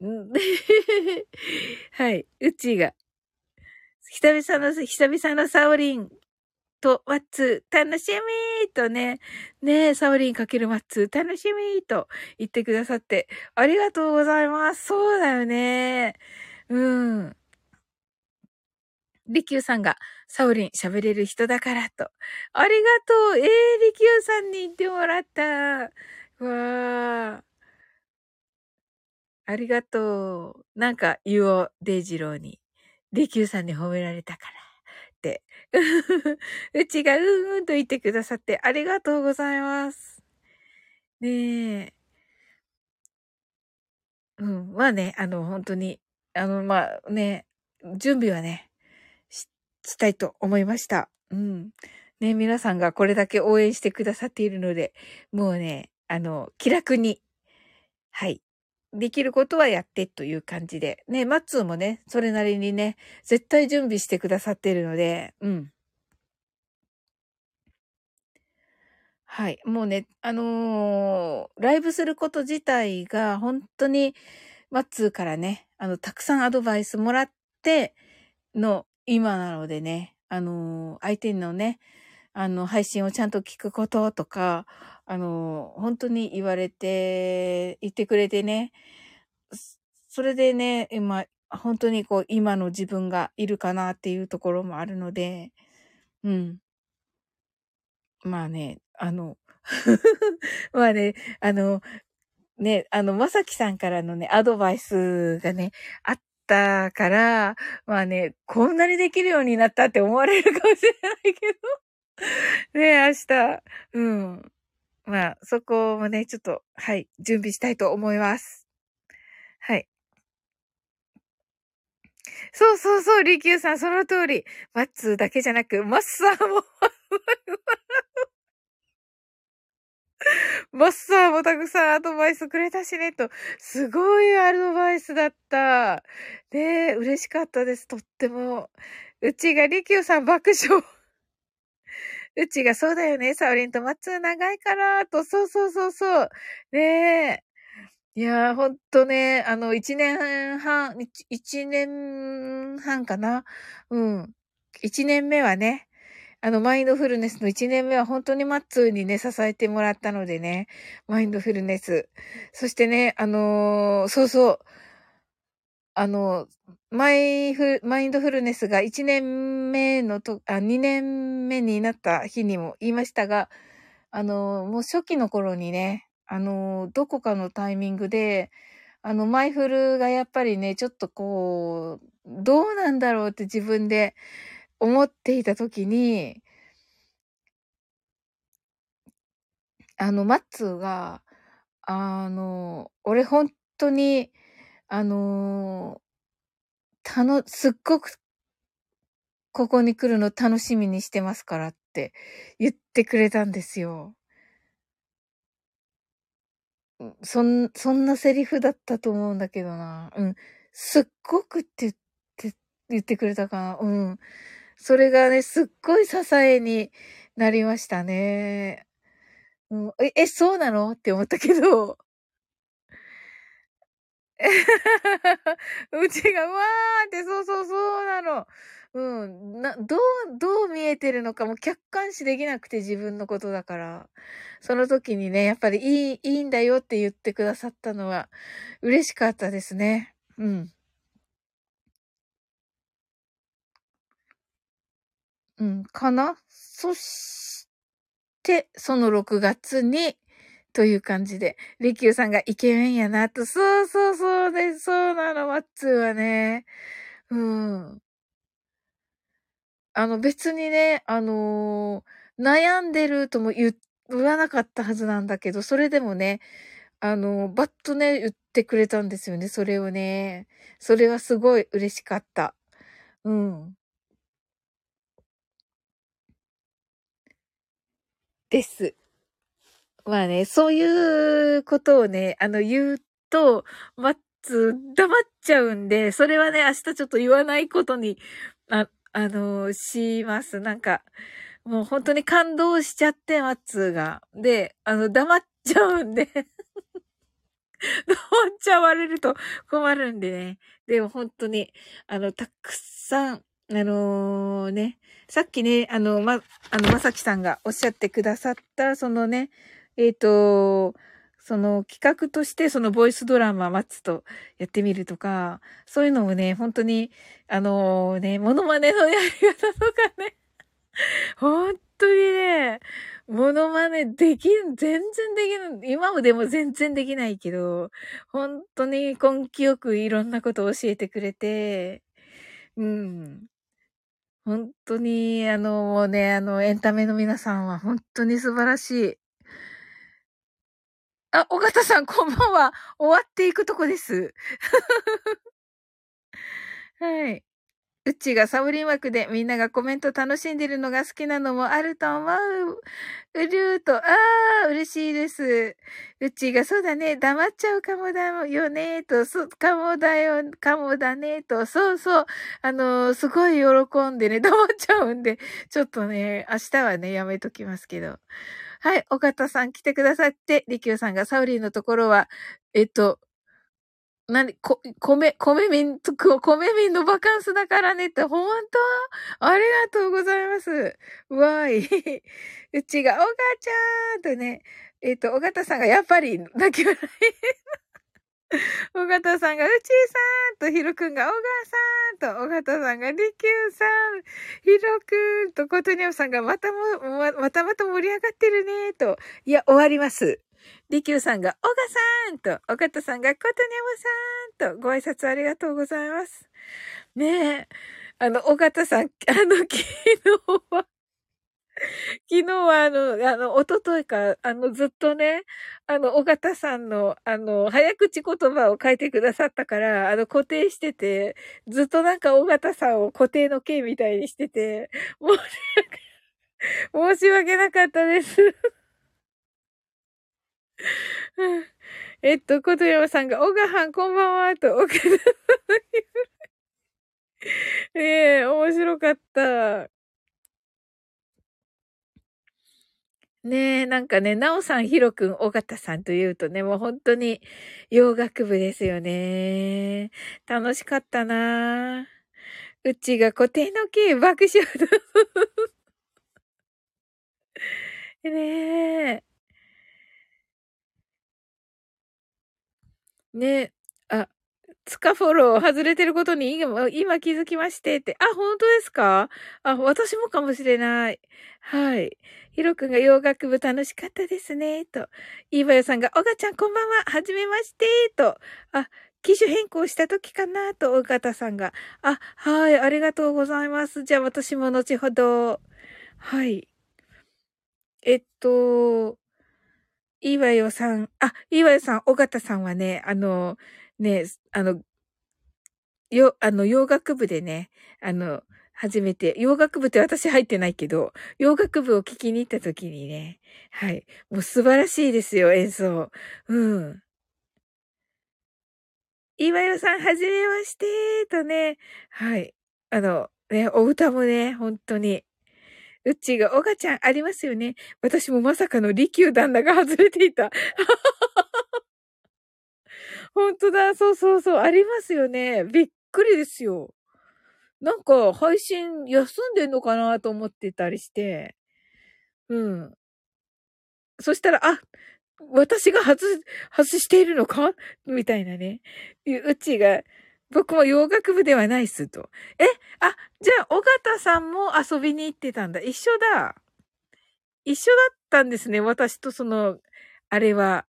[1.92, 2.92] はい、うちが、
[4.10, 6.10] 久々の、久々のサオリン、
[6.82, 9.20] と、ワッツ、楽しみとね、
[9.62, 14.86] ねえ、サオリンかけるマッツ、楽しみと言ってくださって、ありがとうございます。
[14.86, 16.14] そうだよね。
[16.68, 16.78] う
[17.28, 17.36] ん。
[19.28, 19.96] リキューさんが、
[20.28, 22.10] サオリン喋れる人だからと。
[22.52, 23.38] ありがとう。
[23.38, 23.48] ええー、
[23.80, 25.42] リキューさんに言ってもらった。
[25.42, 27.42] わー。
[29.46, 30.66] ありがとう。
[30.80, 32.60] なんか、ユオデイジローに、
[33.12, 34.71] リキューさんに褒められたから。
[36.74, 40.22] うちがうんうんと言ってくださってありがとうございます。
[41.20, 41.28] ね
[41.86, 41.92] え。
[44.38, 44.72] うん。
[44.74, 46.00] まあね、あの、本当に、
[46.34, 47.46] あの、まあね、
[47.96, 48.70] 準備はね、
[49.30, 49.48] し、
[49.86, 51.10] したいと思いました。
[51.30, 51.70] うん。
[52.20, 54.92] ね、皆さんがこれだけ応援してくださっているので、
[55.32, 57.20] もうね、あの、気楽に、
[58.12, 58.42] はい、
[58.93, 61.05] できることはやってという感じで。
[61.09, 65.73] ね、マッツーもね、それなりにね、絶対準備してくださってるので、うん。
[69.24, 69.59] はい。
[69.64, 74.14] もうね、あのー、ライブすること自体が本当に、
[74.70, 77.31] マッツーからね、あの、たくさんアドバイスもらっ
[77.62, 77.94] て
[78.55, 81.78] の今なのでね、あのー、相手のね、
[82.34, 84.66] あの、配信をちゃんと聞くこととか、
[85.04, 88.72] あの、本当に言われて、言ってくれてね、
[90.09, 95.52] それでね、今、本当にこう、今の自分がいるかなっていうところもあるので、
[96.24, 96.59] うん。
[98.24, 99.36] まあね、あの、
[100.72, 101.80] まあね、あの、
[102.59, 105.72] ね、あの、まさきさんからのね、アドバイスがね、
[106.04, 107.56] あったから、
[107.86, 111.81] まあね、こんなにできるようになったって思われるかもしれないけど。
[112.74, 113.62] ね明日、
[113.94, 114.52] うん。
[115.06, 118.66] まあ、そこもね、ちょっと、はい、準備したいと思います。
[119.60, 119.86] はい。
[122.52, 124.44] そうそうそう、リキューさん、その通り。
[124.74, 126.62] マッツーだけじゃなく、マッサーも
[130.72, 133.28] マッサーもたくさんアドバイスくれたしね、と。
[133.58, 136.02] すごいアドバイスだった。
[136.52, 138.70] ねえ、嬉しかったです、とっても。
[139.20, 140.82] うちがリキューさん爆笑。
[142.36, 146.30] うちがそうだよね、サオリンとマッツー長いから、と、そうそうそうそう。
[146.72, 146.80] ね
[147.42, 147.44] え。
[148.14, 150.96] いやー、ほんとね、あの、一年半、
[151.30, 153.44] 一年半かな
[153.90, 154.32] うん。
[154.82, 155.88] 一年目はね、
[156.42, 160.68] あの、マインドフルネスの1年目は本当にマッツーにね、支えてもらったのでね、
[161.09, 162.09] マインドフルネス。
[162.52, 164.59] そしてね、あのー、そうそう、
[165.94, 166.48] あの、
[166.90, 173.51] マイフ、マインドフルネスが1年目のと、あ、2年目になった日にも言いましたが、
[174.10, 178.51] あの、もう初期の頃にね、あの、どこかのタイミングで、
[179.02, 184.14] あの、マイフルがやっぱりね、ちょっとこう、どうなんだろうって自分で
[184.81, 186.43] 思っていたときに、
[189.97, 191.23] あの、マッツーが、
[191.82, 194.31] あの、俺本当に、
[194.94, 196.02] あの、
[197.02, 198.14] たの、すっごく、
[199.52, 202.12] ここに来るの楽しみにしてますからって
[202.59, 204.14] 言ってくれたんですよ。
[207.23, 210.10] そん、そんなセリフだったと思うんだけどな。
[210.16, 210.35] うん。
[210.73, 211.93] すっごくって言っ
[212.36, 212.55] て、
[212.89, 213.78] 言ってくれたかな。
[213.81, 214.19] うん。
[214.77, 216.90] それがね、すっごい支えに
[217.36, 218.86] なりましたね。
[219.70, 220.93] うん、え、そうなの？
[220.93, 221.98] って思ったけど。
[225.93, 228.47] うちが、うわーって、そうそうそうなの。
[228.94, 229.62] うん。
[229.62, 230.01] な、どう、
[230.39, 234.09] どう見えてるのかも客観視できなくて自分のことだから。
[234.60, 238.28] その時にね、やっぱりいい、いいんだよって言ってくださったのは
[238.82, 240.14] 嬉しかったですね。
[240.39, 240.73] うん。
[245.59, 246.36] うん、かな？
[246.48, 247.69] そし
[248.43, 250.16] て、その6月に、
[250.72, 256.64] という感じで、リキューさんがイケメンやなと、そうそうそうで、そうなの、マッツーはね。
[257.30, 258.02] うん。
[259.94, 263.74] あの別にね、あのー、悩んでるとも言
[264.08, 266.40] わなかったはずなんだけど、それでもね、
[267.00, 270.48] あのー、バッとね、言ってくれたんですよね、それをね。
[270.80, 272.54] それはすごい嬉しかった。
[273.24, 273.76] うん。
[278.50, 278.94] です。
[280.04, 282.98] まあね、そういうことをね、あの、言う
[283.30, 283.64] と、
[283.96, 288.18] マッツ、黙っちゃうんで、それはね、明日ちょっと言わないことに、
[288.70, 290.60] あ、あの、します。
[290.60, 291.02] なんか、
[291.64, 294.22] もう本当に感動しちゃって、マッツが。
[294.34, 296.46] で、あの、黙っちゃうんで黙っ
[298.60, 299.34] ちゃわれると
[299.70, 300.58] 困るんでね。
[300.86, 301.72] でも本当に、
[302.06, 304.98] あの、たくさん、あのー、ね、
[305.28, 309.50] さっきね、あの、ま、あの、まさきさんがおっしゃってくださった、そのね、
[309.97, 310.94] えっ、ー、と、
[311.39, 314.24] その企画としてそのボイスドラマ待つと
[314.59, 317.10] やってみるとか、そういうのもね、本当に、
[317.48, 320.36] あのー、ね、モノマネのやり方とかね、
[321.36, 322.81] 本当にね、
[323.27, 327.90] モノマネできん、全然できる、今もでも全然できないけど、
[328.28, 332.02] 本当に根気よくいろんなことを教えてくれて、
[332.77, 333.47] うん。
[334.44, 339.21] 本当に、あの、もうね、あの、エンタメの皆さんは本当に素晴らしい。
[341.34, 342.74] あ、尾形さん、こんばんは。
[342.98, 344.34] 終わっていくとこです。
[346.98, 347.42] はい。
[348.06, 352.80] うちがサブリン枠でみんながコメント楽しんでるのが好きなのもあると思う。
[353.34, 354.02] うりゅうと、あ
[354.66, 355.76] あ、嬉しいです。
[356.20, 362.26] うちがそうだね、黙っちゃうかもだよね、と、そ、かもだよ、かもだね、と、そうそう、
[362.62, 365.38] あのー、すごい喜んでね、 黙っちゃうんで、
[365.70, 368.18] ちょっとね、明日はね、やめときますけど。
[368.82, 372.28] はい、尾形さん来てくださって、利休さんがサウリーのところは、
[372.74, 373.20] えっと、
[374.26, 378.78] なに、こ、米、米民、米民のバカンスだからねって、ほんと
[379.38, 380.70] ありがとうございます。
[381.28, 382.22] わーい。
[382.74, 383.26] うちが、お母
[383.60, 384.62] ちゃんとね、
[385.00, 386.98] えっ、と、尾形さんがやっぱり泣き笑い。
[388.94, 391.40] 尾形さんが、うちーさんと、ひろくんが、小川
[392.30, 394.22] さんと、尾形さんが、りきゅうさん、
[394.62, 396.78] ひろくんと、ことにょうさんが、またも、
[397.18, 399.16] ま、またまた盛り上がってるねと。
[399.44, 400.40] いや、終わります。
[400.90, 406.48] りきゅうさんが、おがさんと、おかたさんが、ことにゃむさんと、ご挨拶ありがとうございます。
[407.16, 407.68] ねえ。
[408.18, 409.84] あの、おかたさん、あの、昨日
[410.70, 410.86] は
[412.30, 415.42] 昨日はあの、あの、おとといか、あの、ずっとね、
[415.86, 421.36] あの、尾形さんの、あの、早口言葉を書いてくださったから、あの、固定してて、
[421.68, 424.90] ずっとなんか尾形さんを固定の形みたいにしてて、
[425.20, 425.40] 申し
[426.92, 428.36] 訳、申し訳なかったです。
[432.22, 435.12] えっと、ことやまさんが、おがはんこんばんは、と、おかさん
[437.94, 439.88] ええ面白かった。
[443.44, 447.40] ねえ、なんかね、なおさん、ひろくん、尾形さんというとね、もう本当に
[447.90, 450.12] 洋楽部ですよね。
[450.47, 452.06] 楽しかったな
[452.85, 454.86] うちが固定のキー爆笑だ。
[458.24, 458.31] ね
[459.19, 459.23] え。
[463.35, 463.81] ねあ、
[464.84, 468.16] つかフォロー外れてることに今気づきましてって。
[468.18, 469.28] あ、本当ですか？
[469.62, 471.20] あ、私もかもしれない。
[471.60, 472.18] はい。
[472.52, 475.09] ひろくんが洋楽部楽しかったですね、と。
[475.50, 477.86] いばよさんが、おがちゃんこんばんは、はじめまして、
[478.16, 478.36] と。
[478.72, 478.88] あ、
[479.22, 481.72] 機種変更した時かな、と、おがたさんが。
[482.02, 484.04] あ、はい、ありがとうございます。
[484.04, 485.60] じゃあ私も後ほど。
[486.18, 486.68] はい。
[488.02, 489.16] えっと、
[490.20, 493.56] いわよさん、あ、いわよさん、おがたさんはね、あの、
[494.02, 494.82] ね、あの、
[496.10, 497.70] よ、あの、洋楽部でね、
[498.00, 498.42] あの、
[498.74, 504.06] 初めて、洋楽部って私入ってないけど、洋楽部を聴きに行った時にね、はい。
[504.30, 506.10] もう素晴らしいですよ、演奏。
[506.48, 507.02] うん。
[509.38, 510.86] 岩代さん、はじめまして、
[511.30, 511.78] とね、
[512.10, 512.54] はい。
[512.90, 515.24] あの、ね、お歌もね、本当に。
[516.04, 517.76] うっちーが、おがちゃん、ありますよね。
[518.02, 520.50] 私もまさかの利休旦那が外れていた。
[523.34, 525.64] 本当だ、そうそうそう、ありますよね。
[525.64, 526.94] びっくりですよ。
[527.80, 531.56] なんか、配信休んでんのかなと思ってたりして。
[532.48, 532.94] うん。
[534.20, 534.80] そしたら、あ、
[535.50, 536.24] 私が外、
[536.70, 537.72] 外しているのか？
[538.06, 538.80] みたいなね。
[539.26, 540.02] うちが、
[540.50, 542.30] 僕も洋楽部ではないっすと。
[542.59, 542.66] え、
[543.00, 545.80] あ、じゃあ、尾形さんも遊びに行ってたんだ。
[545.80, 546.54] 一緒だ。
[547.64, 548.80] 一緒だったんですね。
[548.80, 549.78] 私とその、
[550.28, 550.86] あれは。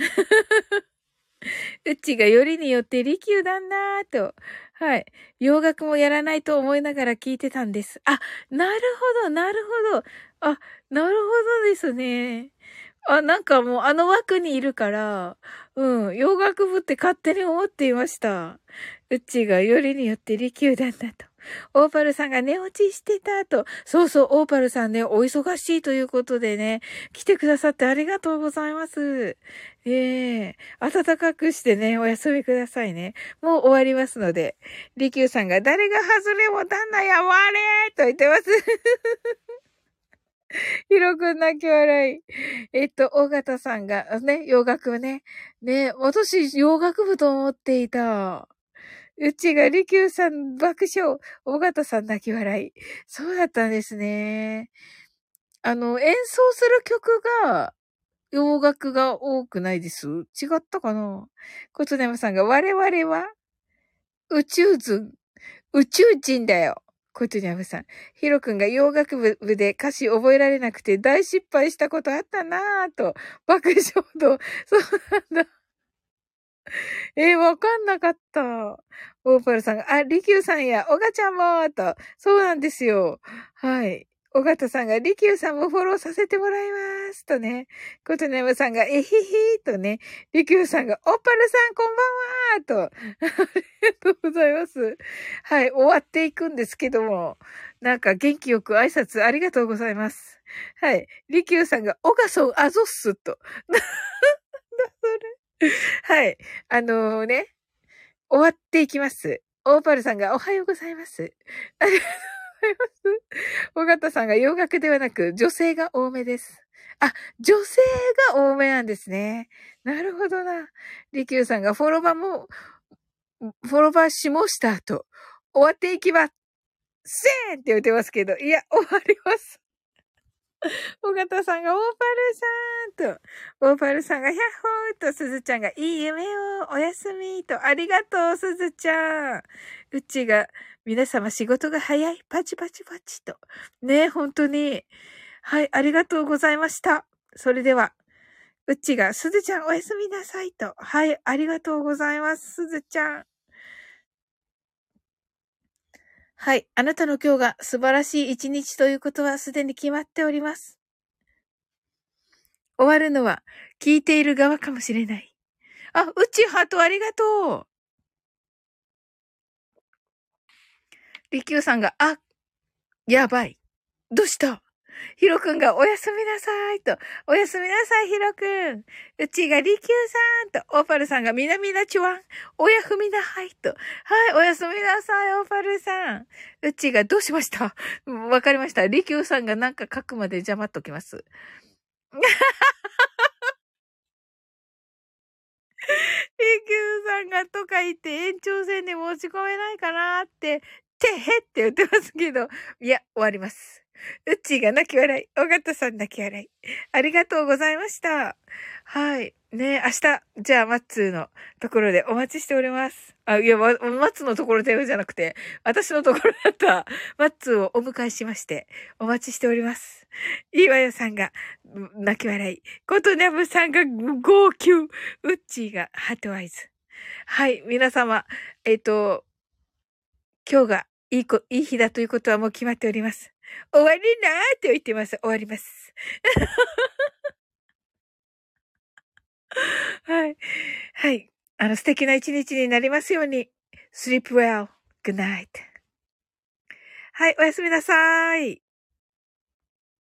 [1.84, 4.34] うちがよりによって利休だなぁと。
[4.74, 5.06] はい。
[5.38, 8.00] 洋楽もやらないと思いながら聞いてたんです。
[8.04, 8.18] あ、
[8.50, 8.80] なる
[9.22, 9.58] ほど、なる
[9.92, 10.04] ほど。
[10.40, 10.58] あ、
[10.90, 11.22] なるほ
[11.64, 12.52] どですね。
[13.08, 15.36] あ、なんかもうあの枠にいるから、
[15.76, 18.60] うん、洋楽部って勝手に思っていました。
[19.10, 21.29] うちがよりによって利休だなと。
[21.74, 23.64] オーパルさんが寝落ちしてたと。
[23.84, 26.80] そうそう、オーパルさんね、お忙しいということでね、
[27.12, 29.36] 来てくださってありがとうございます。
[29.84, 33.14] ええー、暖かくしてね、お休みくださいね。
[33.40, 34.56] もう終わりますので。
[34.96, 37.58] 利休さんが、誰が外れも旦那やわれ
[37.96, 38.42] と言ってます。
[40.88, 42.22] ひろくん泣き笑い。
[42.72, 45.22] えっと、大型さんが、ね、洋楽部ね。
[45.62, 48.48] ね、私、洋楽部と思っていた。
[49.20, 51.18] うちが利休さん爆笑。
[51.44, 52.72] 大型さん泣き笑い。
[53.06, 54.70] そうだったんですね。
[55.62, 57.74] あの、演奏する曲が、
[58.30, 60.08] 洋楽が多くないです？
[60.08, 61.26] 違ったかな？
[61.72, 63.26] ことねまさんが、我々は
[64.30, 65.12] 宇宙人、
[65.72, 66.82] 宇宙人だよ。
[67.12, 67.86] ことにゃむさん。
[68.14, 73.14] ひろくんが洋楽部で歌詞覚えられなくて大失敗したことあったなぁと、
[73.46, 73.82] 爆笑
[74.18, 74.38] 度。
[74.66, 74.80] そう
[75.32, 75.59] なんだ。
[77.16, 78.78] えー、わかんなかった。
[79.24, 81.94] オーパルさんが、あ、リキューさんや、オガちゃんもと。
[82.18, 83.20] そうなんですよ。
[83.54, 84.06] はい。
[84.32, 87.26] 尾形さんが、リキューさんもフォローさせてもらいます。
[87.26, 87.66] とね。
[88.06, 89.34] ことねむさんが、えひひ
[89.64, 89.98] とね。
[90.32, 92.96] リキューさんが、オッパルさんこんばんはと。
[93.26, 94.96] ありがとうございます。
[95.42, 95.72] はい。
[95.72, 97.38] 終わっていくんですけども。
[97.80, 100.40] なんか元気よく挨拶ありがとうございます。
[100.80, 101.08] はい。
[101.28, 103.36] リキューさんが、オガソンアゾッスと。
[103.66, 103.86] なんだ
[105.00, 105.39] それ。
[106.04, 106.38] はい。
[106.68, 107.46] あのー、ね。
[108.30, 109.42] 終わっていきます。
[109.64, 111.34] オーパルさんが、おはようございます。
[111.78, 112.10] ありがとう
[112.60, 113.70] ございます。
[113.74, 116.62] 尾形さんが洋楽ではなく女性が多めです。
[117.00, 117.80] あ、女性
[118.32, 119.48] が多めなんですね。
[119.84, 120.68] なるほどな。
[121.12, 122.48] リキューさんがフォロバーも、
[123.40, 125.06] フォロバーしましたと。
[125.52, 126.34] 終わっていきます
[127.04, 129.60] せーんって言ってますけど、いや、終わります。
[131.02, 133.20] 尾形さんがオーパルさんと、
[133.60, 136.22] オーパルさんがヒャッホーと、すずちゃんがいい夢
[136.62, 139.42] をおやすみと、ありがとう、すずちゃん。
[139.92, 140.48] うちが、
[140.84, 142.22] 皆様仕事が早い。
[142.28, 143.36] パチパチパチと。
[143.82, 144.84] ね本当に。
[145.42, 147.06] はい、ありがとうございました。
[147.36, 147.92] それでは、
[148.66, 150.74] うちが、すずちゃんおやすみなさいと。
[150.76, 153.29] はい、ありがとうございます、すずちゃん。
[156.42, 160.78] はい、あなたの今日が素晴らしい一日ということはすでに決まっております。
[162.78, 163.42] 終わるのは
[163.78, 165.34] 聞いている側かもしれない。
[165.92, 167.66] あ、うちハートありがとう。
[171.30, 172.16] りきゅうさんが、あ、
[173.06, 173.58] やばい。
[174.10, 174.62] どうした？
[175.16, 176.96] ひろくんがおやすみなさいと。
[177.26, 178.84] おやすみなさい、ひろくん。
[179.18, 180.08] うちがりきゅう
[180.52, 180.78] さんと。
[180.78, 182.20] オーパルさんがみなみなちわん。
[182.58, 183.70] おやふみなはいと。
[183.70, 183.74] は
[184.32, 186.26] い、おやすみなさい、オーパルさん。
[186.62, 187.74] うちがどうしました？
[188.06, 188.86] わかりました。
[188.86, 191.24] りきゅうさんがなんか書くまで邪魔っときます。
[196.38, 200.62] りきゅうさんがとか言って延長戦に持ち込めないかなって、
[200.98, 202.48] てへって言ってますけど、
[202.80, 203.82] いや、終わります。
[204.26, 205.40] うっちーが泣き笑い。
[205.40, 206.48] 尾形さん泣き笑い。
[206.92, 208.36] ありがとうございました。
[208.84, 209.34] はい。
[209.52, 211.28] ね明日、じゃあ、マッツーの
[211.58, 213.16] ところでお待ちしております。
[213.24, 216.86] あ、いや、マッツーのところでじゃなくて、私のところだった
[217.18, 218.68] マッツーをお迎えしまして、
[218.98, 220.06] お待ちしております。
[220.52, 221.32] いいわよさんが、
[221.96, 222.62] 泣き笑い。
[222.86, 224.70] ことにゃむさんが号泣。
[224.72, 224.88] ウ
[225.24, 226.70] ッチーが heart eyes。
[227.26, 228.24] はい、皆様、
[228.64, 229.24] えっ、と、
[230.50, 233.32] 今日がいいこ、いい日だということはもう決まっております。
[233.72, 235.18] 終わりなーって言ってます。
[235.22, 235.94] 終わります。
[240.04, 240.36] はい。
[240.94, 241.30] はい。
[241.58, 243.50] あの、素敵な一日になりますように。
[243.92, 244.68] sleep well.
[245.04, 245.48] good night.
[247.12, 248.62] はい、おやすみなさい。